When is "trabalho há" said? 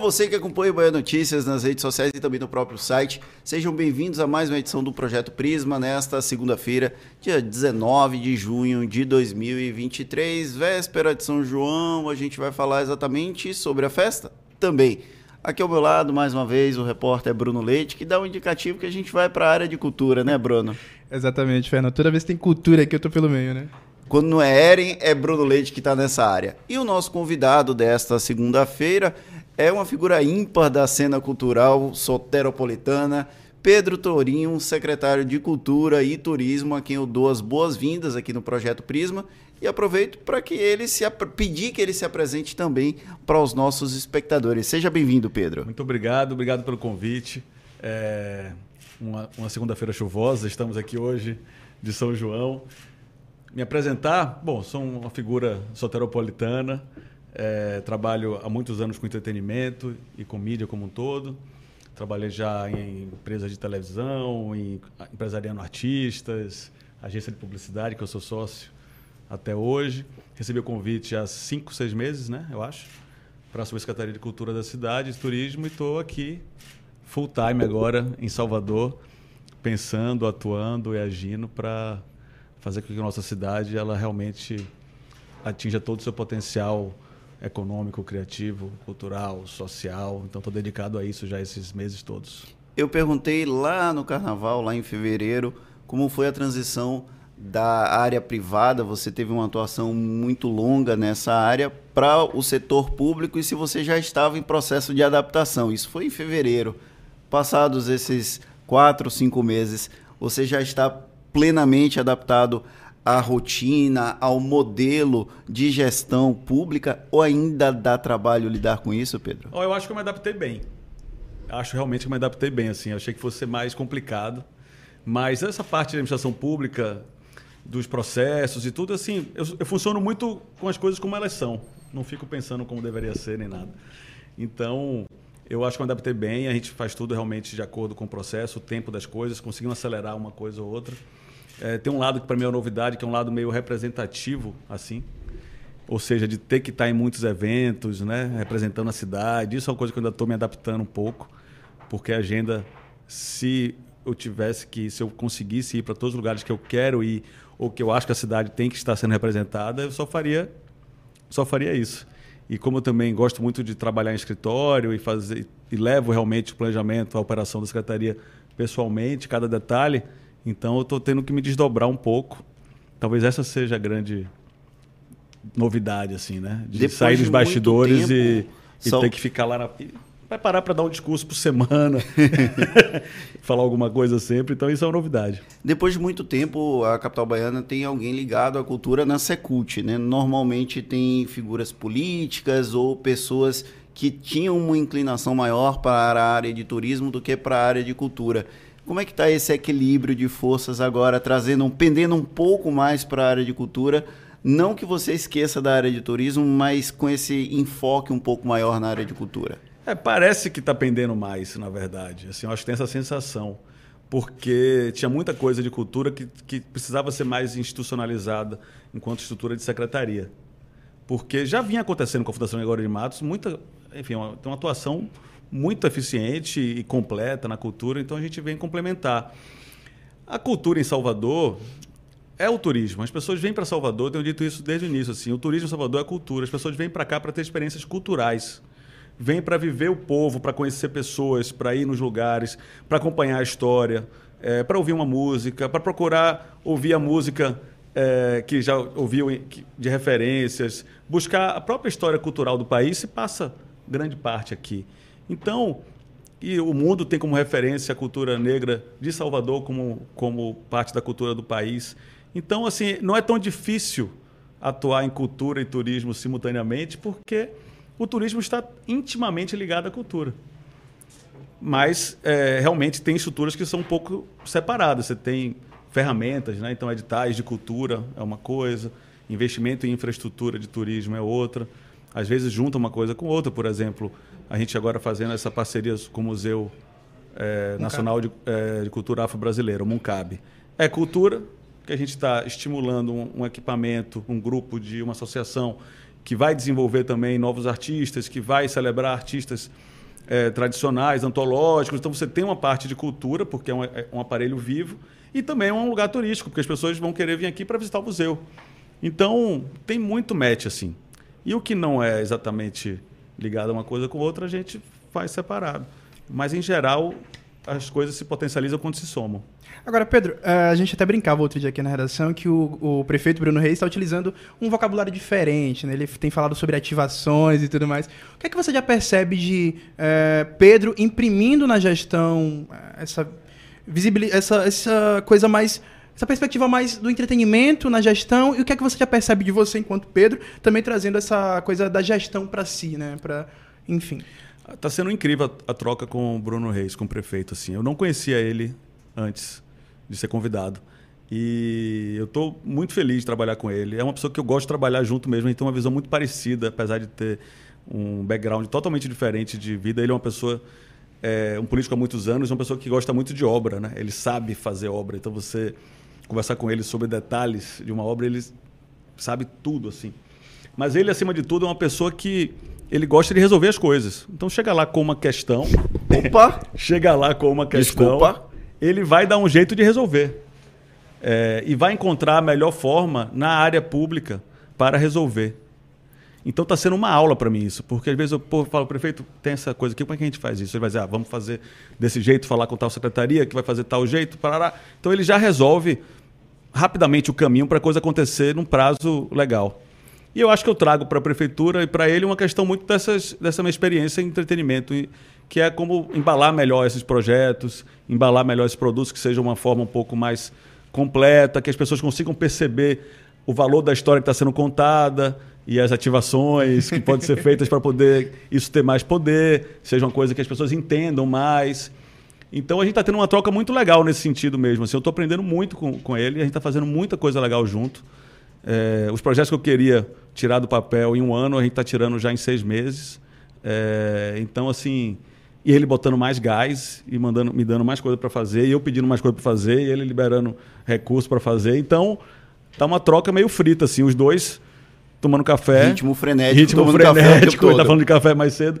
57.80-58.48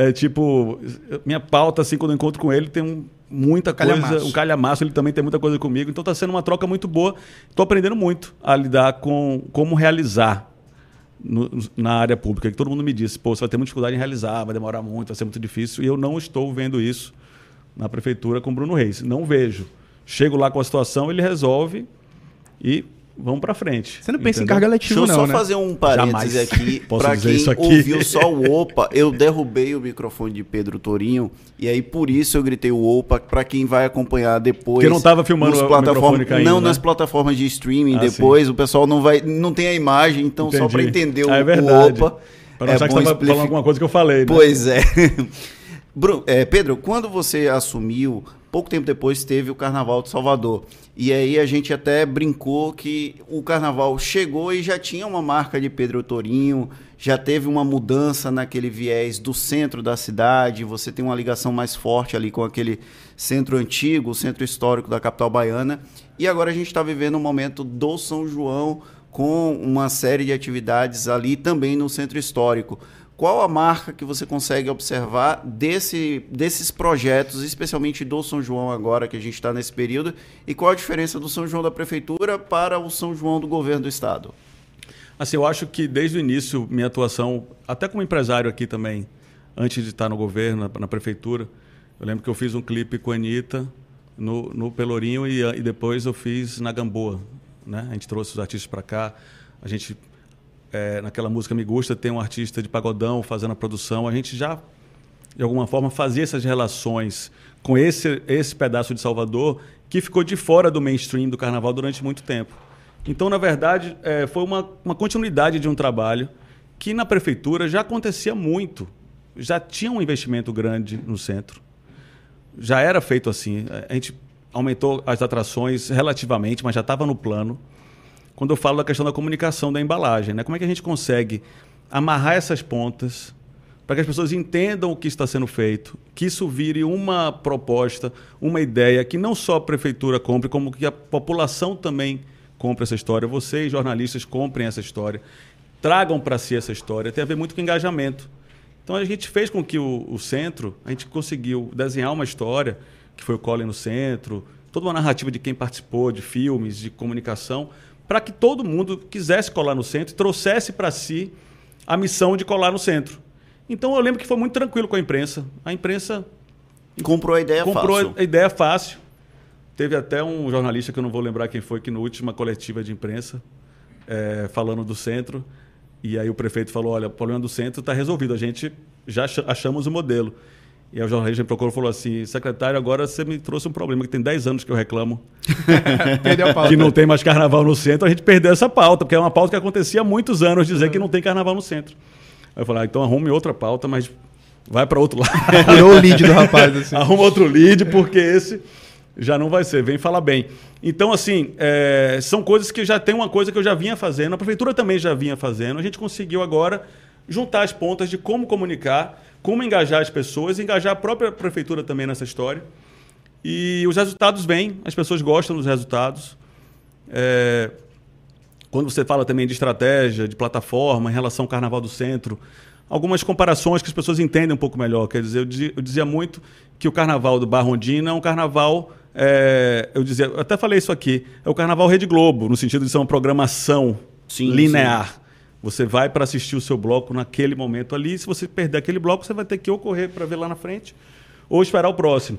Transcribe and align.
É 0.00 0.12
tipo, 0.12 0.78
minha 1.26 1.40
pauta, 1.40 1.82
assim, 1.82 1.98
quando 1.98 2.12
eu 2.12 2.14
encontro 2.14 2.40
com 2.40 2.52
ele, 2.52 2.68
tem 2.68 2.84
um, 2.84 3.04
muita 3.28 3.74
coisa, 3.74 3.94
calhamaço. 3.94 4.26
um 4.28 4.30
calhamaço, 4.30 4.84
ele 4.84 4.92
também 4.92 5.12
tem 5.12 5.24
muita 5.24 5.40
coisa 5.40 5.58
comigo. 5.58 5.90
Então 5.90 6.04
tá 6.04 6.14
sendo 6.14 6.30
uma 6.30 6.40
troca 6.40 6.68
muito 6.68 6.86
boa. 6.86 7.16
Estou 7.50 7.64
aprendendo 7.64 7.96
muito 7.96 8.32
a 8.40 8.54
lidar 8.54 8.92
com 9.00 9.42
como 9.50 9.74
realizar 9.74 10.48
no, 11.18 11.50
na 11.76 11.94
área 11.94 12.16
pública, 12.16 12.48
que 12.48 12.56
todo 12.56 12.70
mundo 12.70 12.84
me 12.84 12.92
disse, 12.92 13.18
pô, 13.18 13.34
você 13.34 13.40
vai 13.40 13.48
ter 13.48 13.56
muita 13.56 13.66
dificuldade 13.66 13.96
em 13.96 13.98
realizar, 13.98 14.44
vai 14.44 14.54
demorar 14.54 14.82
muito, 14.82 15.08
vai 15.08 15.16
ser 15.16 15.24
muito 15.24 15.40
difícil, 15.40 15.82
e 15.82 15.88
eu 15.88 15.96
não 15.96 16.16
estou 16.16 16.54
vendo 16.54 16.80
isso 16.80 17.12
na 17.76 17.88
prefeitura 17.88 18.40
com 18.40 18.54
Bruno 18.54 18.74
Reis. 18.74 19.02
Não 19.02 19.24
vejo. 19.24 19.66
Chego 20.06 20.36
lá 20.36 20.48
com 20.48 20.60
a 20.60 20.64
situação, 20.64 21.10
ele 21.10 21.20
resolve 21.20 21.88
e 22.62 22.84
vamos 23.18 23.40
para 23.40 23.52
frente. 23.52 23.98
Você 24.00 24.12
não 24.12 24.18
pensa 24.18 24.40
entendeu? 24.40 24.44
em 24.44 24.46
carga 24.46 24.68
letiva, 24.68 25.00
Deixa 25.00 25.12
eu 25.12 25.16
só 25.16 25.26
né? 25.26 25.32
fazer 25.32 25.54
um 25.56 25.74
parênteses 25.74 26.32
Jamais. 26.32 26.52
aqui 26.52 26.80
para 26.88 27.16
quem 27.16 27.48
aqui. 27.48 27.60
ouviu 27.60 28.04
só 28.04 28.32
o 28.32 28.50
opa. 28.52 28.88
Eu 28.92 29.10
derrubei 29.10 29.74
o 29.74 29.80
microfone 29.80 30.32
de 30.32 30.44
Pedro 30.44 30.78
Torinho 30.78 31.30
e 31.58 31.68
aí 31.68 31.82
por 31.82 32.08
isso 32.08 32.36
eu 32.36 32.42
gritei 32.42 32.70
o 32.70 32.82
opa 32.82 33.18
para 33.18 33.42
quem 33.42 33.66
vai 33.66 33.84
acompanhar 33.84 34.38
depois. 34.38 34.76
Porque 34.76 34.88
não 34.88 34.98
estava 34.98 35.24
filmando 35.24 35.58
o 35.58 35.66
plataforma, 35.66 36.24
caindo, 36.24 36.44
Não 36.44 36.60
né? 36.60 36.68
nas 36.68 36.78
plataformas 36.78 37.36
de 37.36 37.44
streaming 37.46 37.96
ah, 37.96 38.00
depois, 38.00 38.46
sim. 38.46 38.52
o 38.52 38.54
pessoal 38.54 38.86
não 38.86 39.02
vai 39.02 39.20
não 39.20 39.52
tem 39.52 39.66
a 39.66 39.74
imagem, 39.74 40.24
então 40.24 40.48
Entendi. 40.48 40.62
só 40.62 40.68
para 40.68 40.82
entender 40.82 41.24
o, 41.24 41.30
ah, 41.30 41.36
é 41.36 41.44
verdade. 41.44 42.00
o 42.00 42.06
opa. 42.06 42.18
Para 42.56 42.66
não 42.66 42.72
é 42.72 42.76
achar 42.76 42.88
que 42.88 42.98
estava 42.98 43.18
falando 43.18 43.40
alguma 43.40 43.62
coisa 43.62 43.78
que 43.78 43.84
eu 43.84 43.88
falei, 43.88 44.20
né? 44.20 44.26
Pois 44.26 44.66
é. 44.66 44.80
Bruno, 45.94 46.22
é, 46.26 46.44
Pedro, 46.44 46.76
quando 46.76 47.08
você 47.08 47.48
assumiu, 47.48 48.22
pouco 48.50 48.70
tempo 48.70 48.86
depois 48.86 49.24
teve 49.24 49.50
o 49.50 49.54
Carnaval 49.54 50.02
de 50.02 50.08
Salvador. 50.08 50.64
E 50.96 51.12
aí 51.12 51.38
a 51.38 51.46
gente 51.46 51.72
até 51.72 52.04
brincou 52.04 52.72
que 52.72 53.16
o 53.28 53.42
carnaval 53.42 53.96
chegou 53.98 54.52
e 54.52 54.62
já 54.62 54.78
tinha 54.78 55.06
uma 55.06 55.22
marca 55.22 55.60
de 55.60 55.70
Pedro 55.70 56.02
Torinho, 56.02 56.68
já 56.98 57.16
teve 57.16 57.46
uma 57.46 57.62
mudança 57.62 58.30
naquele 58.30 58.68
viés 58.68 59.18
do 59.18 59.32
centro 59.32 59.80
da 59.80 59.96
cidade, 59.96 60.64
você 60.64 60.90
tem 60.90 61.04
uma 61.04 61.14
ligação 61.14 61.52
mais 61.52 61.76
forte 61.76 62.16
ali 62.16 62.30
com 62.30 62.42
aquele 62.42 62.80
centro 63.16 63.56
antigo, 63.56 64.10
o 64.10 64.14
centro 64.14 64.42
histórico 64.42 64.90
da 64.90 64.98
capital 64.98 65.30
baiana. 65.30 65.80
E 66.18 66.26
agora 66.26 66.50
a 66.50 66.54
gente 66.54 66.66
está 66.66 66.82
vivendo 66.82 67.16
um 67.16 67.20
momento 67.20 67.62
do 67.62 67.96
São 67.96 68.26
João 68.26 68.82
com 69.10 69.56
uma 69.56 69.88
série 69.88 70.24
de 70.24 70.32
atividades 70.32 71.08
ali 71.08 71.36
também 71.36 71.76
no 71.76 71.88
centro 71.88 72.18
histórico. 72.18 72.78
Qual 73.18 73.42
a 73.42 73.48
marca 73.48 73.92
que 73.92 74.04
você 74.04 74.24
consegue 74.24 74.70
observar 74.70 75.44
desse, 75.44 76.24
desses 76.30 76.70
projetos, 76.70 77.42
especialmente 77.42 78.04
do 78.04 78.22
São 78.22 78.40
João 78.40 78.70
agora 78.70 79.08
que 79.08 79.16
a 79.16 79.20
gente 79.20 79.34
está 79.34 79.52
nesse 79.52 79.72
período, 79.72 80.14
e 80.46 80.54
qual 80.54 80.70
a 80.70 80.74
diferença 80.76 81.18
do 81.18 81.28
São 81.28 81.44
João 81.44 81.60
da 81.60 81.70
Prefeitura 81.72 82.38
para 82.38 82.78
o 82.78 82.88
São 82.88 83.16
João 83.16 83.40
do 83.40 83.48
Governo 83.48 83.82
do 83.82 83.88
Estado? 83.88 84.32
Assim, 85.18 85.36
eu 85.36 85.44
acho 85.44 85.66
que 85.66 85.88
desde 85.88 86.16
o 86.16 86.20
início, 86.20 86.68
minha 86.70 86.86
atuação, 86.86 87.48
até 87.66 87.88
como 87.88 88.04
empresário 88.04 88.48
aqui 88.48 88.68
também, 88.68 89.04
antes 89.56 89.82
de 89.82 89.90
estar 89.90 90.08
no 90.08 90.16
governo, 90.16 90.70
na, 90.72 90.80
na 90.82 90.86
Prefeitura, 90.86 91.48
eu 91.98 92.06
lembro 92.06 92.22
que 92.22 92.30
eu 92.30 92.34
fiz 92.34 92.54
um 92.54 92.62
clipe 92.62 92.98
com 92.98 93.10
a 93.10 93.16
Anitta 93.16 93.66
no, 94.16 94.54
no 94.54 94.70
Pelourinho 94.70 95.26
e, 95.26 95.42
e 95.42 95.60
depois 95.60 96.06
eu 96.06 96.14
fiz 96.14 96.60
na 96.60 96.70
Gamboa. 96.70 97.20
Né? 97.66 97.84
A 97.90 97.94
gente 97.94 98.06
trouxe 98.06 98.34
os 98.34 98.38
artistas 98.38 98.68
para 98.68 98.80
cá, 98.80 99.12
a 99.60 99.66
gente 99.66 99.96
é, 100.72 101.00
naquela 101.00 101.28
música 101.28 101.54
Me 101.54 101.64
Gusta, 101.64 101.96
tem 101.96 102.10
um 102.10 102.20
artista 102.20 102.62
de 102.62 102.68
pagodão 102.68 103.22
fazendo 103.22 103.52
a 103.52 103.56
produção. 103.56 104.06
A 104.06 104.12
gente 104.12 104.36
já, 104.36 104.58
de 105.36 105.42
alguma 105.42 105.66
forma, 105.66 105.90
fazia 105.90 106.22
essas 106.22 106.44
relações 106.44 107.30
com 107.62 107.76
esse, 107.76 108.22
esse 108.26 108.54
pedaço 108.54 108.94
de 108.94 109.00
Salvador 109.00 109.60
que 109.88 110.00
ficou 110.00 110.22
de 110.22 110.36
fora 110.36 110.70
do 110.70 110.80
mainstream 110.80 111.28
do 111.28 111.36
carnaval 111.36 111.72
durante 111.72 112.04
muito 112.04 112.22
tempo. 112.22 112.54
Então, 113.06 113.30
na 113.30 113.38
verdade, 113.38 113.96
é, 114.02 114.26
foi 114.26 114.42
uma, 114.44 114.68
uma 114.84 114.94
continuidade 114.94 115.58
de 115.58 115.68
um 115.68 115.74
trabalho 115.74 116.28
que 116.78 116.92
na 116.92 117.04
prefeitura 117.04 117.68
já 117.68 117.80
acontecia 117.80 118.34
muito. 118.34 118.86
Já 119.36 119.58
tinha 119.58 119.90
um 119.90 120.02
investimento 120.02 120.52
grande 120.52 121.00
no 121.06 121.16
centro. 121.16 121.60
Já 122.58 122.80
era 122.80 123.00
feito 123.00 123.30
assim. 123.30 123.66
A 123.88 123.94
gente 123.94 124.14
aumentou 124.52 125.02
as 125.06 125.22
atrações 125.22 125.88
relativamente, 125.88 126.62
mas 126.64 126.74
já 126.74 126.80
estava 126.80 127.06
no 127.06 127.14
plano 127.14 127.58
quando 128.38 128.50
eu 128.50 128.56
falo 128.56 128.76
da 128.76 128.84
questão 128.84 129.04
da 129.04 129.10
comunicação 129.10 129.72
da 129.72 129.80
embalagem. 129.80 130.32
Né? 130.32 130.44
Como 130.44 130.54
é 130.54 130.60
que 130.60 130.64
a 130.64 130.68
gente 130.68 130.80
consegue 130.80 131.42
amarrar 131.90 132.34
essas 132.34 132.62
pontas 132.62 133.34
para 133.84 133.96
que 133.96 134.02
as 134.02 134.06
pessoas 134.06 134.30
entendam 134.30 134.92
o 134.92 134.96
que 134.96 135.08
está 135.08 135.26
sendo 135.26 135.48
feito, 135.48 135.98
que 136.14 136.26
isso 136.26 136.46
vire 136.46 136.84
uma 136.84 137.32
proposta, 137.32 138.12
uma 138.40 138.60
ideia 138.60 139.04
que 139.04 139.18
não 139.18 139.34
só 139.34 139.56
a 139.56 139.60
prefeitura 139.60 140.20
compre, 140.20 140.48
como 140.48 140.70
que 140.70 140.86
a 140.86 140.92
população 140.92 141.74
também 141.74 142.20
compre 142.56 142.84
essa 142.84 142.94
história, 142.94 143.26
vocês, 143.26 143.72
jornalistas, 143.72 144.24
comprem 144.24 144.68
essa 144.68 144.78
história. 144.78 145.20
tragam 145.82 146.20
para 146.20 146.38
si 146.38 146.54
essa 146.54 146.70
história, 146.70 147.10
tem 147.10 147.22
a 147.22 147.26
ver 147.26 147.34
muito 147.34 147.56
com 147.56 147.60
engajamento. 147.60 148.30
Então 148.84 148.94
a 148.94 149.04
gente 149.04 149.28
fez 149.28 149.50
com 149.50 149.64
que 149.64 149.80
o, 149.80 150.06
o 150.08 150.16
centro, 150.16 150.76
a 150.84 150.90
gente 150.90 151.06
conseguiu 151.06 151.72
desenhar 151.74 152.12
uma 152.12 152.22
história, 152.22 152.78
que 153.16 153.24
foi 153.24 153.34
o 153.34 153.38
Colin 153.38 153.64
no 153.64 153.74
centro, 153.74 154.46
toda 154.70 154.86
uma 154.86 154.92
narrativa 154.92 155.28
de 155.28 155.40
quem 155.40 155.54
participou, 155.54 156.12
de 156.12 156.22
filmes, 156.22 156.78
de 156.78 156.88
comunicação, 156.88 157.70
para 158.08 158.20
que 158.20 158.32
todo 158.32 158.64
mundo 158.64 158.96
quisesse 158.96 159.50
colar 159.50 159.74
no 159.74 159.84
centro 159.84 160.14
e 160.14 160.16
trouxesse 160.16 160.72
para 160.72 160.90
si 160.90 161.30
a 161.86 161.96
missão 161.96 162.36
de 162.36 162.44
colar 162.44 162.72
no 162.72 162.78
centro. 162.78 163.20
Então 163.68 163.94
eu 163.94 164.00
lembro 164.00 164.18
que 164.18 164.26
foi 164.26 164.36
muito 164.36 164.54
tranquilo 164.54 164.88
com 164.88 164.96
a 164.96 164.98
imprensa. 164.98 165.44
A 165.62 165.72
imprensa 165.72 166.24
comprou 167.02 167.36
a 167.36 167.40
ideia 167.40 167.62
comprou 167.62 167.96
fácil. 167.96 168.14
a 168.16 168.22
ideia 168.22 168.50
fácil. 168.50 168.98
Teve 169.76 169.94
até 169.94 170.24
um 170.24 170.50
jornalista 170.50 170.90
que 170.90 170.98
eu 170.98 171.02
não 171.02 171.10
vou 171.10 171.20
lembrar 171.20 171.46
quem 171.48 171.60
foi 171.60 171.80
que 171.80 171.90
na 171.90 171.98
última 171.98 172.32
coletiva 172.32 172.82
de 172.82 172.90
imprensa 172.90 173.40
é, 174.06 174.48
falando 174.50 174.82
do 174.82 174.94
centro 174.94 175.44
e 176.02 176.18
aí 176.18 176.30
o 176.30 176.34
prefeito 176.34 176.70
falou, 176.70 176.92
olha, 176.92 177.08
o 177.08 177.10
problema 177.10 177.40
do 177.40 177.48
centro 177.48 177.80
está 177.80 177.92
resolvido, 177.92 178.32
a 178.32 178.36
gente 178.36 178.72
já 179.06 179.26
achamos 179.46 179.86
o 179.86 179.90
modelo. 179.90 180.34
E 180.92 181.00
aí 181.00 181.04
o 181.04 181.08
jornalista 181.08 181.42
me 181.42 181.46
procurou 181.46 181.70
e 181.70 181.74
falou 181.74 181.90
assim, 181.90 182.24
secretário, 182.24 182.78
agora 182.78 183.06
você 183.06 183.24
me 183.24 183.38
trouxe 183.38 183.68
um 183.68 183.72
problema, 183.72 184.02
que 184.02 184.08
tem 184.08 184.22
10 184.22 184.46
anos 184.46 184.64
que 184.64 184.72
eu 184.72 184.76
reclamo 184.76 185.20
Perdeu 186.22 186.48
a 186.48 186.54
pauta. 186.54 186.70
que 186.70 186.76
não 186.76 186.90
tem 186.90 187.04
mais 187.04 187.22
carnaval 187.22 187.62
no 187.62 187.76
centro, 187.76 188.06
a 188.06 188.08
gente 188.08 188.22
perdeu 188.22 188.52
essa 188.52 188.68
pauta, 188.70 189.04
porque 189.04 189.14
é 189.14 189.18
uma 189.18 189.30
pauta 189.30 189.50
que 189.50 189.56
acontecia 189.56 190.00
há 190.00 190.04
muitos 190.04 190.42
anos, 190.42 190.66
dizer 190.66 190.90
que 190.90 190.98
não 190.98 191.08
tem 191.08 191.20
carnaval 191.20 191.54
no 191.54 191.60
centro. 191.60 191.94
Aí 192.56 192.62
eu 192.62 192.66
falei, 192.66 192.82
ah, 192.82 192.84
então 192.86 193.02
arrume 193.02 193.30
outra 193.30 193.52
pauta, 193.52 193.86
mas 193.86 194.10
vai 194.68 194.86
para 194.86 194.98
outro 194.98 195.20
lado. 195.20 195.32
Virou 195.72 195.92
o 195.92 196.00
lead 196.00 196.24
do 196.24 196.32
rapaz. 196.32 196.76
Assim. 196.76 196.96
Arruma 196.96 197.22
outro 197.22 197.46
lead, 197.46 197.84
porque 197.86 198.18
esse 198.18 198.60
já 199.16 199.38
não 199.38 199.48
vai 199.48 199.64
ser. 199.64 199.82
Vem 199.82 199.98
falar 199.98 200.20
bem. 200.20 200.46
Então, 200.82 201.12
assim, 201.12 201.54
é, 201.58 202.18
são 202.22 202.42
coisas 202.42 202.70
que 202.70 202.84
já 202.84 202.98
tem 203.00 203.14
uma 203.14 203.28
coisa 203.28 203.50
que 203.50 203.58
eu 203.58 203.62
já 203.62 203.74
vinha 203.74 203.96
fazendo, 203.96 204.34
a 204.34 204.38
prefeitura 204.38 204.72
também 204.72 204.98
já 204.98 205.14
vinha 205.14 205.36
fazendo. 205.36 205.78
A 205.78 205.82
gente 205.82 205.98
conseguiu 205.98 206.42
agora 206.42 206.82
juntar 207.28 207.62
as 207.62 207.72
pontas 207.72 208.08
de 208.08 208.16
como 208.16 208.46
comunicar, 208.46 209.22
como 209.48 209.62
engajar 209.62 210.02
as 210.02 210.10
pessoas, 210.10 210.58
engajar 210.58 210.92
a 210.92 210.94
própria 210.94 211.32
prefeitura 211.32 211.82
também 211.82 212.06
nessa 212.06 212.22
história. 212.22 212.62
E 213.42 213.82
os 213.88 213.96
resultados 213.96 214.44
vêm, 214.44 214.78
as 214.84 214.94
pessoas 214.94 215.22
gostam 215.22 215.56
dos 215.56 215.64
resultados. 215.64 216.36
É, 217.08 217.70
quando 218.70 218.90
você 218.90 219.06
fala 219.06 219.24
também 219.24 219.46
de 219.46 219.54
estratégia, 219.54 220.28
de 220.28 220.36
plataforma, 220.36 221.10
em 221.10 221.14
relação 221.14 221.44
ao 221.44 221.48
Carnaval 221.48 221.80
do 221.80 221.88
Centro, 221.88 222.38
algumas 222.90 223.22
comparações 223.22 223.80
que 223.80 223.88
as 223.88 223.94
pessoas 223.94 224.18
entendem 224.18 224.52
um 224.52 224.58
pouco 224.58 224.78
melhor. 224.78 225.06
Quer 225.06 225.22
dizer, 225.22 225.38
eu 225.38 225.44
dizia, 225.46 225.72
eu 225.74 225.80
dizia 225.80 226.04
muito 226.04 226.42
que 226.78 226.86
o 226.86 226.92
Carnaval 226.92 227.40
do 227.40 227.46
Barrondina 227.46 228.10
é 228.10 228.12
um 228.12 228.20
carnaval 228.20 228.92
é, 229.14 229.88
eu 229.94 230.04
dizia, 230.04 230.26
eu 230.26 230.40
até 230.40 230.58
falei 230.58 230.78
isso 230.78 230.92
aqui, 230.92 231.24
é 231.42 231.48
o 231.48 231.54
Carnaval 231.54 231.88
Rede 231.88 232.04
Globo, 232.04 232.50
no 232.50 232.56
sentido 232.56 232.84
de 232.84 232.90
ser 232.90 232.98
uma 232.98 233.06
programação 233.06 233.98
sim, 234.28 234.50
linear. 234.50 235.14
Sim. 235.14 235.17
Você 235.62 235.84
vai 235.84 236.08
para 236.08 236.24
assistir 236.24 236.56
o 236.56 236.60
seu 236.60 236.76
bloco 236.76 237.12
naquele 237.12 237.54
momento 237.54 237.94
ali. 237.94 238.16
Se 238.16 238.26
você 238.26 238.46
perder 238.46 238.78
aquele 238.78 238.98
bloco, 238.98 239.24
você 239.24 239.32
vai 239.32 239.44
ter 239.44 239.58
que 239.58 239.70
ou 239.70 239.78
correr 239.78 240.08
para 240.08 240.24
ver 240.24 240.36
lá 240.36 240.48
na 240.48 240.54
frente 240.54 240.94
ou 241.48 241.62
esperar 241.62 241.88
o 241.88 241.94
próximo. 241.94 242.38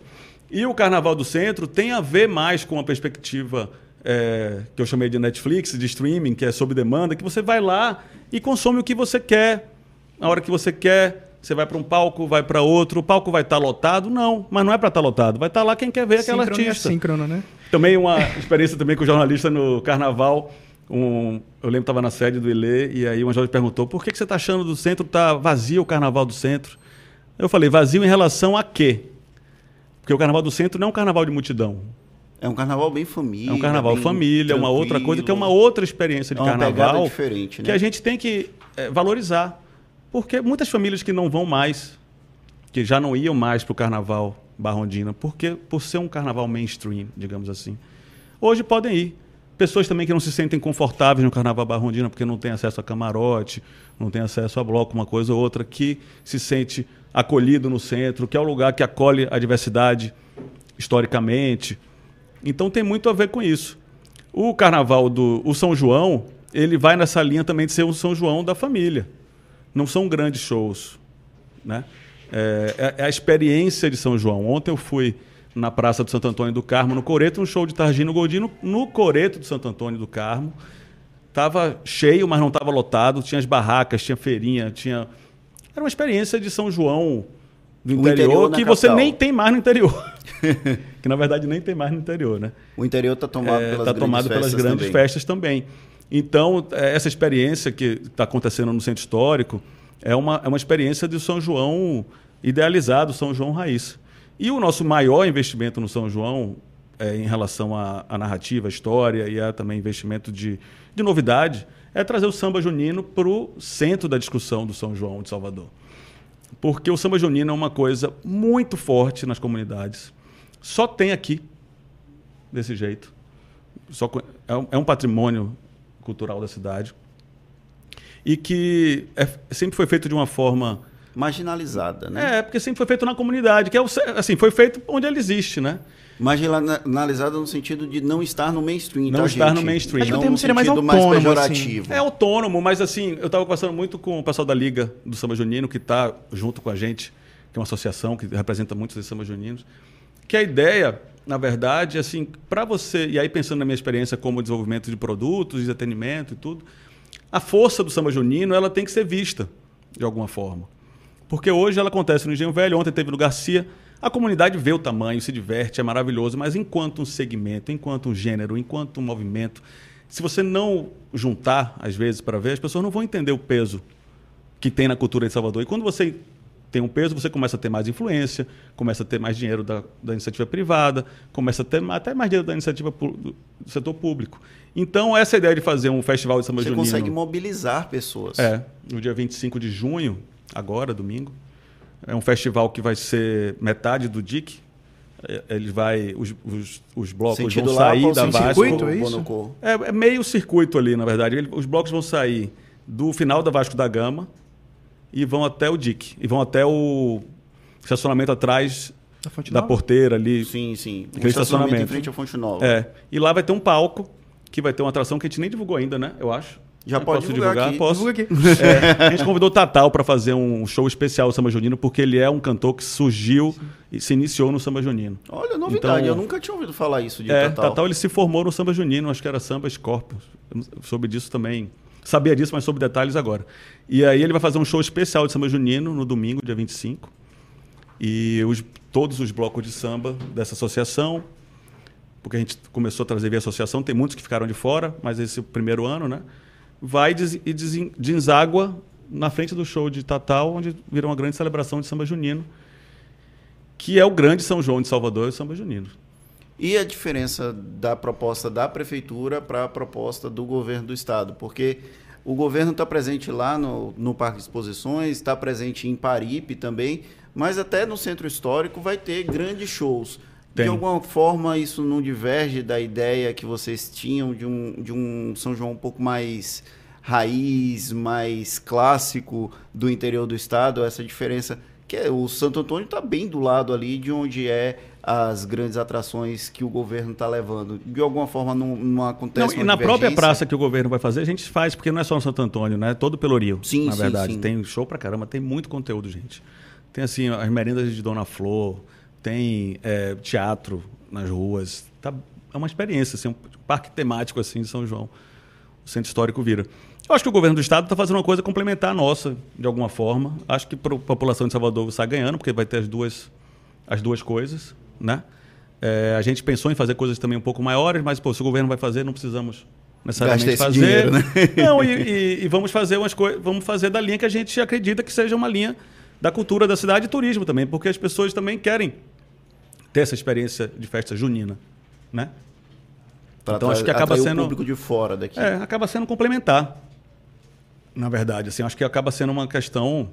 E 0.49 0.65
o 0.65 0.73
Carnaval 0.73 1.15
do 1.15 1.23
Centro 1.23 1.67
tem 1.67 1.91
a 1.91 2.01
ver 2.01 2.27
mais 2.27 2.63
com 2.63 2.79
a 2.79 2.83
perspectiva 2.83 3.69
é, 4.03 4.61
que 4.75 4.81
eu 4.81 4.85
chamei 4.85 5.09
de 5.09 5.19
Netflix, 5.19 5.77
de 5.77 5.85
streaming, 5.85 6.33
que 6.33 6.45
é 6.45 6.51
sob 6.51 6.73
demanda, 6.73 7.15
que 7.15 7.23
você 7.23 7.41
vai 7.41 7.59
lá 7.59 8.03
e 8.31 8.39
consome 8.39 8.79
o 8.79 8.83
que 8.83 8.95
você 8.95 9.19
quer, 9.19 9.71
na 10.19 10.29
hora 10.29 10.41
que 10.41 10.49
você 10.49 10.71
quer. 10.71 11.27
Você 11.41 11.55
vai 11.55 11.65
para 11.65 11.77
um 11.77 11.83
palco, 11.83 12.27
vai 12.27 12.43
para 12.43 12.61
outro, 12.61 12.99
o 12.99 13.03
palco 13.03 13.31
vai 13.31 13.43
estar 13.43 13.55
tá 13.55 13.61
lotado? 13.61 14.09
Não, 14.09 14.45
mas 14.51 14.65
não 14.65 14.73
é 14.73 14.77
para 14.77 14.89
estar 14.89 14.99
tá 14.99 15.07
lotado. 15.07 15.39
Vai 15.39 15.47
estar 15.47 15.61
tá 15.61 15.65
lá 15.65 15.75
quem 15.75 15.89
quer 15.89 16.05
ver 16.05 16.19
aquela 16.19 16.43
Síncrono 16.43 16.67
artista. 16.67 16.89
É 16.89 16.91
síncrono, 16.91 17.27
né? 17.27 17.43
Também 17.71 17.95
uma 17.95 18.19
experiência 18.37 18.77
também 18.77 18.97
com 18.97 19.05
jornalista 19.05 19.49
no 19.49 19.81
carnaval. 19.81 20.51
Um, 20.89 21.39
eu 21.61 21.69
lembro 21.69 21.81
que 21.81 21.83
estava 21.83 22.01
na 22.01 22.09
sede 22.09 22.39
do 22.39 22.49
Ilê 22.49 22.91
e 22.91 23.07
aí 23.07 23.23
uma 23.23 23.31
jovem 23.31 23.49
perguntou: 23.49 23.85
por 23.85 24.03
que, 24.03 24.11
que 24.11 24.17
você 24.17 24.23
está 24.23 24.35
achando 24.35 24.63
do 24.63 24.75
centro 24.75 25.05
tá 25.05 25.33
vazio 25.35 25.83
o 25.83 25.85
carnaval 25.85 26.25
do 26.25 26.33
centro? 26.33 26.77
Eu 27.37 27.47
falei: 27.47 27.69
vazio 27.69 28.03
em 28.03 28.07
relação 28.07 28.57
a 28.57 28.63
quê? 28.63 29.01
Porque 30.01 30.13
o 30.13 30.17
carnaval 30.17 30.41
do 30.41 30.49
centro 30.49 30.79
não 30.79 30.87
é 30.87 30.89
um 30.89 30.93
carnaval 30.93 31.25
de 31.25 31.31
multidão. 31.31 31.79
É 32.41 32.47
um 32.47 32.55
carnaval 32.55 32.89
bem 32.89 33.05
família. 33.05 33.51
É 33.51 33.53
um 33.53 33.59
carnaval 33.59 33.97
família, 33.97 34.53
é 34.53 34.55
uma 34.55 34.69
outra 34.69 34.99
coisa 34.99 35.21
que 35.21 35.29
é 35.29 35.33
uma 35.33 35.47
outra 35.47 35.83
experiência 35.83 36.33
de 36.33 36.41
é 36.41 36.43
uma 36.43 36.57
carnaval 36.57 37.03
diferente, 37.03 37.61
né? 37.61 37.65
que 37.65 37.71
a 37.71 37.77
gente 37.77 38.01
tem 38.01 38.17
que 38.17 38.49
é, 38.75 38.89
valorizar. 38.89 39.61
Porque 40.11 40.41
muitas 40.41 40.69
famílias 40.69 41.03
que 41.03 41.13
não 41.13 41.29
vão 41.29 41.45
mais, 41.45 41.99
que 42.71 42.83
já 42.83 42.99
não 42.99 43.15
iam 43.15 43.35
mais 43.35 43.63
para 43.63 43.73
o 43.73 43.75
carnaval 43.75 44.43
Barrondina, 44.57 45.13
porque 45.13 45.55
por 45.69 45.81
ser 45.81 45.99
um 45.99 46.07
carnaval 46.07 46.47
mainstream, 46.47 47.07
digamos 47.15 47.49
assim, 47.49 47.77
hoje 48.41 48.63
podem 48.63 48.95
ir. 48.95 49.15
Pessoas 49.59 49.87
também 49.87 50.07
que 50.07 50.13
não 50.13 50.19
se 50.19 50.31
sentem 50.31 50.59
confortáveis 50.59 51.23
no 51.23 51.29
carnaval 51.29 51.65
Barrondina 51.65 52.09
porque 52.09 52.25
não 52.25 52.37
tem 52.37 52.49
acesso 52.49 52.79
a 52.79 52.83
camarote, 52.83 53.61
não 53.99 54.09
tem 54.09 54.23
acesso 54.23 54.59
a 54.59 54.63
bloco, 54.63 54.95
uma 54.95 55.05
coisa 55.05 55.31
ou 55.31 55.39
outra, 55.39 55.63
que 55.63 55.99
se 56.23 56.39
sente 56.39 56.87
acolhido 57.13 57.69
no 57.69 57.79
centro, 57.79 58.27
que 58.27 58.35
é 58.35 58.39
o 58.39 58.43
lugar 58.43 58.73
que 58.73 58.81
acolhe 58.81 59.27
a 59.29 59.37
diversidade 59.37 60.11
historicamente. 60.77 61.77
Então 62.43 62.71
tem 62.71 62.81
muito 62.81 63.07
a 63.07 63.13
ver 63.13 63.27
com 63.27 63.39
isso. 63.41 63.77
O 64.33 64.55
carnaval 64.55 65.09
do 65.09 65.43
o 65.45 65.53
São 65.53 65.75
João, 65.75 66.25
ele 66.51 66.75
vai 66.75 66.95
nessa 66.95 67.21
linha 67.21 67.43
também 67.43 67.67
de 67.67 67.73
ser 67.73 67.83
um 67.83 67.93
São 67.93 68.15
João 68.15 68.43
da 68.43 68.55
família 68.55 69.07
não 69.73 69.85
são 69.85 70.07
grandes 70.07 70.41
shows. 70.41 70.99
Né? 71.63 71.83
É, 72.31 72.75
é, 72.77 72.95
é, 72.97 73.05
a 73.05 73.09
experiência 73.09 73.89
de 73.89 73.97
São 73.97 74.17
João. 74.17 74.47
Ontem 74.49 74.71
eu 74.71 74.77
fui 74.77 75.15
na 75.55 75.71
Praça 75.71 76.03
do 76.03 76.11
Santo 76.11 76.27
Antônio 76.27 76.53
do 76.53 76.61
Carmo, 76.61 76.95
no 76.95 77.03
Coreto, 77.03 77.41
um 77.41 77.45
show 77.45 77.65
de 77.65 77.73
Targino 77.73 78.13
Goldino 78.13 78.51
no 78.61 78.87
Coreto 78.87 79.39
do 79.39 79.45
Santo 79.45 79.67
Antônio 79.67 79.99
do 79.99 80.07
Carmo. 80.07 80.53
Estava 81.27 81.79
cheio, 81.83 82.27
mas 82.27 82.39
não 82.39 82.47
estava 82.47 82.71
lotado. 82.71 83.21
Tinha 83.21 83.39
as 83.39 83.45
barracas, 83.45 84.03
tinha 84.03 84.15
feirinha, 84.15 84.71
tinha... 84.71 85.07
Era 85.71 85.83
uma 85.83 85.87
experiência 85.87 86.39
de 86.39 86.49
São 86.49 86.71
João 86.71 87.25
do 87.83 87.93
interior, 87.93 88.13
interior 88.13 88.51
que 88.51 88.65
você 88.65 88.89
nem 88.93 89.13
tem 89.13 89.31
mais 89.31 89.51
no 89.51 89.57
interior. 89.57 90.13
que 91.01 91.07
na 91.07 91.15
verdade 91.15 91.47
nem 91.47 91.61
tem 91.61 91.73
mais 91.73 91.91
no 91.91 91.99
interior, 91.99 92.39
né? 92.39 92.51
O 92.75 92.83
interior 92.83 93.13
está 93.13 93.27
tomado, 93.27 93.63
é, 93.63 93.71
pelas, 93.71 93.77
tá 93.77 93.83
grandes 93.83 93.99
tomado 93.99 94.29
pelas 94.29 94.53
grandes 94.53 94.87
também. 94.87 94.91
festas 94.91 95.23
também. 95.23 95.65
Então, 96.11 96.67
é, 96.71 96.95
essa 96.95 97.07
experiência 97.07 97.71
que 97.71 98.01
está 98.03 98.23
acontecendo 98.23 98.73
no 98.73 98.81
centro 98.81 98.99
histórico 98.99 99.61
é 100.01 100.15
uma, 100.15 100.41
é 100.43 100.47
uma 100.47 100.57
experiência 100.57 101.07
do 101.07 101.19
São 101.19 101.39
João 101.39 102.05
idealizado, 102.43 103.13
São 103.13 103.33
João 103.33 103.51
Raiz. 103.51 103.97
E 104.39 104.49
o 104.49 104.59
nosso 104.59 104.85
maior 104.85 105.27
investimento 105.27 105.81
no 105.81 105.89
São 105.89 106.09
João, 106.09 106.55
é, 106.97 107.15
em 107.17 107.27
relação 107.27 107.75
à, 107.75 108.17
narrativa, 108.17 108.67
à 108.67 108.69
história 108.69 109.27
e 109.27 109.39
a 109.39 109.51
também 109.51 109.77
investimento 109.77 110.31
de, 110.31 110.57
de 110.95 111.03
novidade, 111.03 111.67
é 111.93 112.03
trazer 112.05 112.25
o 112.25 112.31
samba 112.31 112.61
junino 112.61 113.03
para 113.03 113.27
o 113.27 113.53
centro 113.59 114.07
da 114.07 114.17
discussão 114.17 114.65
do 114.65 114.73
São 114.73 114.95
João 114.95 115.21
de 115.21 115.27
Salvador. 115.27 115.67
Porque 116.61 116.89
o 116.89 116.95
samba 116.95 117.19
junino 117.19 117.51
é 117.51 117.53
uma 117.53 117.69
coisa 117.69 118.13
muito 118.23 118.77
forte 118.77 119.25
nas 119.25 119.39
comunidades. 119.39 120.13
Só 120.61 120.87
tem 120.87 121.11
aqui, 121.11 121.41
desse 122.51 122.75
jeito. 122.75 123.13
Só, 123.89 124.09
é, 124.47 124.55
um, 124.55 124.67
é 124.71 124.77
um 124.77 124.83
patrimônio 124.83 125.55
cultural 126.01 126.39
da 126.39 126.47
cidade 126.47 126.95
e 128.25 128.37
que 128.37 129.07
é, 129.15 129.27
sempre 129.51 129.75
foi 129.75 129.85
feito 129.85 130.07
de 130.07 130.13
uma 130.13 130.25
forma 130.25 130.81
marginalizada, 131.19 132.09
né? 132.09 132.37
É, 132.37 132.41
porque 132.41 132.61
sempre 132.61 132.77
foi 132.77 132.85
feito 132.85 133.05
na 133.05 133.13
comunidade, 133.13 133.69
que 133.69 133.75
é 133.75 133.81
o, 133.81 133.87
assim, 134.15 134.37
foi 134.37 134.51
feito 134.51 134.81
onde 134.87 135.05
ele 135.05 135.19
existe, 135.19 135.59
né? 135.59 135.79
Marginalizada 136.17 137.37
no 137.37 137.45
sentido 137.45 137.85
de 137.85 137.99
não 137.99 138.23
estar 138.23 138.53
no 138.53 138.61
mainstream, 138.61 139.11
Não 139.11 139.19
tá, 139.19 139.25
estar 139.25 139.47
gente? 139.49 139.57
no 139.57 139.61
mainstream. 139.65 140.01
Acho 140.01 140.11
que 140.11 140.13
o 140.13 140.15
Não 140.15 140.21
termo 140.21 140.37
seria 140.37 140.53
mais 140.53 140.67
autônomo, 140.69 141.11
pejorativo. 141.11 141.93
É 141.93 141.97
autônomo, 141.97 142.61
mas 142.61 142.79
assim, 142.79 143.17
eu 143.19 143.25
estava 143.25 143.43
conversando 143.43 143.73
muito 143.73 143.99
com 143.99 144.17
o 144.19 144.23
pessoal 144.23 144.45
da 144.45 144.53
Liga 144.53 144.93
do 145.05 145.15
Samba 145.17 145.35
Junino, 145.35 145.67
que 145.67 145.75
está 145.75 146.13
junto 146.31 146.61
com 146.61 146.69
a 146.69 146.75
gente, 146.75 147.11
que 147.51 147.57
é 147.57 147.59
uma 147.59 147.63
associação 147.63 148.15
que 148.15 148.25
representa 148.25 148.73
muitos 148.73 148.95
desses 148.95 149.09
samba 149.09 149.25
juninos, 149.25 149.65
que 150.25 150.37
a 150.37 150.41
ideia, 150.41 151.01
na 151.27 151.37
verdade, 151.37 151.97
assim, 151.97 152.27
para 152.49 152.63
você, 152.63 153.07
e 153.07 153.19
aí 153.19 153.27
pensando 153.27 153.59
na 153.59 153.65
minha 153.65 153.75
experiência 153.75 154.15
como 154.15 154.41
desenvolvimento 154.41 154.89
de 154.89 154.95
produtos, 154.95 155.65
de 155.65 155.71
atendimento 155.71 156.33
e 156.33 156.37
tudo, 156.37 156.63
a 157.29 157.41
força 157.41 157.83
do 157.83 157.89
samba 157.89 158.09
junino 158.09 158.53
ela 158.55 158.69
tem 158.69 158.85
que 158.85 158.91
ser 158.91 159.05
vista 159.05 159.49
de 159.97 160.05
alguma 160.05 160.27
forma. 160.27 160.78
Porque 161.29 161.49
hoje 161.49 161.79
ela 161.79 161.87
acontece 161.87 162.25
no 162.27 162.33
Engenho 162.33 162.51
Velho, 162.51 162.77
ontem 162.77 162.91
teve 162.91 163.11
no 163.11 163.17
Garcia, 163.17 163.65
a 164.01 164.09
comunidade 164.09 164.57
vê 164.57 164.73
o 164.73 164.79
tamanho, 164.79 165.21
se 165.21 165.31
diverte, 165.31 165.79
é 165.79 165.83
maravilhoso, 165.83 166.37
mas 166.37 166.55
enquanto 166.55 167.03
um 167.03 167.05
segmento, 167.05 167.71
enquanto 167.71 168.09
um 168.09 168.15
gênero, 168.15 168.57
enquanto 168.57 168.97
um 168.97 169.03
movimento, 169.03 169.61
se 170.07 170.21
você 170.21 170.41
não 170.41 170.89
juntar, 171.13 171.75
às 171.79 171.95
vezes, 171.95 172.19
para 172.19 172.39
ver, 172.39 172.53
as 172.53 172.59
pessoas 172.59 172.83
não 172.83 172.89
vão 172.89 173.03
entender 173.03 173.31
o 173.31 173.37
peso 173.37 173.81
que 174.59 174.71
tem 174.71 174.87
na 174.87 174.95
cultura 174.95 175.27
de 175.27 175.33
Salvador. 175.33 175.61
E 175.61 175.65
quando 175.65 175.83
você 175.83 176.15
tem 176.71 176.81
um 176.81 176.87
peso, 176.87 177.13
você 177.13 177.29
começa 177.29 177.57
a 177.57 177.59
ter 177.59 177.69
mais 177.69 177.87
influência, 177.87 178.47
começa 178.75 179.03
a 179.03 179.05
ter 179.05 179.19
mais 179.19 179.37
dinheiro 179.37 179.63
da, 179.63 179.83
da 180.01 180.13
iniciativa 180.13 180.45
privada, 180.45 181.05
começa 181.31 181.61
a 181.61 181.65
ter 181.65 181.83
até 181.91 182.13
mais 182.13 182.29
dinheiro 182.29 182.45
da 182.45 182.53
iniciativa 182.53 182.91
do, 182.91 183.35
setor 183.67 183.93
público. 183.93 184.41
Então, 184.75 185.15
essa 185.15 185.37
ideia 185.37 185.53
de 185.53 185.61
fazer 185.61 185.89
um 185.89 186.01
festival 186.01 186.39
de 186.39 186.45
samba 186.45 186.61
Você 186.61 186.69
junino... 186.69 186.83
consegue 186.83 187.09
mobilizar 187.09 187.89
pessoas. 187.89 188.39
É, 188.39 188.63
no 188.91 189.01
dia 189.01 189.13
25 189.13 189.59
de 189.59 189.69
junho, 189.69 190.19
agora, 190.53 190.93
domingo. 190.93 191.31
É 192.07 192.15
um 192.15 192.21
festival 192.21 192.69
que 192.69 192.81
vai 192.81 192.95
ser 192.95 193.55
metade 193.59 194.07
do 194.07 194.21
DIC. 194.23 194.59
É, 195.27 195.43
Ele 195.49 195.71
vai. 195.71 196.13
Os, 196.17 196.33
os, 196.45 196.81
os 196.95 197.11
blocos 197.11 197.37
Sentido 197.37 197.65
vão 197.65 197.75
lá, 197.75 197.89
sair 197.89 198.13
da? 198.13 198.25
Vasco. 198.25 198.63
circuito, 198.63 198.85
é 198.87 198.95
isso? 198.95 199.51
É, 199.61 199.73
é 199.89 199.91
meio 199.91 200.23
circuito 200.23 200.77
ali, 200.77 200.95
na 200.95 201.03
verdade. 201.05 201.35
Ele- 201.35 201.49
os 201.51 201.65
blocos 201.65 201.91
vão 201.91 202.01
sair 202.01 202.51
do 202.87 203.11
final 203.11 203.43
da 203.43 203.51
Vasco 203.51 203.75
da 203.75 203.87
Gama 203.87 204.27
e 205.11 205.25
vão 205.25 205.43
até 205.43 205.69
o 205.69 205.75
DIC. 205.75 206.15
E 206.21 206.25
vão 206.27 206.39
até 206.39 206.65
o 206.65 207.19
estacionamento 207.83 208.31
atrás 208.31 208.93
Da 209.21 209.29
Fonte 209.29 209.51
da 209.51 209.59
Nova? 209.59 209.67
porteira 209.67 210.15
ali. 210.15 210.45
Sim, 210.45 210.75
sim. 210.75 211.07
Aquele 211.09 211.25
Um 211.25 211.29
estacionamento. 211.29 211.83
em 211.83 211.87
frente 211.87 212.07
à 212.09 212.13
Fonte 212.13 212.37
Nova. 212.37 212.65
É. 212.65 212.89
E 213.11 213.19
lá 213.19 213.33
vai 213.33 213.43
ter 213.43 213.51
um 213.51 213.59
palco, 213.59 214.09
que 214.49 214.61
vai 214.61 214.71
ter 214.71 214.81
uma 214.83 214.89
atração 214.89 215.19
que 215.19 215.27
a 215.27 215.29
gente 215.29 215.41
nem 215.41 215.49
divulgou 215.49 215.75
ainda, 215.75 215.99
né? 215.99 216.13
Eu 216.17 216.31
acho. 216.31 216.59
Já 216.85 216.97
Eu 216.97 217.01
pode 217.01 217.21
posso 217.21 217.33
divulgar 217.33 217.67
aqui. 217.69 217.77
Posso. 217.77 217.99
Divulga 218.13 218.23
aqui. 218.23 218.63
É, 218.63 219.07
a 219.07 219.11
gente 219.11 219.23
convidou 219.23 219.47
o 219.47 219.51
Tatal 219.51 219.91
para 219.91 220.03
fazer 220.03 220.33
um 220.33 220.65
show 220.65 220.87
especial 220.87 221.27
do 221.27 221.33
Samba 221.33 221.51
Junino, 221.51 221.75
porque 221.77 222.01
ele 222.01 222.17
é 222.17 222.29
um 222.29 222.39
cantor 222.39 222.73
que 222.73 222.83
surgiu 222.83 223.55
e 223.91 223.99
se 223.99 224.13
iniciou 224.13 224.51
no 224.51 224.59
Samba 224.59 224.81
Junino. 224.81 225.17
Olha, 225.29 225.57
novidade. 225.57 226.03
Então- 226.03 226.05
eu 226.07 226.15
nunca 226.15 226.39
tinha 226.39 226.53
ouvido 226.53 226.73
falar 226.73 227.01
isso 227.01 227.21
de 227.23 227.31
É, 227.31 227.49
Tatal. 227.49 227.69
Tatal 227.71 227.85
ele 227.85 227.93
se 227.93 228.07
formou 228.09 228.43
no 228.43 228.51
Samba 228.51 228.73
Junino, 228.73 229.09
acho 229.09 229.21
que 229.21 229.27
era 229.27 229.39
Samba 229.39 229.69
Scorpions. 229.69 230.23
Soube 230.81 231.07
disso 231.07 231.29
também. 231.29 231.69
Sabia 232.03 232.35
disso, 232.35 232.55
mas 232.55 232.63
soube 232.63 232.79
detalhes 232.79 233.15
agora. 233.15 233.45
E 233.87 234.03
aí 234.05 234.23
ele 234.23 234.31
vai 234.33 234.39
fazer 234.41 234.57
um 234.57 234.65
show 234.65 234.79
especial 234.81 235.27
de 235.27 235.33
Samba 235.33 235.47
Junino 235.49 235.93
no 235.93 236.05
domingo, 236.05 236.41
dia 236.43 236.55
25. 236.55 237.11
E 237.99 238.41
os, 238.47 238.63
todos 238.91 239.19
os 239.19 239.31
blocos 239.31 239.63
de 239.63 239.71
samba 239.71 240.15
dessa 240.33 240.55
associação, 240.55 241.23
porque 242.23 242.37
a 242.37 242.39
gente 242.39 242.57
começou 242.71 243.03
a 243.03 243.05
trazer 243.05 243.29
via 243.29 243.39
associação, 243.39 243.83
tem 243.83 243.93
muitos 243.93 244.15
que 244.15 244.23
ficaram 244.23 244.47
de 244.47 244.53
fora, 244.53 244.95
mas 245.03 245.19
esse 245.19 245.39
é 245.39 245.41
o 245.41 245.43
primeiro 245.43 245.85
ano, 245.85 246.07
né? 246.07 246.21
Vai 246.81 247.15
e 247.45 247.53
deságua 247.53 248.81
na 249.09 249.29
frente 249.29 249.55
do 249.55 249.65
show 249.65 249.89
de 249.89 250.03
Tatal, 250.03 250.53
onde 250.53 250.75
vira 250.91 251.07
uma 251.07 251.15
grande 251.15 251.35
celebração 251.35 251.81
de 251.81 251.87
samba 251.87 252.05
junino, 252.05 252.45
que 253.77 253.99
é 253.99 254.05
o 254.05 254.11
grande 254.11 254.43
São 254.43 254.61
João 254.61 254.81
de 254.81 254.87
Salvador 254.87 255.25
e 255.25 255.29
o 255.29 255.31
samba 255.31 255.55
junino. 255.55 255.87
E 256.57 256.77
a 256.77 256.83
diferença 256.83 257.53
da 257.53 257.95
proposta 257.95 258.49
da 258.49 258.67
prefeitura 258.67 259.41
para 259.41 259.63
a 259.63 259.67
proposta 259.69 260.29
do 260.29 260.43
governo 260.43 260.87
do 260.87 260.93
estado? 260.93 261.33
Porque 261.33 261.79
o 262.25 262.35
governo 262.35 262.71
está 262.71 262.85
presente 262.85 263.31
lá 263.31 263.57
no, 263.57 263.93
no 263.97 264.13
Parque 264.13 264.37
de 264.37 264.43
Exposições, 264.43 265.17
está 265.17 265.35
presente 265.35 265.87
em 265.87 265.95
Paripe 265.95 266.55
também, 266.55 267.03
mas 267.33 267.57
até 267.57 267.85
no 267.85 267.95
centro 267.95 268.27
histórico 268.27 268.81
vai 268.81 268.97
ter 268.97 269.23
grandes 269.23 269.69
shows. 269.69 270.19
Tem. 270.53 270.65
De 270.65 270.71
alguma 270.71 270.99
forma, 270.99 271.57
isso 271.57 271.81
não 271.83 272.01
diverge 272.01 272.61
da 272.61 272.79
ideia 272.79 273.33
que 273.33 273.45
vocês 273.45 273.89
tinham 273.89 274.33
de 274.33 274.45
um, 274.45 274.81
de 274.81 274.91
um 274.91 275.33
São 275.35 275.55
João 275.55 275.71
um 275.71 275.77
pouco 275.77 276.01
mais 276.01 276.63
raiz, 277.01 277.91
mais 277.91 278.59
clássico 278.59 279.51
do 279.73 279.89
interior 279.89 280.25
do 280.27 280.35
estado, 280.35 280.83
essa 280.83 281.03
diferença 281.03 281.59
que 281.87 281.97
é, 281.97 282.09
o 282.09 282.27
Santo 282.27 282.59
Antônio 282.59 282.85
está 282.85 283.01
bem 283.01 283.27
do 283.27 283.39
lado 283.39 283.73
ali 283.73 283.97
de 283.97 284.11
onde 284.11 284.47
é 284.47 284.77
as 285.01 285.43
grandes 285.43 285.75
atrações 285.75 286.47
que 286.47 286.63
o 286.63 286.69
governo 286.69 287.13
está 287.13 287.27
levando. 287.27 287.79
De 287.83 287.99
alguma 287.99 288.27
forma 288.27 288.53
não, 288.53 288.75
não 288.75 289.07
acontece 289.07 289.55
Não, 289.55 289.63
e 289.63 289.65
na 289.65 289.75
própria 289.75 290.11
praça 290.11 290.45
que 290.45 290.53
o 290.53 290.57
governo 290.57 290.87
vai 290.87 290.99
fazer, 290.99 291.21
a 291.21 291.25
gente 291.25 291.49
faz, 291.49 291.73
porque 291.73 291.91
não 291.91 291.99
é 291.99 292.03
só 292.03 292.13
no 292.13 292.21
Santo 292.21 292.43
Antônio, 292.43 292.77
né? 292.77 292.91
É 292.91 292.93
todo 292.93 293.17
Pelourinho, 293.17 293.59
Sim, 293.63 293.87
na 293.87 293.93
sim, 293.93 293.97
verdade. 293.97 294.33
sim. 294.33 294.39
Tem 294.39 294.63
show 294.63 294.85
pra 294.85 294.99
caramba, 294.99 295.25
tem 295.25 295.41
muito 295.41 295.67
conteúdo, 295.67 296.07
gente. 296.09 296.43
Tem, 296.93 297.03
assim, 297.03 297.27
as 297.27 297.49
merendas 297.49 297.95
de 297.95 298.03
Dona 298.03 298.23
Flor, 298.23 298.81
tem 299.21 299.77
é, 299.83 300.15
teatro 300.15 300.83
nas 301.11 301.29
ruas. 301.29 301.85
Tá, 302.01 302.13
é 302.53 302.57
uma 302.57 302.67
experiência, 302.67 303.15
assim, 303.15 303.27
um 303.29 303.35
parque 303.67 303.91
temático, 303.91 304.39
assim, 304.39 304.61
de 304.61 304.67
São 304.67 304.85
João. 304.85 305.09
O 305.85 305.89
Centro 305.89 306.07
Histórico 306.07 306.41
vira. 306.41 306.65
Eu 307.07 307.15
acho 307.15 307.23
que 307.23 307.29
o 307.29 307.31
governo 307.31 307.55
do 307.55 307.61
Estado 307.61 307.85
está 307.85 307.95
fazendo 307.95 308.17
uma 308.17 308.23
coisa 308.23 308.41
complementar 308.43 308.91
à 308.91 308.93
nossa, 308.93 309.35
de 309.57 309.65
alguma 309.65 309.89
forma. 309.89 310.37
Acho 310.47 310.67
que 310.67 310.75
para 310.75 310.95
a 310.95 310.99
população 310.99 311.47
de 311.47 311.53
Salvador 311.53 311.87
está 311.89 312.05
ganhando, 312.05 312.37
porque 312.37 312.53
vai 312.53 312.65
ter 312.65 312.77
as 312.77 312.87
duas, 312.87 313.31
as 313.87 314.01
duas 314.01 314.21
coisas, 314.21 314.75
né? 314.99 315.23
É, 315.81 316.15
a 316.17 316.21
gente 316.21 316.43
pensou 316.43 316.71
em 316.71 316.75
fazer 316.75 316.93
coisas 316.95 317.17
também 317.17 317.37
um 317.37 317.41
pouco 317.41 317.63
maiores, 317.63 318.03
mas 318.03 318.19
pô, 318.19 318.33
se 318.33 318.41
o 318.41 318.43
governo 318.43 318.67
vai 318.67 318.77
fazer, 318.77 319.03
não 319.03 319.13
precisamos 319.13 319.65
necessariamente 320.05 320.57
fazer. 320.57 320.79
dinheiro, 320.79 321.11
né? 321.11 321.23
Não, 321.57 321.83
e, 321.83 321.87
e- 321.87 322.43
e 322.45 322.47
vamos 322.47 322.69
fazer 322.69 322.97
umas 322.97 323.13
coisas, 323.13 323.41
vamos 323.41 323.63
fazer 323.65 323.89
da 323.89 323.99
linha 323.99 324.17
que 324.17 324.25
a 324.25 324.29
gente 324.29 324.59
acredita 324.61 325.01
que 325.03 325.11
seja 325.11 325.35
uma 325.35 325.47
linha 325.47 325.75
da 326.21 326.31
cultura 326.31 326.67
da 326.67 326.75
cidade 326.75 327.05
e 327.05 327.09
turismo 327.09 327.45
também, 327.45 327.65
porque 327.65 327.87
as 327.89 327.97
pessoas 327.97 328.33
também 328.33 328.57
querem 328.57 328.93
ter 329.93 330.01
essa 330.01 330.13
experiência 330.15 330.67
de 330.67 330.87
festa 330.87 331.15
junina, 331.15 331.57
né? 332.11 332.29
Pra 333.43 333.55
Então, 333.55 333.71
acho 333.71 333.83
que 333.83 333.89
acaba 333.91 334.15
sendo- 334.17 334.39
o 334.39 334.43
público 334.43 334.65
de 334.65 334.75
fora 334.75 335.17
daqui. 335.17 335.39
É, 335.39 335.55
acaba 335.55 335.87
sendo 335.87 336.05
complementar. 336.05 336.77
Na 337.95 338.07
verdade, 338.09 338.49
assim, 338.49 338.63
acho 338.63 338.77
que 338.77 338.83
acaba 338.83 339.11
sendo 339.11 339.31
uma 339.31 339.47
questão 339.47 340.09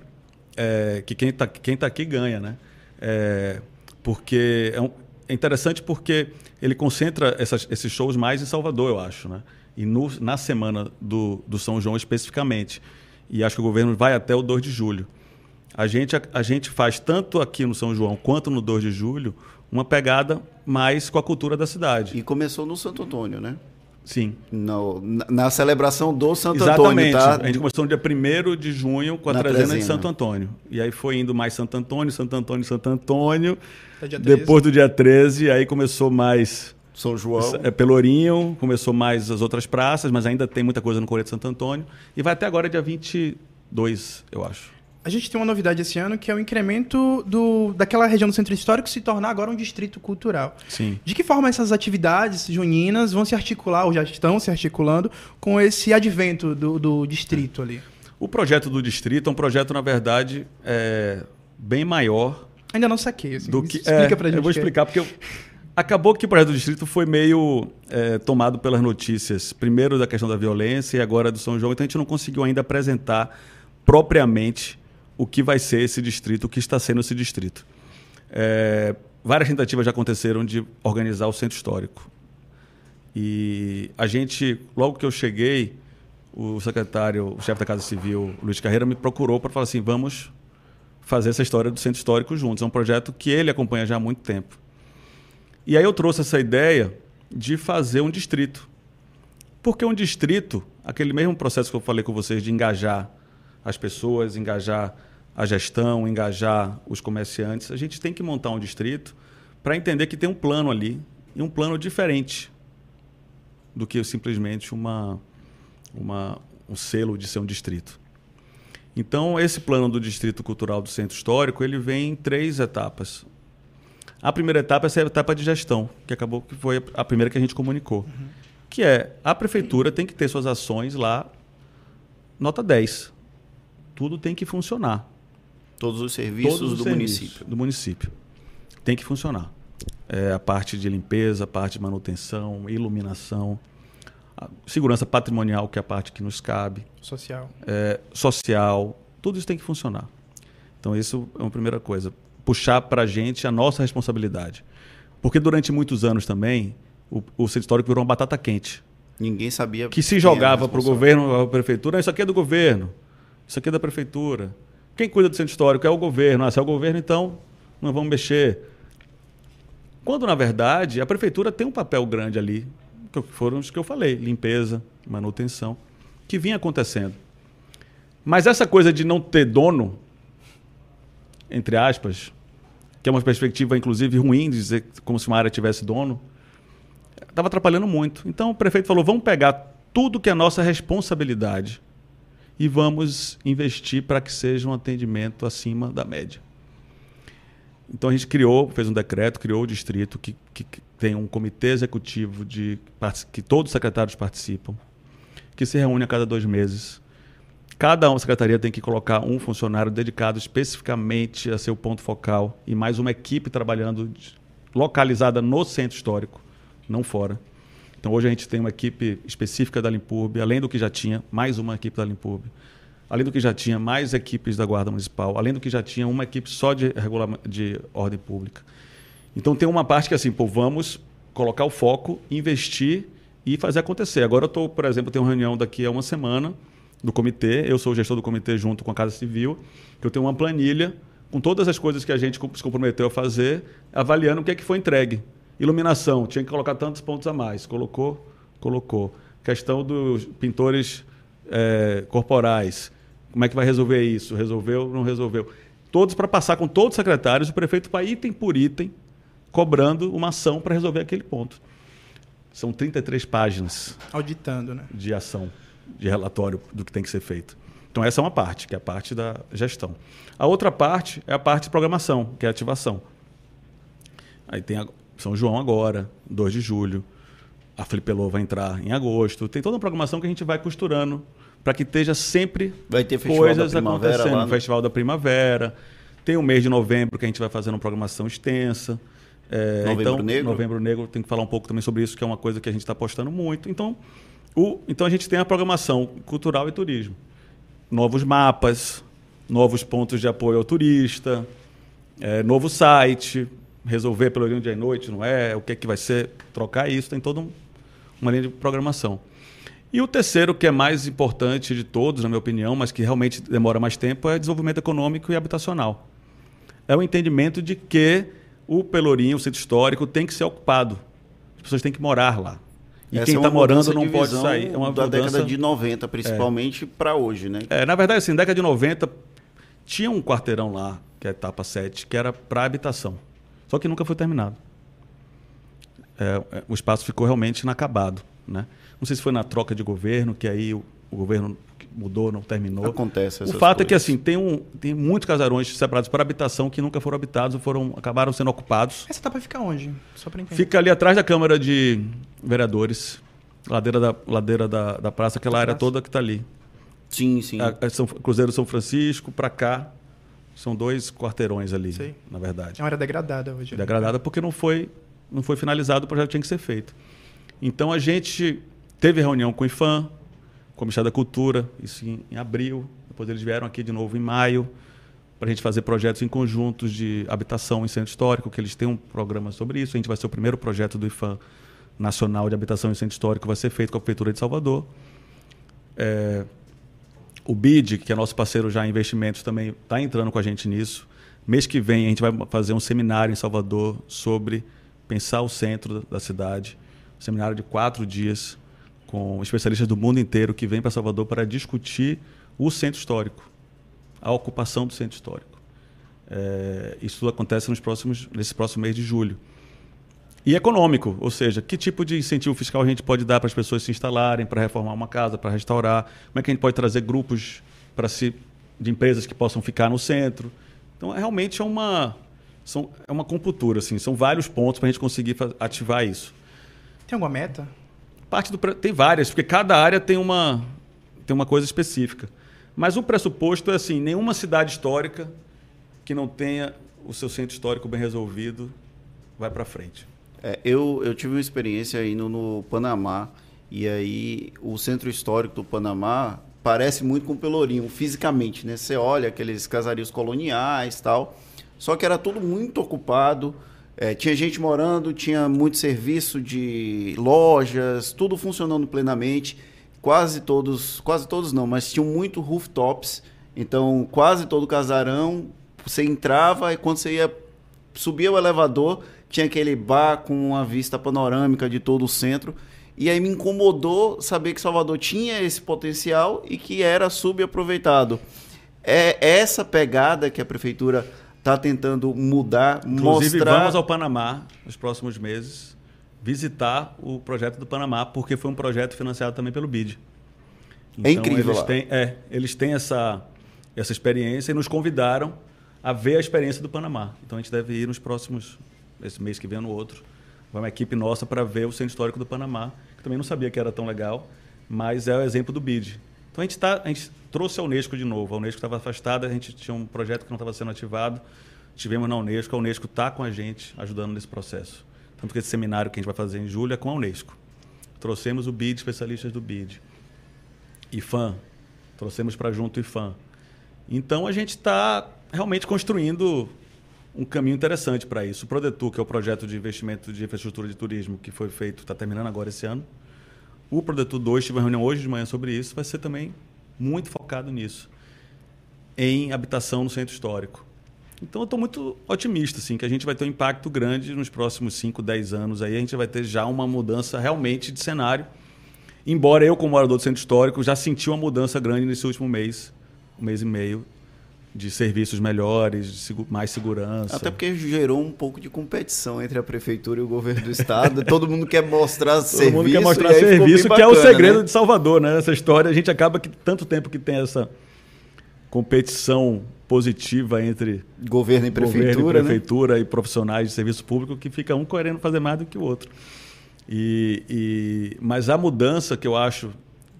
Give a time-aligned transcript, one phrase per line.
[0.56, 2.56] é, que quem está quem tá aqui ganha, né?
[2.98, 3.60] É,
[4.02, 4.90] porque é, um-
[5.28, 6.28] é interessante porque
[6.62, 9.42] ele concentra essas- esses shows mais em Salvador, eu acho, né?
[9.76, 12.80] E no- na semana do, do São João especificamente.
[13.28, 15.06] E acho que o governo vai até o 2 de julho.
[15.74, 18.90] A gente, a, a gente faz tanto aqui no São João quanto no 2 de
[18.90, 19.34] julho
[19.70, 22.16] uma pegada mais com a cultura da cidade.
[22.18, 23.56] E começou no Santo Antônio, né?
[24.04, 24.34] Sim.
[24.52, 27.08] No- na, na celebração do Santo Exatamente.
[27.08, 27.42] Antônio, tá?
[27.42, 29.82] A gente começou no dia 1 de junho com a Na trezena, de.
[29.82, 30.48] Santo Antônio.
[30.70, 33.58] E aí foi indo mais Santo Antônio, Santo Antônio, Santo Antônio.
[33.96, 34.38] Até dia 13.
[34.40, 37.56] Depois do dia 13, aí começou mais São João.
[37.64, 41.30] é, Pelourinho, começou mais as outras praças, mas ainda tem muita coisa no Coreto de
[41.30, 41.84] Santo Antônio.
[42.16, 44.75] E vai até agora dia 22, eu acho.
[45.06, 48.34] A gente tem uma novidade esse ano que é o incremento do, daquela região do
[48.34, 50.56] centro histórico se tornar agora um distrito cultural.
[50.68, 50.98] Sim.
[51.04, 55.60] De que forma essas atividades juninas vão se articular, ou já estão se articulando, com
[55.60, 57.80] esse advento do, do distrito ali?
[58.18, 61.22] O projeto do distrito é um projeto, na verdade, é,
[61.56, 63.48] bem maior Ainda não saquei, assim.
[63.48, 64.38] do que Explica é, pra gente.
[64.38, 65.06] Eu vou é- explicar porque eu-
[65.76, 70.28] acabou que o projeto do distrito foi meio é, tomado pelas notícias, primeiro da questão
[70.28, 73.38] da violência e agora do São João, então a gente não conseguiu ainda apresentar
[73.84, 74.76] propriamente
[75.16, 77.66] o que vai ser esse distrito, o que está sendo esse distrito.
[78.30, 82.10] É, várias tentativas já aconteceram de organizar o centro histórico.
[83.14, 85.74] E a gente, logo que eu cheguei,
[86.32, 90.30] o secretário, o chefe da Casa Civil, Luiz Carreira, me procurou para falar assim: vamos
[91.00, 92.62] fazer essa história do centro histórico juntos.
[92.62, 94.58] É um projeto que ele acompanha já há muito tempo.
[95.66, 96.92] E aí eu trouxe essa ideia
[97.30, 98.68] de fazer um distrito.
[99.62, 103.10] Porque um distrito, aquele mesmo processo que eu falei com vocês de engajar
[103.64, 104.94] as pessoas, engajar
[105.36, 109.14] a gestão, engajar os comerciantes, a gente tem que montar um distrito
[109.62, 110.98] para entender que tem um plano ali
[111.34, 112.50] e um plano diferente
[113.74, 115.20] do que simplesmente uma,
[115.94, 118.00] uma, um selo de ser um distrito.
[118.96, 123.26] Então, esse plano do Distrito Cultural do Centro Histórico, ele vem em três etapas.
[124.22, 127.36] A primeira etapa é essa etapa de gestão, que acabou que foi a primeira que
[127.36, 128.06] a gente comunicou.
[128.70, 131.30] Que é, a prefeitura tem que ter suas ações lá,
[132.40, 133.12] nota 10.
[133.94, 135.06] Tudo tem que funcionar.
[135.78, 137.46] Todos os serviços Todos os do serviços município.
[137.46, 138.12] Do município.
[138.84, 139.52] Tem que funcionar.
[140.08, 143.58] É, a parte de limpeza, a parte de manutenção, iluminação,
[144.36, 147.50] a segurança patrimonial, que é a parte que nos cabe Social.
[147.66, 150.08] é, social, tudo isso tem que funcionar.
[150.78, 152.12] Então, isso é uma primeira coisa.
[152.44, 154.64] Puxar para a gente a nossa responsabilidade.
[155.20, 156.76] Porque durante muitos anos também,
[157.10, 158.84] o, o centro histórico virou uma batata quente.
[159.18, 159.88] Ninguém sabia.
[159.88, 162.92] Que se jogava para o governo, a prefeitura, isso aqui é do governo,
[163.48, 164.54] isso aqui é da prefeitura.
[164.96, 166.44] Quem cuida do centro histórico é o governo.
[166.44, 167.38] Ah, se é o governo, então
[167.82, 168.60] não vamos mexer.
[170.02, 172.66] Quando, na verdade, a prefeitura tem um papel grande ali,
[173.12, 175.76] que foram os que eu falei: limpeza, manutenção,
[176.26, 177.14] que vinha acontecendo.
[178.24, 179.98] Mas essa coisa de não ter dono,
[181.50, 182.32] entre aspas,
[183.02, 186.18] que é uma perspectiva, inclusive, ruim de dizer como se uma área tivesse dono,
[187.28, 188.26] estava atrapalhando muito.
[188.26, 191.82] Então o prefeito falou: vamos pegar tudo que é nossa responsabilidade
[192.58, 196.40] e vamos investir para que seja um atendimento acima da média.
[197.92, 201.26] Então a gente criou, fez um decreto, criou o distrito que, que, que tem um
[201.26, 202.78] comitê executivo de
[203.30, 204.74] que todos os secretários participam,
[205.54, 207.00] que se reúne a cada dois meses.
[207.78, 212.74] Cada uma secretaria tem que colocar um funcionário dedicado especificamente a seu ponto focal e
[212.74, 214.10] mais uma equipe trabalhando
[214.74, 216.40] localizada no centro histórico,
[216.88, 217.38] não fora.
[218.06, 221.24] Então hoje a gente tem uma equipe específica da Limpurb, além do que já tinha,
[221.28, 222.44] mais uma equipe da Limpurb.
[223.10, 226.06] Além do que já tinha mais equipes da Guarda Municipal, além do que já tinha
[226.06, 226.94] uma equipe só de,
[227.48, 228.62] de ordem pública.
[229.34, 231.00] Então tem uma parte que é assim, pô, vamos
[231.34, 233.08] colocar o foco, investir
[233.44, 234.22] e fazer acontecer.
[234.22, 236.54] Agora eu estou, por exemplo, tenho uma reunião daqui a uma semana
[237.02, 239.58] do comitê, eu sou o gestor do comitê junto com a Casa Civil,
[240.00, 240.94] que eu tenho uma planilha
[241.28, 244.54] com todas as coisas que a gente se comprometeu a fazer, avaliando o que é
[244.54, 245.20] que foi entregue.
[245.58, 247.66] Iluminação, tinha que colocar tantos pontos a mais.
[247.66, 248.26] Colocou?
[248.60, 249.14] Colocou.
[249.42, 251.04] Questão dos pintores
[251.50, 252.92] é, corporais.
[253.32, 254.34] Como é que vai resolver isso?
[254.34, 254.88] Resolveu?
[254.88, 255.50] Não resolveu?
[255.90, 258.92] Todos para passar com todos os secretários, o prefeito para item por item,
[259.50, 261.60] cobrando uma ação para resolver aquele ponto.
[262.52, 263.98] São 33 páginas.
[264.12, 264.84] Auditando, né?
[264.92, 265.50] De ação,
[265.98, 267.56] de relatório do que tem que ser feito.
[267.90, 269.94] Então, essa é uma parte, que é a parte da gestão.
[270.38, 273.00] A outra parte é a parte de programação, que é a ativação.
[274.46, 274.86] Aí tem a,
[275.22, 277.04] são João agora, 2 de julho.
[277.76, 279.48] A Flipelô vai entrar em agosto.
[279.48, 281.22] Tem toda uma programação que a gente vai costurando
[281.62, 284.34] para que esteja sempre vai ter coisas acontecendo.
[284.34, 284.48] Lá no...
[284.48, 285.74] Festival da Primavera.
[286.24, 289.00] Tem o mês de novembro que a gente vai fazendo uma programação extensa.
[289.50, 290.44] É, novembro então, Negro?
[290.44, 292.68] Novembro Negro, tem que falar um pouco também sobre isso, que é uma coisa que
[292.68, 293.68] a gente está apostando muito.
[293.68, 293.96] Então,
[294.54, 297.14] o, então a gente tem a programação cultural e turismo.
[297.90, 299.04] Novos mapas,
[299.48, 301.46] novos pontos de apoio ao turista,
[302.20, 303.46] é, novo site,
[303.86, 305.54] resolver pelo dia e noite, não é?
[305.54, 306.30] O que é que vai ser?
[306.52, 307.50] Trocar isso, tem toda um,
[308.20, 309.20] uma linha de programação.
[309.92, 313.40] E o terceiro, que é mais importante de todos, na minha opinião, mas que realmente
[313.40, 316.08] demora mais tempo, é desenvolvimento econômico e habitacional.
[316.88, 318.26] É o entendimento de que
[318.66, 320.98] o Pelourinho, o centro histórico, tem que ser ocupado.
[321.56, 322.58] As pessoas têm que morar lá.
[323.10, 324.72] E Essa quem está é morando não pode sair.
[324.72, 325.30] É uma da mudança...
[325.30, 326.88] década de 90, principalmente, é.
[326.98, 327.60] para hoje, né?
[327.70, 329.08] É, na verdade, assim, na década de 90,
[329.84, 333.16] tinha um quarteirão lá, que é a etapa 7, que era para habitação.
[333.68, 334.56] Só que nunca foi terminado.
[336.18, 338.22] É, é, o espaço ficou realmente inacabado.
[338.46, 338.66] Né?
[339.00, 341.56] Não sei se foi na troca de governo, que aí o, o governo
[341.96, 342.86] mudou, não terminou.
[342.86, 343.42] Acontece.
[343.42, 343.80] O fato coisas.
[343.80, 347.60] é que assim tem, um, tem muitos casarões separados para habitação que nunca foram habitados,
[347.62, 349.06] foram acabaram sendo ocupados.
[349.08, 349.92] Essa etapa fica onde?
[350.14, 350.56] Só para entender.
[350.56, 352.04] Fica ali atrás da Câmara de
[352.42, 353.20] Vereadores,
[353.68, 355.80] ladeira da ladeira da, da praça, aquela da área praça.
[355.80, 356.44] toda que está ali.
[357.08, 357.60] Sim, sim.
[357.60, 359.90] A, a São, Cruzeiro São Francisco para cá
[360.56, 362.14] são dois quarteirões ali, Sei.
[362.30, 362.80] na verdade.
[362.80, 363.76] É uma área degradada hoje.
[363.76, 364.88] Degradada porque não foi,
[365.30, 366.96] não foi finalizado, o projeto tinha que ser feito.
[367.60, 368.62] Então a gente
[368.98, 370.08] teve reunião com o IFAM,
[370.74, 372.88] com o Ministério da Cultura, isso em, em abril.
[373.06, 374.66] Depois eles vieram aqui de novo em maio,
[375.38, 378.88] para a gente fazer projetos em conjuntos de habitação em centro histórico, que eles têm
[378.88, 379.94] um programa sobre isso.
[379.94, 381.38] A gente vai ser o primeiro projeto do IFAM
[381.98, 384.86] nacional de habitação em centro histórico, vai ser feito com a Prefeitura de Salvador.
[385.98, 386.44] É,
[387.46, 390.68] o BID, que é nosso parceiro já em investimentos, também está entrando com a gente
[390.68, 391.08] nisso.
[391.46, 394.64] Mês que vem a gente vai fazer um seminário em Salvador sobre
[395.06, 396.76] pensar o centro da cidade.
[397.18, 398.58] Um seminário de quatro dias
[399.06, 402.18] com especialistas do mundo inteiro que vêm para Salvador para discutir
[402.58, 403.48] o centro histórico,
[404.20, 405.60] a ocupação do centro histórico.
[406.28, 409.38] É, isso acontece nos próximos, nesse próximo mês de julho.
[410.46, 413.54] E econômico, ou seja, que tipo de incentivo fiscal a gente pode dar para as
[413.54, 416.04] pessoas se instalarem, para reformar uma casa, para restaurar?
[416.04, 417.64] Como é que a gente pode trazer grupos
[417.96, 418.32] para se
[418.78, 420.52] de empresas que possam ficar no centro?
[420.96, 422.16] Então, é, realmente é uma
[422.64, 426.32] são, é uma computura, assim, são vários pontos para a gente conseguir ativar isso.
[427.08, 427.66] Tem alguma meta?
[428.30, 430.64] Parte do tem várias, porque cada área tem uma
[431.26, 432.28] tem uma coisa específica.
[432.76, 435.28] Mas o pressuposto é assim, nenhuma cidade histórica
[436.04, 436.72] que não tenha
[437.04, 438.72] o seu centro histórico bem resolvido
[439.36, 440.06] vai para frente.
[440.46, 443.28] É, eu, eu tive uma experiência indo no Panamá,
[443.68, 448.76] e aí o centro histórico do Panamá parece muito com Pelourinho, fisicamente, né?
[448.76, 451.36] Você olha aqueles casarios coloniais tal,
[451.76, 453.56] só que era tudo muito ocupado,
[453.98, 459.56] É, tinha gente morando, tinha muito serviço de lojas, tudo funcionando plenamente.
[460.02, 463.22] Quase todos, quase todos não, mas tinham muito rooftops.
[463.56, 465.46] Então, quase todo casarão,
[465.84, 467.34] você entrava e quando você ia
[467.94, 469.02] subir o elevador,
[469.36, 472.54] tinha aquele bar com uma vista panorâmica de todo o centro.
[472.96, 478.18] E aí me incomodou saber que Salvador tinha esse potencial e que era subaproveitado.
[478.82, 483.58] É essa pegada que a prefeitura está tentando mudar, Inclusive, mostrar...
[483.58, 485.76] vamos ao Panamá nos próximos meses
[486.22, 489.98] visitar o projeto do Panamá, porque foi um projeto financiado também pelo BID.
[490.96, 491.52] Então, é incrível.
[491.52, 493.22] Eles têm, é, eles têm essa,
[493.76, 495.34] essa experiência e nos convidaram
[495.82, 497.14] a ver a experiência do Panamá.
[497.24, 498.58] Então a gente deve ir nos próximos,
[499.02, 500.02] esse mês que vem no outro,
[500.52, 503.50] vai uma equipe nossa para ver o centro histórico do Panamá, que também não sabia
[503.50, 504.28] que era tão legal,
[504.68, 506.00] mas é o exemplo do BID.
[506.32, 508.34] Então a gente, tá, a gente trouxe a Unesco de novo.
[508.34, 511.20] A Unesco estava afastada, a gente tinha um projeto que não estava sendo ativado.
[511.74, 514.84] Tivemos na Unesco, a Unesco está com a gente, ajudando nesse processo.
[515.18, 517.36] Tanto que esse seminário que a gente vai fazer em julho é com a Unesco.
[517.98, 519.80] Trouxemos o BID, especialistas do BID.
[520.92, 521.36] IFAM,
[521.96, 523.14] trouxemos para junto o IFAM.
[523.88, 526.48] Então a gente está realmente construindo
[527.16, 528.44] um caminho interessante para isso.
[528.44, 531.80] O Prodetur, que é o projeto de investimento de infraestrutura de turismo que foi feito,
[531.80, 532.84] está terminando agora esse ano,
[533.70, 536.34] o Prodetur 2, tive uma reunião hoje de manhã sobre isso, vai ser também
[536.78, 537.88] muito focado nisso,
[538.96, 540.64] em habitação no centro histórico.
[541.22, 544.28] Então eu estou muito otimista, assim, que a gente vai ter um impacto grande nos
[544.28, 545.62] próximos 5, 10 anos.
[545.62, 548.26] Aí a gente vai ter já uma mudança realmente de cenário.
[549.06, 552.72] Embora eu, como morador do centro histórico, já senti uma mudança grande nesse último mês,
[553.18, 553.86] um mês e meio,
[554.56, 557.16] de serviços melhores, de segu mais segurança.
[557.16, 561.04] Até porque gerou um pouco de competição entre a prefeitura e o governo do estado.
[561.06, 562.56] Todo mundo quer mostrar Todo serviço.
[562.56, 564.44] mundo quer mostrar serviço, que é o segredo né?
[564.44, 565.18] de Salvador, né?
[565.18, 567.50] Essa história, a gente acaba que tanto tempo que tem essa
[568.48, 572.80] competição positiva entre governo e prefeitura, governo e, prefeitura né?
[572.80, 575.90] e profissionais de serviço público que fica um querendo fazer mais do que o outro.
[576.66, 579.50] E, e, mas a mudança que eu acho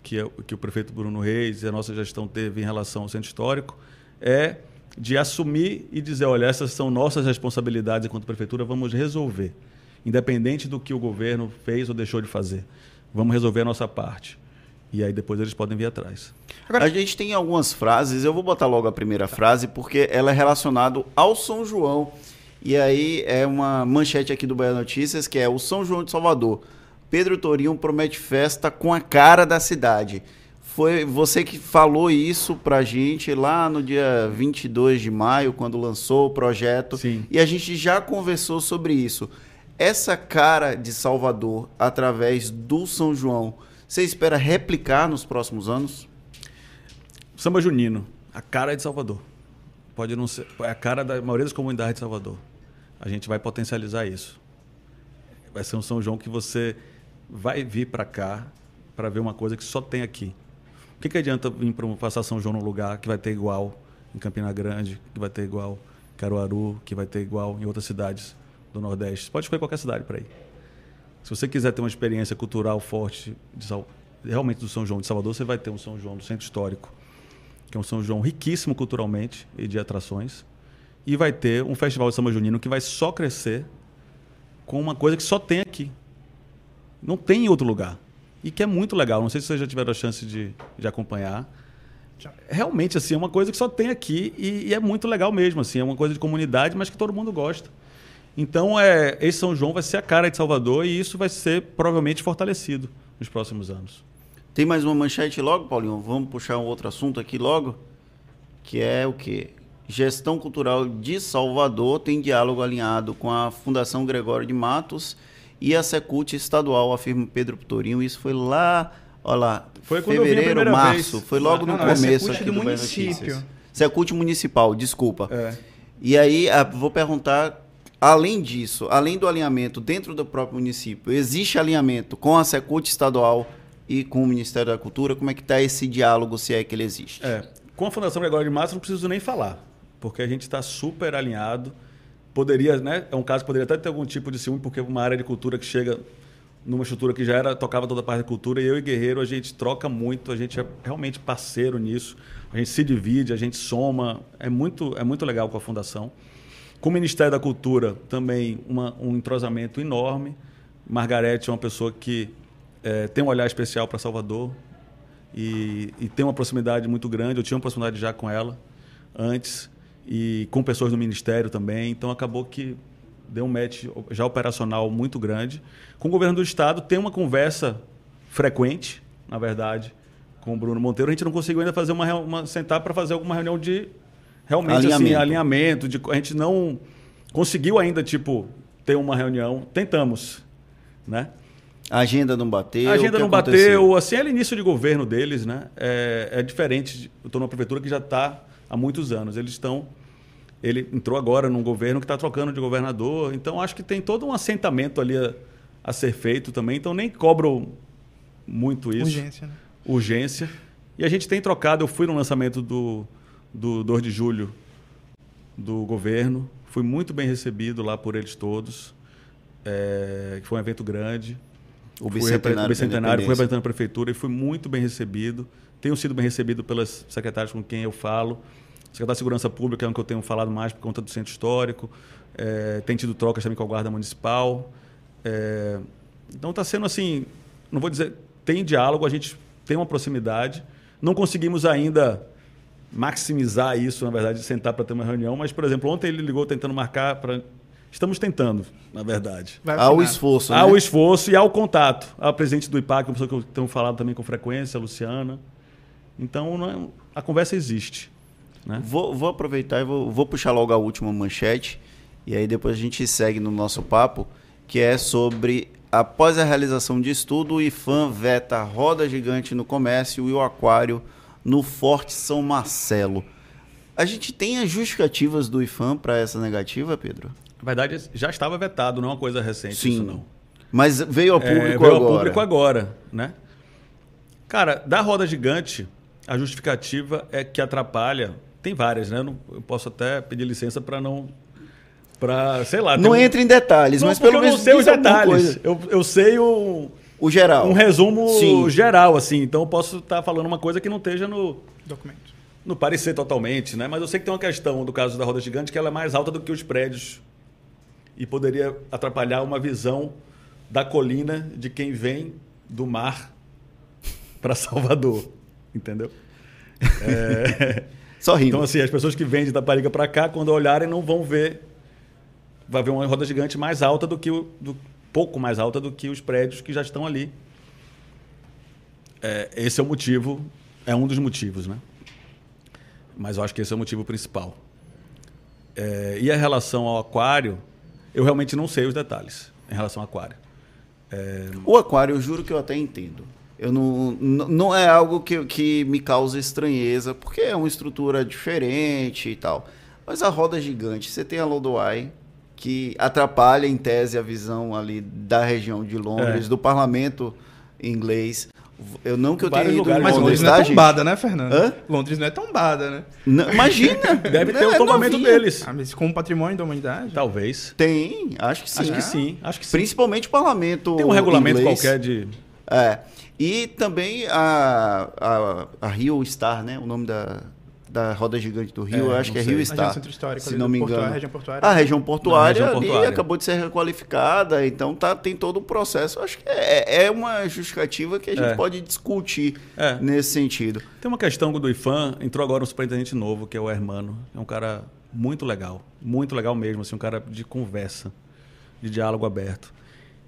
[0.02, 3.08] que, é, que o prefeito Bruno Reis e a nossa gestão teve em relação ao
[3.08, 3.76] centro histórico
[4.20, 4.56] é
[4.96, 9.52] de assumir e dizer, olha, essas são nossas responsabilidades enquanto prefeitura, vamos resolver,
[10.04, 12.64] independente do que o governo fez ou deixou de fazer.
[13.12, 14.38] Vamos resolver a nossa parte.
[14.92, 16.32] E aí depois eles podem vir atrás.
[16.68, 20.30] Agora, a gente tem algumas frases, eu vou botar logo a primeira frase, porque ela
[20.30, 22.12] é relacionada ao São João.
[22.62, 26.10] E aí é uma manchete aqui do Bahia Notícias, que é o São João de
[26.10, 26.62] Salvador.
[27.10, 30.22] Pedro Torinho promete festa com a cara da cidade.
[30.76, 36.26] Foi você que falou isso pra gente lá no dia 22 de maio, quando lançou
[36.26, 36.98] o projeto.
[36.98, 37.24] Sim.
[37.30, 39.30] E a gente já conversou sobre isso.
[39.78, 43.54] Essa cara de Salvador, através do São João,
[43.88, 46.06] você espera replicar nos próximos anos?
[47.34, 49.22] Samba Junino, a cara de Salvador.
[49.94, 52.36] Pode não ser, é a cara da maioria das comunidades de Salvador.
[53.00, 54.38] A gente vai potencializar isso.
[55.54, 56.76] Vai ser um São João que você
[57.30, 58.46] vai vir para cá
[58.94, 60.34] para ver uma coisa que só tem aqui.
[60.96, 63.78] O que, que adianta vir para passar São João num lugar que vai ter igual
[64.14, 65.78] em Campina Grande, que vai ter igual
[66.14, 68.34] em Caruaru, que vai ter igual em outras cidades
[68.72, 69.26] do Nordeste?
[69.26, 70.26] Você pode escolher qualquer cidade para ir.
[71.22, 73.66] Se você quiser ter uma experiência cultural forte, de,
[74.24, 76.90] realmente do São João de Salvador, você vai ter um São João do Centro Histórico,
[77.70, 80.46] que é um São João riquíssimo culturalmente e de atrações.
[81.06, 83.66] E vai ter um festival de samba junino que vai só crescer
[84.64, 85.90] com uma coisa que só tem aqui.
[87.02, 87.98] Não tem em outro lugar.
[88.46, 89.20] E que é muito legal.
[89.20, 91.52] Não sei se vocês já tiveram a chance de, de acompanhar.
[92.48, 95.62] Realmente, assim, é uma coisa que só tem aqui e, e, é muito legal mesmo.
[95.62, 97.68] Assim, é uma coisa de comunidade, mas que todo mundo gosta.
[98.36, 101.60] Então, é, esse São João vai ser a cara de Salvador e isso vai ser
[101.76, 104.04] provavelmente fortalecido nos próximos anos.
[104.54, 105.98] Tem mais uma manchete logo, Paulinho?
[105.98, 107.76] Vamos puxar um outro assunto aqui logo?
[108.62, 109.50] Que é o quê?
[109.88, 115.16] Gestão Cultural de Salvador tem diálogo alinhado com a Fundação Gregório de Matos
[115.60, 118.02] e a Secult Estadual, afirma Pedro Torinho.
[118.02, 118.92] Isso foi lá,
[119.22, 121.18] olha lá, foi fevereiro, março.
[121.18, 121.28] Vez.
[121.28, 123.42] Foi logo não, no não, começo é aqui do, do município.
[123.72, 125.28] Secult Municipal, desculpa.
[125.30, 125.54] É.
[126.00, 127.66] E aí, vou perguntar,
[128.00, 133.46] além disso, além do alinhamento dentro do próprio município, existe alinhamento com a Secult Estadual
[133.88, 135.14] e com o Ministério da Cultura?
[135.14, 137.24] Como é que está esse diálogo, se é que ele existe?
[137.24, 137.42] É.
[137.74, 139.66] Com a Fundação Gregório de Matos, não preciso nem falar
[140.00, 141.72] porque a gente está super alinhado.
[142.36, 143.06] Poderia, né?
[143.10, 145.24] É um caso que poderia até ter algum tipo de ciúme, porque uma área de
[145.24, 145.98] cultura que chega
[146.66, 149.22] numa estrutura que já era tocava toda a parte da cultura e eu e Guerreiro
[149.22, 152.14] a gente troca muito, a gente é realmente parceiro nisso.
[152.52, 156.12] A gente se divide, a gente soma, é muito é muito legal com a fundação.
[156.78, 160.36] Com o Ministério da Cultura também uma, um entrosamento enorme.
[160.86, 162.28] Margarete é uma pessoa que
[162.82, 164.52] é, tem um olhar especial para Salvador
[165.34, 167.40] e, e tem uma proximidade muito grande.
[167.40, 168.58] Eu tinha uma proximidade já com ela
[169.18, 169.74] antes
[170.06, 171.90] e com pessoas do ministério também.
[171.90, 172.76] Então acabou que
[173.28, 175.60] deu um match já operacional muito grande.
[175.98, 177.80] Com o governo do estado tem uma conversa
[178.28, 179.92] frequente, na verdade,
[180.40, 181.10] com o Bruno Monteiro.
[181.10, 183.88] A gente não conseguiu ainda fazer uma, uma sentar para fazer alguma reunião de
[184.46, 185.04] realmente Alinhamento.
[185.04, 185.88] assim alinhamento.
[185.88, 186.78] De, a gente não
[187.32, 188.46] conseguiu ainda tipo
[188.84, 189.66] ter uma reunião.
[189.74, 190.44] Tentamos,
[191.06, 191.28] né?
[191.90, 192.90] A agenda não bateu.
[192.90, 193.80] A agenda não aconteceu?
[193.82, 195.68] bateu, assim, é o início de governo deles, né?
[195.76, 196.98] É, é diferente.
[196.98, 199.36] de- Eu estou numa prefeitura que já está há muitos anos.
[199.36, 199.86] Eles estão.
[200.66, 203.32] Ele entrou agora num governo que está trocando de governador.
[203.32, 205.32] Então, acho que tem todo um assentamento ali a,
[205.84, 206.76] a ser feito também.
[206.76, 207.68] Então, nem cobro
[208.44, 209.04] muito isso.
[209.04, 209.52] Urgência, né?
[209.84, 210.50] Urgência.
[210.98, 211.84] E a gente tem trocado.
[211.84, 213.06] Eu fui no lançamento do,
[213.54, 214.52] do 2 de julho
[215.56, 216.50] do governo.
[216.66, 218.92] Fui muito bem recebido lá por eles todos.
[219.64, 221.38] É, que foi um evento grande.
[222.00, 225.46] O Fui bicentenário, repre- da bicentenário, fui representando a prefeitura e fui muito bem recebido.
[225.80, 228.40] Tenho sido bem recebido pelas secretárias com quem eu falo.
[228.96, 231.30] Secretário de Segurança Pública é um que eu tenho falado mais por conta do centro
[231.30, 231.90] histórico.
[232.34, 234.72] É, tem tido trocas também com a Guarda Municipal.
[235.22, 235.78] É,
[236.34, 237.26] então está sendo assim,
[237.70, 240.64] não vou dizer, tem diálogo, a gente tem uma proximidade.
[241.02, 242.26] Não conseguimos ainda
[242.90, 246.22] maximizar isso, na verdade, de sentar para ter uma reunião, mas, por exemplo, ontem ele
[246.22, 247.42] ligou tentando marcar para.
[247.92, 249.60] Estamos tentando, na verdade.
[249.62, 250.72] Vai Há o esforço, Há né?
[250.72, 252.14] o esforço e há o contato.
[252.18, 254.80] Há o presidente do IPAC, uma pessoa que eu tenho falado também com frequência, a
[254.80, 255.38] Luciana.
[256.18, 258.10] Então, não é- a conversa existe.
[258.66, 258.82] Né?
[258.84, 261.80] Vou, vou aproveitar e vou, vou puxar logo a última manchete.
[262.26, 264.26] E aí depois a gente segue no nosso papo,
[264.66, 270.28] que é sobre após a realização de estudo, o IFAM veta roda gigante no comércio
[270.28, 271.00] e o aquário
[271.44, 273.24] no Forte São Marcelo.
[273.96, 277.30] A gente tem as justificativas do IFAM para essa negativa, Pedro?
[277.58, 279.90] Na verdade, já estava vetado, não é uma coisa recente Sim.
[279.90, 280.24] isso não.
[280.70, 282.16] Mas veio ao público É, veio ao agora.
[282.18, 283.32] público agora, né?
[284.48, 285.88] Cara, da roda gigante,
[286.26, 288.34] a justificativa é que atrapalha.
[288.66, 289.18] Tem várias, né?
[289.18, 291.28] Eu, não- eu posso até pedir licença para não.
[292.18, 292.96] Para, sei lá.
[292.98, 295.60] Não um- entra em detalhes, Não, mas pelo eu menos não sei os detalhes.
[295.62, 297.68] Eu, eu sei o, O geral.
[297.68, 298.68] um resumo Sim.
[298.68, 299.40] geral, assim.
[299.40, 302.34] Então eu posso estar falando uma coisa que não esteja no, Documento.
[302.64, 303.86] no parecer totalmente, né?
[303.86, 305.92] Mas eu sei que tem uma questão do caso da roda gigante que ela é
[305.92, 307.20] mais alta do que os prédios
[308.18, 310.12] e poderia atrapalhar uma visão
[310.68, 312.34] da colina de quem vem
[312.68, 313.32] do mar
[314.42, 315.24] para Salvador,
[315.72, 316.10] entendeu?
[318.26, 318.48] Só rindo.
[318.48, 321.62] Então assim, as pessoas que vêm de Itaparica para cá, quando olharem, não vão ver
[322.68, 324.76] vai ver uma roda gigante mais alta do que o do,
[325.12, 327.32] pouco mais alta do que os prédios que já estão ali.
[329.22, 330.44] É, esse é o motivo,
[330.84, 331.78] é um dos motivos, né?
[333.16, 334.56] Mas eu acho que esse é o motivo principal.
[335.76, 337.60] É, e a relação ao aquário,
[338.12, 340.36] eu realmente não sei os detalhes em relação ao aquário.
[341.64, 343.24] O aquário, eu juro que eu até entendo.
[343.58, 349.30] Eu não, não é algo que, que me causa estranheza, porque é uma estrutura diferente
[349.30, 349.66] e tal.
[350.06, 352.10] Mas a roda gigante, você tem a Lodoai,
[352.54, 356.48] que atrapalha, em tese, a visão ali da região de Londres, É.
[356.48, 357.34] do parlamento
[357.82, 358.48] inglês.
[359.02, 361.52] Eu não que eu tenha ido lugares, Mas Londres, Londres não é tombada, né, Fernando?
[361.54, 361.72] Hã?
[361.88, 363.02] Londres não é tombada, né?
[363.24, 364.14] Não, imagina!
[364.30, 365.32] Deve ter É o tombamento novinha.
[365.32, 365.64] deles.
[365.66, 367.10] Ah, mas como patrimônio da humanidade?
[367.14, 367.72] Talvez.
[367.74, 368.80] Tem, acho que sim.
[368.82, 369.38] Acho que sim.
[369.42, 369.72] Acho que sim.
[369.72, 371.80] Principalmente o parlamento Tem um regulamento inglês.
[371.80, 372.28] qualquer de.
[372.70, 372.98] É.
[373.38, 376.78] E também a, a, a Rio Star, né?
[376.78, 377.42] O nome da,
[377.88, 379.54] da roda gigante do Rio, É, eu acho não que é sei.
[379.54, 379.76] Rio Star.
[379.78, 381.12] região centro histórico, se ali não me engano.
[381.12, 381.68] região portuária.
[381.68, 383.08] A região portuária, região ali portuária.
[383.10, 386.18] acabou de ser requalificada, então tá, tem todo o processo.
[386.20, 388.54] Acho que é, é uma justificativa que a gente É.
[388.54, 389.96] pode discutir É.
[390.00, 390.80] nesse sentido.
[391.00, 394.18] Tem uma questão do IFAM, entrou agora um superintendente novo, que é o Hermano.
[394.34, 398.12] É um cara muito legal, muito legal mesmo, assim, um cara de conversa,
[398.82, 399.72] de diálogo aberto,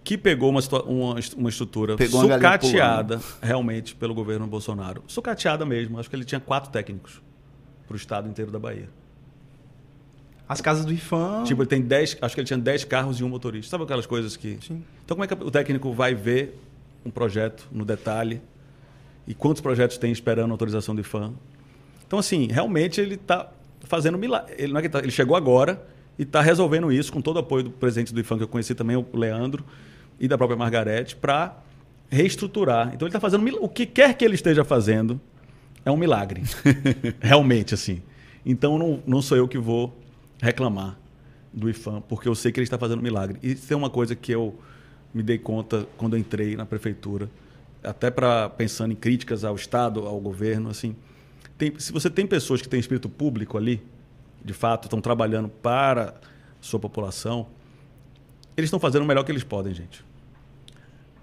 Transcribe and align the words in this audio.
que 0.08 0.16
pegou 0.16 0.48
uma, 0.48 0.60
uma, 0.86 1.16
uma 1.36 1.48
estrutura 1.50 1.94
Pegou 1.94 2.22
sucateada 2.22 3.20
realmente 3.42 3.94
pelo 3.94 4.14
governo 4.14 4.46
Bolsonaro. 4.46 5.04
Sucateada 5.06 5.66
mesmo, 5.66 6.00
acho 6.00 6.08
que 6.08 6.16
ele 6.16 6.24
tinha 6.24 6.40
quatro 6.40 6.70
técnicos 6.70 7.20
para 7.86 7.92
o 7.92 7.96
estado 7.98 8.26
inteiro 8.26 8.50
da 8.50 8.58
Bahia. 8.58 8.88
As 10.48 10.62
casas 10.62 10.86
do 10.86 10.94
IFAM. 10.94 11.44
Tipo, 11.44 11.60
ele 11.60 11.68
tem 11.68 11.82
10, 11.82 12.16
acho 12.22 12.34
que 12.34 12.40
ele 12.40 12.46
tinha 12.46 12.58
10 12.58 12.84
carros 12.84 13.20
e 13.20 13.24
um 13.24 13.28
motorista. 13.28 13.72
Sabe 13.72 13.84
aquelas 13.84 14.06
coisas 14.06 14.34
que. 14.34 14.58
Sim. 14.66 14.82
Então, 15.04 15.14
como 15.14 15.24
é 15.24 15.26
que 15.26 15.34
o 15.34 15.50
técnico 15.50 15.92
vai 15.92 16.14
ver 16.14 16.58
um 17.04 17.10
projeto 17.10 17.68
no 17.70 17.84
detalhe 17.84 18.40
e 19.26 19.34
quantos 19.34 19.60
projetos 19.60 19.98
tem 19.98 20.10
esperando 20.10 20.52
autorização 20.52 20.94
do 20.94 21.02
IFAM? 21.02 21.34
Então, 22.06 22.18
assim, 22.18 22.48
realmente 22.50 22.98
ele 22.98 23.16
está 23.16 23.52
fazendo 23.80 24.16
milagre. 24.16 24.54
Ele, 24.56 24.72
não 24.72 24.80
é 24.80 24.82
que 24.82 24.88
tá- 24.88 25.00
ele 25.00 25.10
chegou 25.10 25.36
agora 25.36 25.86
e 26.18 26.22
está 26.22 26.40
resolvendo 26.40 26.90
isso 26.90 27.12
com 27.12 27.20
todo 27.20 27.36
o 27.36 27.40
apoio 27.40 27.64
do 27.64 27.70
presidente 27.70 28.14
do 28.14 28.20
IFAM, 28.20 28.38
que 28.38 28.44
eu 28.44 28.48
conheci 28.48 28.74
também, 28.74 28.96
o 28.96 29.06
Leandro, 29.12 29.62
e 30.18 30.26
da 30.26 30.36
própria 30.36 30.56
Margarete, 30.56 31.16
para 31.16 31.56
reestruturar. 32.10 32.88
Então, 32.94 33.06
ele 33.06 33.10
está 33.10 33.20
fazendo 33.20 33.46
o 33.60 33.68
que 33.68 33.86
quer 33.86 34.14
que 34.14 34.24
ele 34.24 34.34
esteja 34.34 34.64
fazendo 34.64 35.20
é 35.84 35.90
um 35.90 35.96
milagre. 35.96 36.42
realmente, 37.20 37.74
assim. 37.74 38.02
Então, 38.44 38.78
não, 38.78 39.02
não 39.06 39.22
sou 39.22 39.36
eu 39.36 39.46
que 39.46 39.58
vou 39.58 39.96
reclamar 40.40 40.98
do 41.52 41.68
IFAM, 41.68 42.00
porque 42.02 42.28
eu 42.28 42.34
sei 42.34 42.52
que 42.52 42.60
ele 42.60 42.64
está 42.64 42.78
fazendo 42.78 43.02
milagre. 43.02 43.38
E 43.42 43.52
isso 43.52 43.72
é 43.72 43.76
uma 43.76 43.90
coisa 43.90 44.14
que 44.14 44.32
eu 44.32 44.58
me 45.12 45.22
dei 45.22 45.38
conta 45.38 45.86
quando 45.96 46.16
entrei 46.16 46.56
na 46.56 46.66
prefeitura, 46.66 47.28
até 47.82 48.10
para 48.10 48.48
pensando 48.50 48.92
em 48.92 48.96
críticas 48.96 49.44
ao 49.44 49.54
Estado, 49.54 50.06
ao 50.06 50.20
governo, 50.20 50.70
assim. 50.70 50.94
Tem, 51.56 51.72
se 51.78 51.92
você 51.92 52.08
tem 52.08 52.26
pessoas 52.26 52.62
que 52.62 52.68
têm 52.68 52.78
espírito 52.78 53.08
público 53.08 53.56
ali, 53.56 53.82
de 54.44 54.52
fato, 54.52 54.84
estão 54.84 55.00
trabalhando 55.00 55.48
para 55.48 56.10
a 56.10 56.14
sua 56.60 56.78
população, 56.78 57.46
eles 58.56 58.68
estão 58.68 58.78
fazendo 58.78 59.02
o 59.02 59.06
melhor 59.06 59.24
que 59.24 59.32
eles 59.32 59.44
podem, 59.44 59.74
gente. 59.74 60.04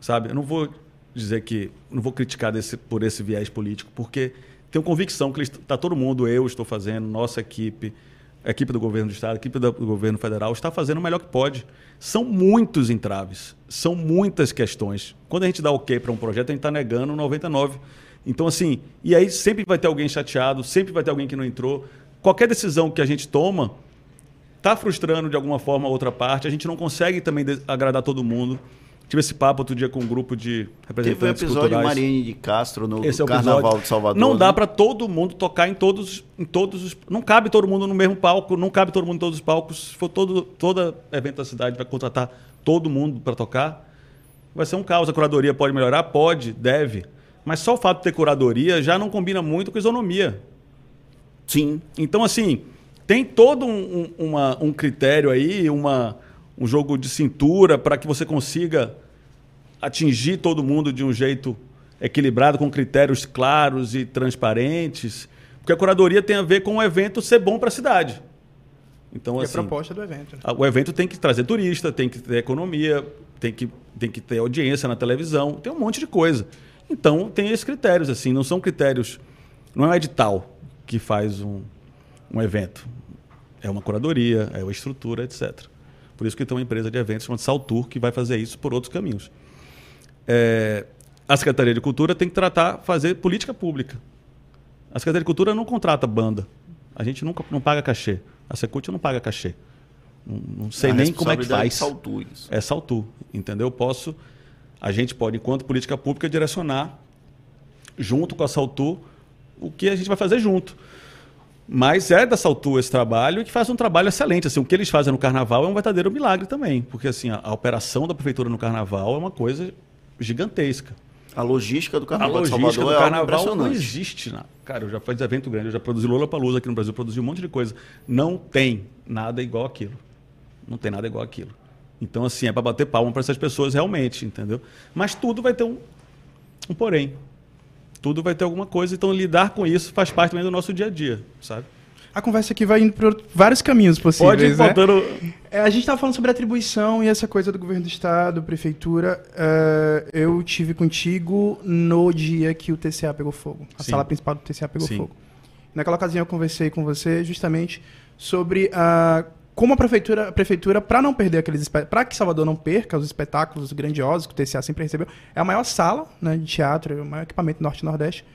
Sabe? 0.06 0.30
Eu 0.30 0.36
não 0.36 0.43
vou 0.43 0.70
dizer 1.16 1.41
que. 1.41 1.72
Não 1.89 1.99
vou 1.99 2.14
criticar 2.14 2.51
desse, 2.51 2.78
por 2.78 3.01
esse 3.01 3.24
viés 3.24 3.49
político, 3.49 3.91
porque 3.95 4.34
tenho 4.70 4.84
convicção 4.84 5.34
que 5.34 5.41
está 5.41 5.76
todo 5.76 5.95
mundo, 5.95 6.28
eu 6.28 6.45
estou 6.45 6.64
fazendo, 6.64 7.08
nossa 7.08 7.41
equipe, 7.41 7.91
a 8.43 8.51
equipe 8.51 8.72
do 8.72 8.80
governo 8.80 9.10
do 9.10 9.14
Estado, 9.14 9.34
a 9.34 9.38
equipe 9.38 9.58
do 9.58 9.74
governo 9.74 10.20
federal 10.20 10.53
está 10.53 10.70
fazendo 10.70 10.99
o 10.99 11.01
melhor 11.01 11.18
que 11.18 11.26
pode. 11.26 11.66
São 11.99 12.24
muitos 12.24 12.91
entraves, 12.91 13.56
são 13.68 13.95
muitas 13.95 14.51
questões. 14.51 15.16
Quando 15.28 15.41
a 15.41 15.45
gente 15.47 15.60
dá 15.60 15.72
ok 15.72 15.99
para 15.99 16.12
um 16.12 16.18
projeto, 16.18 16.51
a 16.51 16.53
gente 16.53 16.60
está 16.60 16.70
negando 16.70 17.16
99. 17.16 17.80
Então, 18.28 18.45
assim, 18.45 18.82
e 19.03 19.16
aí 19.16 19.28
sempre 19.32 19.66
vai 19.68 19.80
ter 19.80 19.88
alguém 19.88 20.08
chateado, 20.08 20.64
sempre 20.64 20.93
vai 20.93 21.03
ter 21.03 21.10
alguém 21.10 21.28
que 21.28 21.36
não 21.36 21.43
entrou. 21.43 21.84
Qualquer 22.22 22.47
decisão 22.47 22.91
que 22.91 23.01
a 23.01 23.06
gente 23.08 23.28
toma 23.28 23.72
está 24.58 24.76
frustrando 24.76 25.32
de 25.32 25.36
alguma 25.36 25.58
forma 25.58 25.88
a 25.88 25.89
outra 25.89 26.12
parte. 26.12 26.45
A 26.45 26.51
gente 26.51 26.68
não 26.68 26.78
consegue 26.78 27.22
também 27.22 27.43
agradar 27.68 28.03
todo 28.03 28.24
mundo. 28.24 28.60
Tive 29.08 29.20
esse 29.20 29.36
papo 29.36 29.62
outro 29.62 29.76
dia 29.76 29.88
com 29.88 29.99
um 29.99 30.08
grupo 30.08 30.36
de 30.36 30.68
representantes 30.88 31.20
Teve 31.20 31.26
um 31.26 31.30
episódio 31.30 31.70
culturais. 31.70 31.88
Marine 31.88 32.24
de 32.24 32.34
Castro 32.34 32.88
no 32.88 33.06
esse 33.06 33.22
é 33.22 33.26
Carnaval 33.26 33.78
de 33.78 33.88
Salvador. 33.88 34.20
Não 34.20 34.36
dá 34.36 34.47
né? 34.47 34.53
para 34.53 34.66
todo 34.66 35.08
mundo 35.08 35.36
tocar 35.36 35.68
em 35.68 35.76
todos, 35.76 36.24
em 36.39 36.45
todos 36.45 36.84
os... 36.84 36.97
Não 37.08 37.22
cabe 37.22 37.49
todo 37.51 37.68
mundo 37.68 37.86
no 37.86 37.93
mesmo 37.93 38.16
palco, 38.16 38.58
não 38.58 38.70
cabe 38.70 38.91
todo 38.91 39.06
mundo 39.06 39.18
em 39.18 39.20
todos 39.20 39.36
os 39.36 39.41
palcos. 39.41 39.89
Se 39.89 39.95
for 39.95 40.10
todo, 40.10 40.41
todo 40.41 40.95
evento 41.12 41.36
da 41.36 41.45
cidade 41.45 41.78
vai 41.78 41.86
contratar 41.86 42.32
todo 42.64 42.89
mundo 42.89 43.20
para 43.20 43.36
tocar, 43.36 43.88
vai 44.56 44.66
ser 44.66 44.76
um 44.76 44.84
caos. 44.84 45.08
A 45.08 45.14
curadoria 45.14 45.53
pode 45.53 45.72
melhorar? 45.72 46.01
Pode, 46.03 46.51
deve. 46.51 47.06
Mas 47.45 47.60
só 47.60 47.76
o 47.76 47.78
fato 47.78 47.97
de 47.97 48.03
ter 48.06 48.12
curadoria 48.12 48.82
já 48.82 48.97
não 48.97 49.10
combina 49.10 49.39
muito 49.41 49.72
com 49.72 49.78
isonomia. 49.78 50.41
Sim. 51.45 51.80
Então, 51.95 52.24
assim, 52.24 52.64
tem 53.06 53.24
todo 53.24 53.68
um, 53.68 54.10
um, 54.18 54.26
uma, 54.26 54.58
um 54.60 54.74
critério 54.74 55.30
aí, 55.30 55.70
uma 55.70 56.18
um 56.58 56.66
jogo 56.66 56.97
de 56.97 57.10
cintura 57.10 57.78
para 57.78 57.97
que 57.97 58.08
você 58.08 58.26
consiga 58.26 58.95
atingir 59.82 60.38
todo 60.38 60.64
mundo 60.64 60.91
de 60.91 61.03
um 61.03 61.12
jeito 61.12 61.56
equilibrado, 61.99 62.58
com 62.58 62.70
critérios 62.70 63.26
claros 63.26 63.95
e 63.95 64.06
transparentes. 64.06 65.28
Porque 65.60 65.74
a 65.74 65.76
curadoria 65.76 66.22
tem 66.22 66.36
a 66.36 66.41
ver 66.41 66.62
com 66.62 66.78
o 66.78 66.84
evento 66.84 67.22
ser 67.22 67.39
bom 67.39 67.58
para 67.58 67.70
a 67.70 67.72
cidade. 67.72 68.22
Então, 69.14 69.39
e 69.39 69.43
assim, 69.43 69.58
a 69.58 69.62
proposta 69.62 69.93
do 69.93 70.03
evento. 70.03 70.38
O 70.58 70.66
evento 70.66 70.91
tem 70.91 71.08
que 71.08 71.18
trazer 71.18 71.45
turista, 71.45 71.91
tem 71.91 72.10
que 72.10 72.20
ter 72.20 72.38
economia, 72.38 73.06
tem 73.39 73.51
que, 73.51 73.70
tem 73.97 74.12
que 74.12 74.20
ter 74.20 74.39
audiência 74.39 74.88
na 74.88 74.95
televisão, 74.95 75.53
tem 75.53 75.72
um 75.72 75.80
monte 75.80 75.99
de 75.99 76.08
coisa. 76.08 76.45
Então, 76.89 77.30
tem 77.30 77.47
esses 77.47 77.64
critérios, 77.64 78.10
assim, 78.10 78.34
não 78.34 78.43
são 78.43 78.60
critérios. 78.60 79.20
Não 79.74 79.86
é 79.86 79.89
um 79.89 79.93
edital 79.93 80.58
que 80.86 80.99
faz 80.99 81.41
um, 81.41 81.62
um 82.32 82.41
evento. 82.41 82.88
É 83.62 83.70
uma 83.70 83.82
curadoria, 83.82 84.49
é 84.53 84.62
uma 84.62 84.72
estrutura, 84.72 85.24
etc. 85.24 85.66
Por 86.18 86.26
isso 86.26 86.36
que 86.36 86.45
tem 86.45 86.55
uma 86.55 86.61
empresa 86.61 86.89
de 86.89 86.97
eventos 86.97 87.26
chamada 87.26 87.41
Saltur 87.41 87.88
que 87.88 87.99
vai 87.99 88.11
fazer 88.11 88.38
isso 88.38 88.57
por 88.57 88.74
outros 88.74 88.91
caminhos. 88.91 89.32
É, 90.28 90.86
a 91.28 91.36
Secretaria 91.36 91.74
de 91.74 91.82
Cultura 91.82 92.16
tem 92.16 92.30
que 92.30 92.36
tratar, 92.36 92.80
fazer 92.80 93.16
política 93.16 93.53
pública. 93.53 93.97
A 94.91 94.99
Secretaria 94.99 95.22
de 95.22 95.26
Cultura 95.26 95.53
não 95.53 95.66
contrata 95.66 96.07
banda. 96.07 96.47
A 96.95 97.03
gente 97.03 97.26
nunca 97.26 97.43
não 97.51 97.59
paga 97.59 97.82
cachê. 97.82 98.20
A 98.49 98.55
Secult 98.55 98.88
não 98.89 98.99
paga 98.99 99.20
cachê. 99.20 99.53
Não, 100.26 100.66
não 100.66 100.72
sei 100.72 100.91
a 100.91 100.93
nem 100.93 101.11
como 101.11 101.32
é 101.32 101.38
que 101.38 101.45
faz. 101.45 101.74
É 101.74 101.78
Saltur. 101.78 102.26
Isso. 102.32 102.47
É 102.49 102.61
Saltur, 102.61 103.03
entendeu? 103.34 103.68
Eu 103.68 103.72
posso, 103.72 104.16
a 104.80 104.91
gente 104.91 105.13
pode, 105.13 105.38
enquanto 105.38 105.66
política 105.66 105.97
pública, 105.97 106.30
direcionar 106.30 106.97
junto 107.97 108.36
com 108.36 108.43
a 108.43 108.47
Saltur 108.47 108.99
o 109.59 109.72
que 109.72 109.89
a 109.89 109.95
gente 109.95 110.07
vai 110.07 110.18
fazer 110.18 110.39
junto. 110.39 110.76
Mas 111.68 112.11
é 112.11 112.26
da 112.26 112.38
Saltu 112.38 112.78
esse 112.78 112.91
trabalho 112.91 113.41
e 113.41 113.45
que 113.45 113.51
faz 113.51 113.70
um 113.70 113.76
trabalho 113.76 114.07
excelente. 114.07 114.47
Assim, 114.47 114.59
o 114.59 114.66
que 114.66 114.76
eles 114.76 114.89
fazem 114.89 115.11
no 115.11 115.18
carnaval 115.18 115.66
é 115.66 115.68
um 115.68 115.74
verdadeiro 115.74 116.11
milagre 116.11 116.45
também. 116.45 116.82
Porque 116.82 117.07
assim, 117.07 117.30
a, 117.30 117.39
a 117.43 117.53
operação 117.53 118.07
da 118.07 118.13
prefeitura 118.13 118.49
no 118.49 118.57
carnaval 118.57 119.16
é 119.16 119.18
uma 119.18 119.32
coisa 119.32 119.74
gigantesca. 120.20 120.95
A 121.36 121.41
logística 121.41 121.99
do 121.99 122.05
carnaval 122.05 122.38
a 122.38 122.39
logística 122.39 122.72
Salvador 122.72 122.93
do 122.93 122.95
é 122.95 122.99
carnaval 122.99 123.55
não 123.55 123.72
existe. 123.72 124.32
Não. 124.32 124.45
Cara, 124.63 124.86
eu 124.86 124.89
já 124.89 124.99
fiz 124.99 125.20
evento 125.20 125.49
grande, 125.49 125.68
eu 125.68 125.72
já 125.72 125.80
produzi 125.80 126.07
Lola 126.07 126.28
Palusa 126.28 126.59
aqui 126.59 126.68
no 126.68 126.76
Brasil, 126.76 126.93
produzi 126.93 127.20
um 127.20 127.24
monte 127.24 127.41
de 127.41 127.47
coisa. 127.47 127.76
Não 128.07 128.38
tem 128.38 128.86
nada 129.05 129.41
igual 129.41 129.66
aquilo. 129.66 129.93
Não 130.68 130.78
tem 130.78 130.91
nada 130.91 131.05
igual 131.05 131.24
aquilo. 131.24 131.51
Então, 131.99 132.24
assim, 132.26 132.47
é 132.47 132.53
para 132.53 132.61
bater 132.61 132.86
palma 132.86 133.11
para 133.11 133.20
essas 133.20 133.38
pessoas 133.38 133.74
realmente, 133.74 134.26
entendeu? 134.26 134.61
Mas 134.93 135.16
tudo 135.16 135.41
vai 135.41 135.53
ter 135.53 135.63
um, 135.63 135.78
um 136.70 136.74
porém 136.74 137.13
tudo 138.06 138.22
vai 138.22 138.36
ter 138.36 138.43
alguma 138.43 138.68
coisa. 138.68 138.93
Então, 138.93 139.12
lidar 139.12 139.49
com 139.49 139.66
isso 139.66 139.91
faz 139.91 140.12
parte 140.12 140.30
também 140.30 140.45
do 140.45 140.51
nosso 140.51 140.72
dia 140.72 140.86
a 140.86 140.89
dia, 140.91 141.24
sabe? 141.41 141.66
A 142.14 142.22
conversa 142.22 142.53
aqui 142.53 142.64
vai 142.64 142.80
indo 142.80 142.93
por 142.93 143.20
vários 143.34 143.64
caminhos 143.64 143.97
possíveis. 143.97 144.30
Pode 144.30 144.45
ir 144.45 144.49
né? 144.49 144.56
faltando... 144.56 145.03
É, 145.49 145.62
a 145.62 145.70
gente 145.72 145.80
estava 145.80 145.97
falando 145.97 146.14
sobre 146.14 146.30
atribuição 146.30 147.03
e 147.03 147.08
essa 147.08 147.28
coisa 147.28 147.51
do 147.51 147.58
governo 147.58 147.82
do 147.82 147.88
estado, 147.88 148.43
prefeitura. 148.43 149.24
Uh, 149.32 150.10
eu 150.14 150.43
tive 150.43 150.76
contigo 150.76 151.60
no 151.64 152.14
dia 152.14 152.53
que 152.53 152.72
o 152.72 152.78
TCA 152.78 153.12
pegou 153.12 153.32
fogo. 153.32 153.66
A 153.76 153.82
Sim. 153.82 153.89
sala 153.89 154.06
principal 154.06 154.36
do 154.36 154.41
TCA 154.41 154.68
pegou 154.70 154.88
Sim. 154.88 154.97
fogo. 154.97 155.16
Naquela 155.74 155.95
ocasião 155.95 156.22
eu 156.22 156.28
conversei 156.28 156.70
com 156.70 156.86
você 156.86 157.24
justamente 157.24 157.82
sobre 158.16 158.70
a 158.72 159.26
como 159.56 159.74
a 159.74 159.78
prefeitura, 159.78 160.28
a 160.28 160.32
prefeitura 160.34 160.82
para 160.82 161.01
não 161.01 161.14
perder 161.14 161.38
aqueles 161.38 161.70
para 161.70 162.03
que 162.03 162.16
Salvador 162.16 162.45
não 162.45 162.56
perca 162.56 162.97
os 162.97 163.06
espetáculos 163.06 163.72
grandiosos 163.72 164.28
que 164.28 164.34
o 164.34 164.36
TCA 164.36 164.62
sempre 164.62 164.84
recebeu, 164.84 165.08
é 165.34 165.39
a 165.39 165.45
maior 165.45 165.64
sala 165.64 166.08
né, 166.22 166.36
de 166.36 166.45
teatro, 166.45 167.01
o 167.01 167.06
maior 167.06 167.24
equipamento 167.24 167.64
norte 167.64 167.80
e 167.80 167.86
nordeste. 167.86 168.26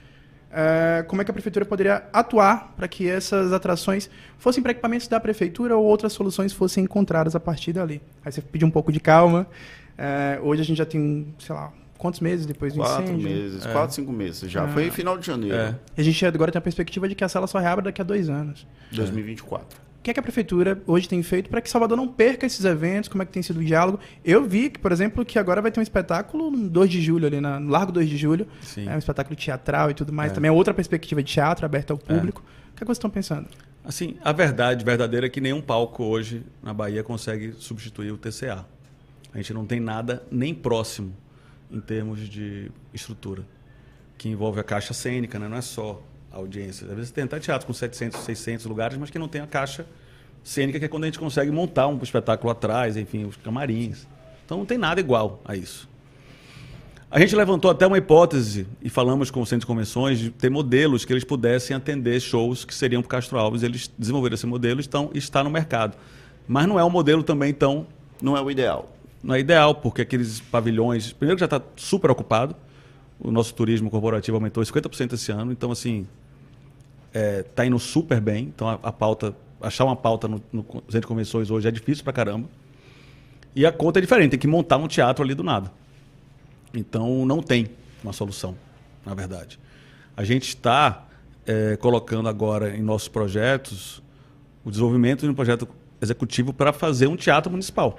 É, 0.53 1.05
como 1.07 1.23
é 1.23 1.25
que 1.25 1.31
a 1.31 1.35
prefeitura 1.35 1.65
poderia 1.65 2.05
atuar 2.13 2.73
para 2.75 2.89
que 2.89 3.09
essas 3.09 3.53
atrações 3.53 4.11
fossem 4.37 4.61
para 4.63 4.73
equipamentos 4.73 5.07
da 5.07 5.21
prefeitura 5.21 5.77
ou 5.77 5.85
outras 5.85 6.13
soluções 6.13 6.53
fossem 6.53 6.85
encontradas 6.85 7.37
a 7.37 7.41
partir 7.41 7.73
dali? 7.73 8.03
Aí 8.25 8.33
você 8.33 8.41
pediu 8.41 8.67
um 8.67 8.71
pouco 8.71 8.91
de 8.91 8.99
calma. 8.99 9.47
É, 9.97 10.41
hoje 10.43 10.63
a 10.63 10.65
gente 10.65 10.79
já 10.79 10.87
tem, 10.87 11.33
sei 11.39 11.55
lá, 11.55 11.73
quantos 11.99 12.19
meses 12.19 12.47
depois 12.47 12.73
do 12.73 12.81
quatro 12.81 13.05
incêndio? 13.05 13.23
Quatro 13.23 13.43
meses, 13.43 13.67
é. 13.67 13.73
quatro, 13.73 13.95
cinco 13.95 14.13
meses 14.13 14.51
já. 14.51 14.67
Foi 14.69 14.91
final 14.91 15.17
de 15.19 15.27
janeiro. 15.27 15.55
É. 15.55 15.77
A 15.97 16.03
gente 16.03 16.27
agora 16.27 16.51
tem 16.51 16.59
a 16.59 16.63
perspectiva 16.63 17.07
de 17.09 17.15
que 17.15 17.23
a 17.23 17.29
sala 17.29 17.47
só 17.47 17.59
reabre 17.59 17.85
daqui 17.85 18.01
a 18.01 18.05
dois 18.05 18.29
anos. 18.29 18.67
2024. 18.91 19.90
O 20.01 20.03
que, 20.03 20.11
é 20.11 20.15
que 20.15 20.21
a 20.21 20.23
prefeitura 20.23 20.83
hoje 20.87 21.07
tem 21.07 21.23
feito 21.23 21.51
para 21.51 21.61
que 21.61 21.69
Salvador 21.69 21.95
não 21.95 22.09
perca 22.09 22.47
esses 22.47 22.65
eventos? 22.65 23.07
Como 23.07 23.23
é 23.23 23.27
que 23.27 23.33
tem 23.33 23.43
sido 23.43 23.61
o 23.61 23.65
diálogo? 23.65 24.01
Eu 24.25 24.43
vi 24.47 24.71
que, 24.71 24.79
por 24.79 24.93
exemplo, 24.93 25.27
que 25.27 25.39
agora 25.39 25.61
vai 25.61 25.71
ter 25.71 25.79
um 25.79 25.83
espetáculo 25.83 26.51
no 26.51 26.71
2 26.71 26.91
de 26.91 27.03
julho, 27.03 27.27
ali 27.27 27.39
na, 27.39 27.61
no 27.61 27.71
Largo 27.71 27.93
2 27.93 28.09
de 28.09 28.17
julho. 28.17 28.47
Sim. 28.63 28.89
É 28.89 28.95
um 28.95 28.99
espetáculo 28.99 29.37
teatral 29.37 29.91
e 29.91 29.95
tudo 29.95 30.11
mais. 30.11 30.33
É. 30.33 30.35
Também 30.35 30.49
é 30.49 30.53
outra 30.53 30.73
perspectiva 30.73 31.23
de 31.23 31.31
teatro 31.31 31.67
aberta 31.67 31.93
ao 31.93 31.99
público. 31.99 32.43
É. 32.43 32.71
O 32.73 32.77
que, 32.77 32.77
é 32.77 32.81
que 32.81 32.87
vocês 32.87 32.97
estão 32.97 33.11
pensando? 33.11 33.47
Assim, 33.85 34.17
a 34.25 34.33
verdade 34.33 34.87
verdadeira 34.87 35.27
é 35.27 35.29
que 35.29 35.39
nenhum 35.39 35.61
palco 35.61 36.03
hoje 36.03 36.47
na 36.63 36.73
Bahia 36.73 37.05
consegue 37.05 37.53
substituir 37.59 38.11
o 38.11 38.17
TCA. 38.17 38.65
A 39.35 39.37
gente 39.37 39.53
não 39.53 39.67
tem 39.67 39.81
nada 39.81 40.23
nem 40.31 40.55
próximo 40.55 41.15
em 41.71 41.79
termos 41.79 42.27
de 42.27 42.73
estrutura, 42.95 43.45
que 44.17 44.31
envolve 44.31 44.59
a 44.61 44.65
caixa 44.65 44.95
cênica, 44.95 45.39
né? 45.39 45.47
não 45.47 45.59
é 45.59 45.61
só 45.61 46.03
audiência. 46.31 46.87
Às 46.89 46.95
vezes 46.95 47.11
tem 47.11 47.25
até 47.25 47.39
teatro 47.39 47.67
com 47.67 47.73
700, 47.73 48.21
600 48.21 48.67
lugares, 48.67 48.97
mas 48.97 49.11
que 49.11 49.19
não 49.19 49.29
tem 49.29 49.41
a 49.41 49.47
caixa 49.47 49.87
cênica, 50.43 50.79
que 50.79 50.85
é 50.85 50.89
quando 50.89 51.05
a 51.05 51.07
gente 51.07 51.19
consegue 51.19 51.51
montar 51.51 51.87
um 51.87 51.99
espetáculo 52.03 52.51
atrás, 52.51 52.97
enfim, 52.97 53.25
os 53.25 53.37
camarins. 53.37 54.07
Então 54.45 54.59
não 54.59 54.67
tem 54.67 54.79
nada 54.79 55.01
igual 55.01 55.41
a 55.45 55.55
isso. 55.55 55.89
A 57.13 57.19
gente 57.19 57.35
levantou 57.35 57.71
até 57.71 57.87
uma 57.87 57.99
hipótese 57.99 58.69
e 58.81 58.89
falamos 58.89 59.33
com 59.33 59.43
o 59.43 59.47
Centro 59.47 59.61
de 59.61 59.67
Convenções 59.67 60.19
de 60.19 60.31
ter 60.31 60.49
modelos 60.49 61.05
que 61.05 61.13
eles 61.13 61.25
pudessem 61.25 61.77
atender 61.77 62.21
shows 62.21 62.65
que 62.65 62.73
seriam 62.73 63.03
para 63.03 63.19
Castro 63.19 63.37
Alves. 63.37 63.65
Eles 63.65 63.91
desenvolveram 63.99 64.35
esse 64.35 64.47
modelo 64.47 64.81
e 65.13 65.19
está 65.19 65.43
no 65.43 65.51
mercado. 65.51 65.97
Mas 66.47 66.69
não 66.69 66.79
é 66.79 66.85
um 66.85 66.91
modelo 66.91 67.25
também 67.25 67.53
tão. 67.53 67.85
Não 68.23 68.37
é 68.37 68.41
o 68.41 68.49
ideal. 68.49 68.93
Não 69.23 69.35
é 69.35 69.41
ideal, 69.41 69.75
porque 69.75 70.03
aqueles 70.03 70.39
pavilhões. 70.39 71.13
Primeiro 71.13 71.39
já 71.39 71.47
está 71.47 71.61
super 71.75 72.13
ocupado. 72.13 72.55
O 73.19 73.33
nosso 73.33 73.55
turismo 73.55 73.91
corporativo 73.91 74.37
aumentou 74.37 74.63
50% 74.63 75.15
esse 75.15 75.33
ano. 75.33 75.51
Então, 75.51 75.73
assim, 75.73 76.07
está 77.11 77.19
é, 77.19 77.43
tá 77.43 77.67
indo 77.67 77.79
super 77.79 78.21
bem. 78.21 78.45
Então 78.45 78.69
a, 78.69 78.75
a, 78.83 78.93
pauta, 78.93 79.35
achar 79.61 79.85
uma 79.85 79.97
pauta 79.97 80.29
no, 80.29 80.43
no 80.53 80.63
centro 80.63 81.01
de 81.01 81.07
convenções 81.07 81.51
hoje 81.51 81.69
é 81.69 81.71
difícil 81.71 82.05
pra 82.05 82.13
caramba. 82.13 82.49
E 83.55 83.67
a 83.67 83.73
conta 83.73 83.99
é 83.99 84.03
diferente, 84.03 84.31
tem 84.31 84.39
que 84.39 84.47
montar 84.47 84.77
um 84.77 84.87
teatro 84.87 85.25
ali 85.25 85.35
do 85.35 85.43
nada. 85.43 85.73
Então 86.73 87.27
não 87.27 87.43
tem 87.43 87.69
uma 88.03 88.13
solução, 88.13 88.57
na 89.05 89.13
verdade. 89.15 89.59
A 90.17 90.25
gente 90.25 90.49
está 90.49 91.07
é, 91.47 91.77
colocando 91.77 92.29
agora 92.29 92.77
em 92.77 92.83
nossos 92.83 93.09
projetos 93.09 94.01
o 94.65 94.71
desenvolvimento 94.71 95.23
de 95.23 95.29
um 95.29 95.35
projeto 95.35 95.69
executivo 96.01 96.53
para 96.53 96.73
fazer 96.73 97.09
um 97.09 97.17
teatro 97.17 97.51
municipal. 97.51 97.99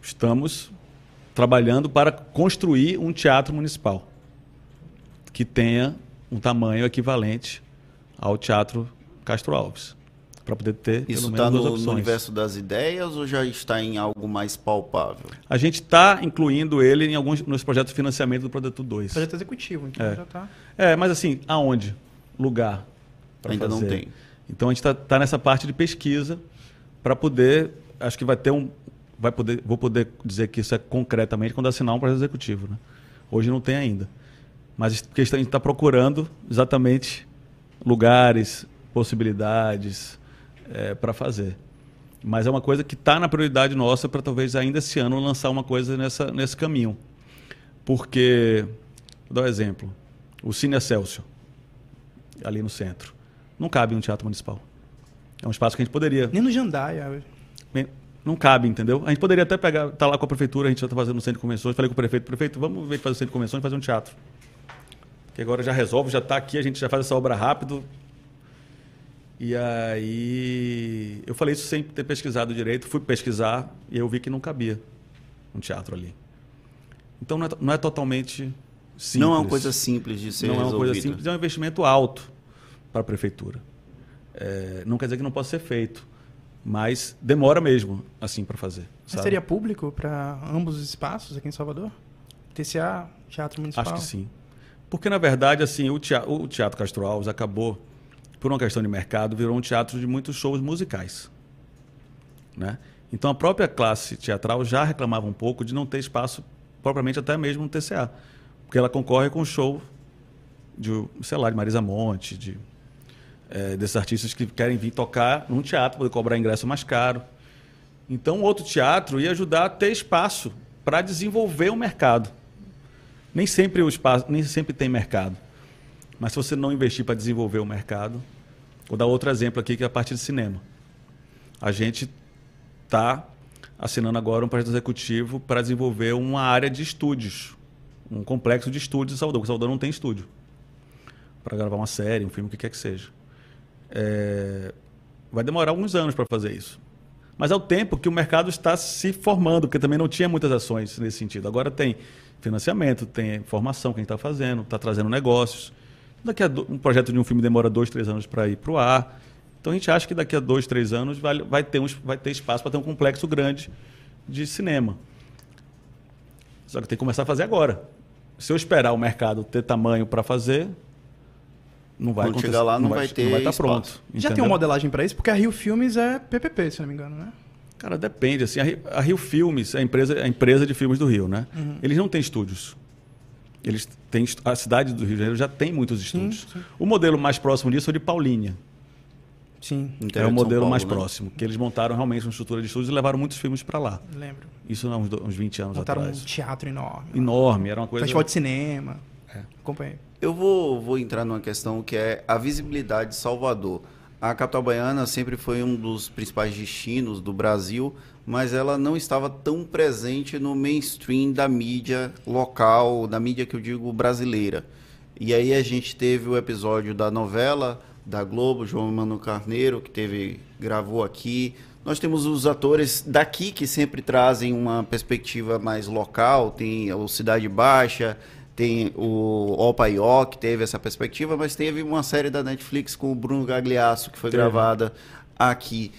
Estamos 0.00 0.70
trabalhando 1.34 1.90
para 1.90 2.10
construir 2.10 2.98
um 2.98 3.12
teatro 3.12 3.52
municipal 3.52 4.08
que 5.32 5.44
tenha 5.44 5.94
um 6.30 6.38
tamanho 6.38 6.84
equivalente 6.84 7.62
ao 8.18 8.36
Teatro 8.36 8.88
Castro 9.24 9.54
Alves. 9.54 9.96
Para 10.44 10.54
poder 10.54 10.74
ter 10.74 11.04
Isso 11.08 11.28
está 11.28 11.50
no, 11.50 11.76
no, 11.76 11.90
universo 11.90 12.30
das 12.30 12.56
ideias 12.56 13.16
ou 13.16 13.26
já 13.26 13.44
está 13.44 13.82
em 13.82 13.98
algo 13.98 14.28
mais 14.28 14.56
palpável? 14.56 15.26
A 15.50 15.56
gente 15.56 15.82
está 15.82 16.20
incluindo 16.22 16.80
ele 16.80 17.04
em 17.04 17.16
alguns 17.16 17.42
nos 17.42 17.64
projetos 17.64 17.90
de 17.90 17.96
financiamento 17.96 18.42
do 18.42 18.50
Projeto 18.50 18.84
2. 18.84 19.12
Projeto 19.12 19.34
executivo, 19.34 19.88
então 19.88 20.06
é. 20.06 20.14
já 20.14 20.22
está. 20.22 20.48
É, 20.78 20.94
mas 20.94 21.10
assim, 21.10 21.40
aonde? 21.48 21.96
Lugar. 22.38 22.86
Ainda 23.44 23.68
fazer. 23.68 23.80
não 23.80 23.88
tem. 23.88 24.08
Então 24.48 24.68
a 24.68 24.72
gente 24.72 24.78
está 24.78 24.94
tá 24.94 25.18
nessa 25.18 25.36
parte 25.36 25.66
de 25.66 25.72
pesquisa 25.72 26.38
para 27.02 27.16
poder. 27.16 27.72
Acho 27.98 28.16
que 28.16 28.24
vai 28.24 28.36
ter 28.36 28.52
um. 28.52 28.70
Vai 29.18 29.32
poder, 29.32 29.60
vou 29.64 29.76
poder 29.76 30.08
dizer 30.24 30.46
que 30.46 30.60
isso 30.60 30.74
é 30.76 30.78
concretamente 30.78 31.54
quando 31.54 31.66
assinar 31.66 31.92
um 31.92 31.98
projeto 31.98 32.18
executivo. 32.18 32.68
Né? 32.68 32.76
Hoje 33.32 33.50
não 33.50 33.60
tem 33.60 33.74
ainda. 33.74 34.08
Mas 34.76 34.92
a 34.92 34.96
gente 35.24 35.42
está 35.42 35.58
procurando 35.58 36.28
exatamente 36.50 37.26
lugares, 37.84 38.66
possibilidades, 38.92 40.18
é, 40.70 40.94
para 40.94 41.12
fazer. 41.12 41.56
Mas 42.22 42.46
é 42.46 42.50
uma 42.50 42.60
coisa 42.60 42.82
que 42.82 42.94
está 42.94 43.20
na 43.20 43.28
prioridade 43.28 43.74
nossa 43.74 44.08
para 44.08 44.20
talvez 44.20 44.56
ainda 44.56 44.78
esse 44.78 44.98
ano 44.98 45.18
lançar 45.20 45.48
uma 45.50 45.62
coisa 45.62 45.96
nessa, 45.96 46.30
nesse 46.32 46.56
caminho. 46.56 46.96
Porque, 47.84 48.66
vou 49.28 49.34
dar 49.34 49.42
um 49.42 49.46
exemplo, 49.46 49.94
o 50.42 50.52
Cine 50.52 50.76
Excelsior, 50.76 51.24
ali 52.44 52.60
no 52.62 52.68
centro, 52.68 53.14
não 53.58 53.68
cabe 53.68 53.94
um 53.94 54.00
teatro 54.00 54.26
municipal. 54.26 54.60
É 55.42 55.46
um 55.46 55.50
espaço 55.50 55.76
que 55.76 55.82
a 55.82 55.84
gente 55.84 55.92
poderia... 55.92 56.28
Nem 56.32 56.42
no 56.42 56.50
Jandaia. 56.50 57.22
Não 58.24 58.34
cabe, 58.34 58.66
entendeu? 58.66 59.04
A 59.06 59.10
gente 59.10 59.20
poderia 59.20 59.44
até 59.44 59.56
pegar, 59.56 59.90
tá 59.90 60.06
lá 60.06 60.18
com 60.18 60.24
a 60.24 60.28
prefeitura, 60.28 60.66
a 60.66 60.70
gente 60.70 60.80
já 60.80 60.86
está 60.86 60.96
fazendo 60.96 61.16
um 61.16 61.20
centro 61.20 61.38
de 61.38 61.42
convenções, 61.42 61.76
falei 61.76 61.88
com 61.88 61.92
o 61.92 61.96
prefeito, 61.96 62.24
prefeito, 62.24 62.58
vamos 62.58 62.88
ver 62.88 62.98
fazer 62.98 63.12
o 63.12 63.14
centro 63.14 63.26
de 63.26 63.32
convenções 63.32 63.60
e 63.60 63.62
fazer 63.62 63.76
um 63.76 63.80
teatro. 63.80 64.16
Que 65.36 65.42
agora 65.42 65.62
já 65.62 65.70
resolve, 65.70 66.10
já 66.10 66.18
está 66.18 66.34
aqui, 66.34 66.56
a 66.56 66.62
gente 66.62 66.80
já 66.80 66.88
faz 66.88 67.04
essa 67.04 67.14
obra 67.14 67.34
rápido. 67.34 67.84
E 69.38 69.54
aí 69.54 71.22
eu 71.26 71.34
falei 71.34 71.52
isso 71.52 71.66
sem 71.66 71.82
ter 71.82 72.04
pesquisado 72.04 72.54
direito, 72.54 72.88
fui 72.88 73.00
pesquisar 73.00 73.70
e 73.90 73.98
eu 73.98 74.08
vi 74.08 74.18
que 74.18 74.30
não 74.30 74.40
cabia 74.40 74.80
um 75.54 75.60
teatro 75.60 75.94
ali. 75.94 76.14
Então 77.20 77.36
não 77.36 77.44
é, 77.44 77.50
não 77.60 77.74
é 77.74 77.76
totalmente 77.76 78.50
simples. 78.96 79.14
Não 79.16 79.34
é 79.34 79.38
uma 79.40 79.46
coisa 79.46 79.72
simples 79.72 80.22
de 80.22 80.32
ser 80.32 80.46
Não 80.46 80.54
resolvido. 80.54 80.72
é 80.72 80.78
uma 80.78 80.86
coisa 80.86 81.02
simples, 81.02 81.26
é 81.26 81.30
um 81.30 81.34
investimento 81.34 81.84
alto 81.84 82.32
para 82.90 83.02
a 83.02 83.04
prefeitura. 83.04 83.62
É, 84.32 84.84
não 84.86 84.96
quer 84.96 85.04
dizer 85.04 85.18
que 85.18 85.22
não 85.22 85.30
possa 85.30 85.50
ser 85.50 85.58
feito. 85.58 86.08
Mas 86.64 87.14
demora 87.20 87.60
mesmo, 87.60 88.02
assim, 88.18 88.42
para 88.42 88.56
fazer. 88.56 88.88
Seria 89.04 89.42
público 89.42 89.92
para 89.92 90.40
ambos 90.50 90.76
os 90.76 90.82
espaços 90.82 91.36
aqui 91.36 91.46
em 91.46 91.52
Salvador? 91.52 91.92
TCA, 92.54 93.06
Teatro 93.28 93.60
Municipal? 93.60 93.92
Acho 93.92 94.02
que 94.02 94.08
sim. 94.08 94.28
Porque, 94.88 95.10
na 95.10 95.18
verdade, 95.18 95.62
assim, 95.62 95.90
o 95.90 95.98
teatro, 95.98 96.32
o 96.32 96.48
teatro 96.48 96.78
Castro 96.78 97.06
Alves 97.06 97.28
acabou, 97.28 97.80
por 98.38 98.52
uma 98.52 98.58
questão 98.58 98.82
de 98.82 98.88
mercado, 98.88 99.36
virou 99.36 99.56
um 99.56 99.60
teatro 99.60 99.98
de 99.98 100.06
muitos 100.06 100.36
shows 100.36 100.60
musicais. 100.60 101.30
Né? 102.56 102.78
Então, 103.12 103.30
a 103.30 103.34
própria 103.34 103.66
classe 103.66 104.16
teatral 104.16 104.64
já 104.64 104.84
reclamava 104.84 105.26
um 105.26 105.32
pouco 105.32 105.64
de 105.64 105.74
não 105.74 105.84
ter 105.84 105.98
espaço, 105.98 106.44
propriamente 106.82 107.18
até 107.18 107.36
mesmo 107.36 107.64
no 107.64 107.68
TCA. 107.68 108.10
Porque 108.64 108.78
ela 108.78 108.88
concorre 108.88 109.30
com 109.30 109.40
o 109.40 109.46
show 109.46 109.82
de, 110.76 111.04
sei 111.22 111.38
lá, 111.38 111.50
de 111.50 111.56
Marisa 111.56 111.80
Monte, 111.80 112.36
de 112.36 112.58
é, 113.48 113.76
desses 113.76 113.96
artistas 113.96 114.34
que 114.34 114.46
querem 114.46 114.76
vir 114.76 114.90
tocar 114.90 115.46
num 115.48 115.62
teatro, 115.62 115.98
poder 115.98 116.10
cobrar 116.10 116.36
ingresso 116.36 116.66
mais 116.66 116.82
caro. 116.82 117.22
Então, 118.08 118.42
outro 118.42 118.64
teatro 118.64 119.20
ia 119.20 119.30
ajudar 119.30 119.66
a 119.66 119.68
ter 119.68 119.90
espaço 119.90 120.52
para 120.84 121.00
desenvolver 121.00 121.70
o 121.70 121.76
mercado. 121.76 122.30
Nem 123.36 123.46
sempre 123.46 123.82
o 123.82 123.88
espaço, 123.90 124.24
nem 124.30 124.42
sempre 124.42 124.72
tem 124.72 124.88
mercado. 124.88 125.36
Mas 126.18 126.32
se 126.32 126.36
você 126.36 126.56
não 126.56 126.72
investir 126.72 127.04
para 127.04 127.14
desenvolver 127.14 127.58
o 127.58 127.66
mercado, 127.66 128.22
vou 128.88 128.96
dar 128.96 129.04
outro 129.04 129.28
exemplo 129.28 129.60
aqui 129.60 129.76
que 129.76 129.82
é 129.82 129.86
a 129.86 129.90
parte 129.90 130.14
de 130.14 130.20
cinema. 130.20 130.58
A 131.60 131.70
gente 131.70 132.10
está 132.86 133.28
assinando 133.78 134.16
agora 134.16 134.42
um 134.42 134.48
projeto 134.48 134.68
executivo 134.68 135.38
para 135.38 135.60
desenvolver 135.60 136.14
uma 136.14 136.40
área 136.40 136.70
de 136.70 136.82
estúdios, 136.82 137.54
um 138.10 138.24
complexo 138.24 138.70
de 138.70 138.78
estúdios 138.78 139.18
em 139.18 139.20
Salvador. 139.20 139.42
Porque 139.42 139.48
Salvador 139.48 139.68
não 139.68 139.76
tem 139.76 139.90
estúdio 139.90 140.26
para 141.44 141.58
gravar 141.58 141.76
uma 141.76 141.86
série, 141.86 142.24
um 142.24 142.30
filme, 142.30 142.48
o 142.48 142.50
que 142.50 142.56
quer 142.56 142.70
que 142.70 142.78
seja. 142.78 143.10
É, 143.90 144.72
vai 145.30 145.44
demorar 145.44 145.72
alguns 145.72 145.94
anos 145.94 146.14
para 146.14 146.24
fazer 146.24 146.52
isso. 146.52 146.80
Mas 147.36 147.50
é 147.50 147.54
o 147.54 147.60
tempo 147.60 147.98
que 147.98 148.08
o 148.08 148.12
mercado 148.12 148.48
está 148.48 148.78
se 148.78 149.12
formando, 149.12 149.68
porque 149.68 149.78
também 149.78 149.98
não 149.98 150.08
tinha 150.08 150.26
muitas 150.26 150.50
ações 150.50 150.98
nesse 150.98 151.18
sentido. 151.18 151.46
Agora 151.46 151.70
tem 151.70 151.96
financiamento, 152.40 153.06
tem 153.06 153.40
formação 153.44 153.92
que 153.92 154.00
a 154.00 154.02
gente 154.02 154.06
está 154.12 154.18
fazendo, 154.18 154.62
está 154.62 154.78
trazendo 154.78 155.08
negócios. 155.08 155.72
Daqui 156.24 156.42
a 156.42 156.48
do, 156.48 156.66
um 156.68 156.78
projeto 156.78 157.12
de 157.12 157.18
um 157.18 157.24
filme 157.24 157.42
demora 157.42 157.68
dois, 157.70 157.90
três 157.90 158.08
anos 158.08 158.26
para 158.26 158.48
ir 158.48 158.56
para 158.56 158.72
o 158.72 158.78
ar. 158.78 159.20
Então 159.60 159.72
a 159.72 159.74
gente 159.74 159.90
acha 159.90 160.06
que 160.06 160.14
daqui 160.14 160.36
a 160.36 160.40
dois, 160.40 160.66
três 160.66 160.92
anos 160.92 161.18
vai, 161.18 161.38
vai, 161.40 161.64
ter, 161.64 161.80
um, 161.80 161.86
vai 162.04 162.16
ter 162.16 162.30
espaço 162.30 162.62
para 162.62 162.70
ter 162.72 162.78
um 162.78 162.82
complexo 162.82 163.26
grande 163.26 163.70
de 164.28 164.46
cinema. 164.46 164.96
Só 166.66 166.80
que 166.80 166.88
tem 166.88 166.96
que 166.96 167.00
começar 167.00 167.22
a 167.22 167.26
fazer 167.26 167.42
agora. 167.42 167.82
Se 168.38 168.52
eu 168.52 168.56
esperar 168.56 168.92
o 168.92 168.98
mercado 168.98 169.42
ter 169.44 169.62
tamanho 169.62 170.06
para 170.06 170.22
fazer, 170.22 170.68
não 171.98 172.12
vai 172.12 172.26
Quando 172.26 172.32
acontecer. 172.32 172.46
chegar 172.48 172.62
lá, 172.62 172.78
não 172.78 172.90
vai 172.90 173.08
ter 173.08 173.24
Não 173.24 173.30
vai 173.30 173.40
estar 173.40 173.50
espaço. 173.50 173.56
pronto. 173.56 174.02
Já 174.14 174.30
tem 174.30 174.42
uma 174.42 174.50
modelagem 174.50 174.90
para 174.90 175.04
isso? 175.04 175.16
Porque 175.16 175.30
a 175.30 175.34
Rio 175.34 175.50
Filmes 175.50 175.96
é 175.96 176.18
PPP, 176.18 176.70
se 176.70 176.80
não 176.80 176.88
me 176.88 176.94
engano, 176.94 177.16
né? 177.16 177.32
Cara, 177.78 177.98
depende. 177.98 178.44
Assim, 178.44 178.60
a 178.60 178.64
Rio, 178.64 178.78
a 178.90 179.00
Rio 179.00 179.16
Filmes 179.16 179.74
é 179.74 179.78
a 179.78 179.82
empresa, 179.82 180.22
a 180.22 180.28
empresa 180.28 180.66
de 180.66 180.74
filmes 180.74 180.98
do 180.98 181.06
Rio, 181.06 181.28
né? 181.28 181.46
Eles 181.82 181.96
não 181.96 182.08
têm 182.08 182.20
estúdios. 182.20 182.76
Eles 183.62 183.88
têm 184.10 184.24
a 184.44 184.54
cidade 184.54 184.92
do 184.92 185.00
Rio 185.00 185.14
de 185.14 185.16
Janeiro 185.16 185.36
já 185.36 185.48
tem 185.48 185.72
muitos 185.72 186.00
estúdios. 186.00 186.46
sim. 186.52 186.62
O 186.78 186.86
modelo 186.86 187.18
mais 187.18 187.38
próximo 187.38 187.70
disso 187.70 187.90
é 187.90 187.92
o 187.92 187.92
de 187.92 187.98
Paulínia. 188.00 188.54
Sim, 189.60 189.92
é 190.14 190.24
o 190.24 190.30
modelo 190.30 190.60
Paulo, 190.60 190.70
mais 190.70 190.84
né? 190.84 190.88
próximo, 190.88 191.30
que 191.30 191.42
eles 191.42 191.56
montaram 191.56 191.96
realmente 191.96 192.24
uma 192.24 192.30
estrutura 192.30 192.60
de 192.60 192.68
estúdios 192.68 192.88
e 192.88 192.92
levaram 192.92 193.18
muitos 193.18 193.36
filmes 193.38 193.62
para 193.64 193.78
lá. 193.78 194.00
lembro. 194.14 194.46
Isso 194.68 194.86
há 194.88 194.96
uns, 194.96 195.08
uns 195.12 195.34
20 195.34 195.62
anos 195.62 195.76
Montaram 195.78 196.02
atrás. 196.02 196.22
um 196.22 196.24
teatro 196.24 196.68
enorme. 196.68 197.08
Enorme, 197.14 197.68
era 197.70 197.80
uma 197.80 197.88
coisa. 197.88 198.04
Festival 198.04 198.22
de 198.22 198.30
cinema. 198.30 199.00
É. 199.34 199.40
Acompanhei. 199.58 199.98
Eu 200.20 200.32
vou, 200.32 200.80
vou 200.80 200.98
entrar 200.98 201.24
numa 201.24 201.40
questão 201.40 201.82
que 201.82 201.96
é 201.96 202.22
a 202.28 202.38
visibilidade 202.38 203.10
de 203.10 203.16
Salvador. 203.16 203.82
A 204.20 204.34
capital 204.34 204.62
baiana 204.62 205.04
sempre 205.06 205.36
foi 205.36 205.62
um 205.62 205.76
dos 205.76 206.08
principais 206.08 206.54
destinos 206.54 207.20
do 207.20 207.34
Brasil, 207.34 207.94
mas 208.24 208.54
ela 208.54 208.78
não 208.78 208.96
estava 208.96 209.28
tão 209.28 209.62
presente 209.62 210.38
no 210.38 210.54
mainstream 210.54 211.32
da 211.32 211.46
mídia 211.46 212.12
local, 212.26 213.06
da 213.06 213.20
mídia 213.20 213.44
que 213.44 213.54
eu 213.54 213.60
digo 213.60 213.92
brasileira. 213.92 214.64
E 215.20 215.34
aí 215.34 215.52
a 215.52 215.62
gente 215.62 215.94
teve 215.94 216.28
o 216.28 216.36
episódio 216.36 216.94
da 216.94 217.10
novela 217.10 217.82
da 218.06 218.24
Globo, 218.24 218.64
João 218.64 218.90
Mano 218.90 219.18
Carneiro, 219.18 219.82
que 219.82 219.90
teve 219.90 220.40
gravou 220.58 221.04
aqui. 221.04 221.54
Nós 221.84 221.98
temos 221.98 222.24
os 222.24 222.46
atores 222.46 223.04
daqui 223.06 223.52
que 223.52 223.66
sempre 223.66 224.00
trazem 224.00 224.52
uma 224.52 224.82
perspectiva 224.82 225.58
mais 225.58 225.86
local, 225.86 226.50
tem 226.52 226.92
o 226.92 227.06
Cidade 227.06 227.48
Baixa, 227.48 228.16
tem 228.56 228.90
o 228.96 229.54
Opaió, 229.58 230.24
que 230.24 230.38
teve 230.38 230.64
essa 230.64 230.78
perspectiva, 230.78 231.36
mas 231.36 231.54
teve 231.54 231.82
uma 231.82 232.02
série 232.02 232.30
da 232.30 232.42
Netflix 232.42 232.96
com 232.96 233.12
o 233.12 233.14
Bruno 233.14 233.44
Gagliasso, 233.44 234.10
que 234.10 234.18
foi 234.18 234.30
gravada 234.30 234.94
aqui. 235.38 235.92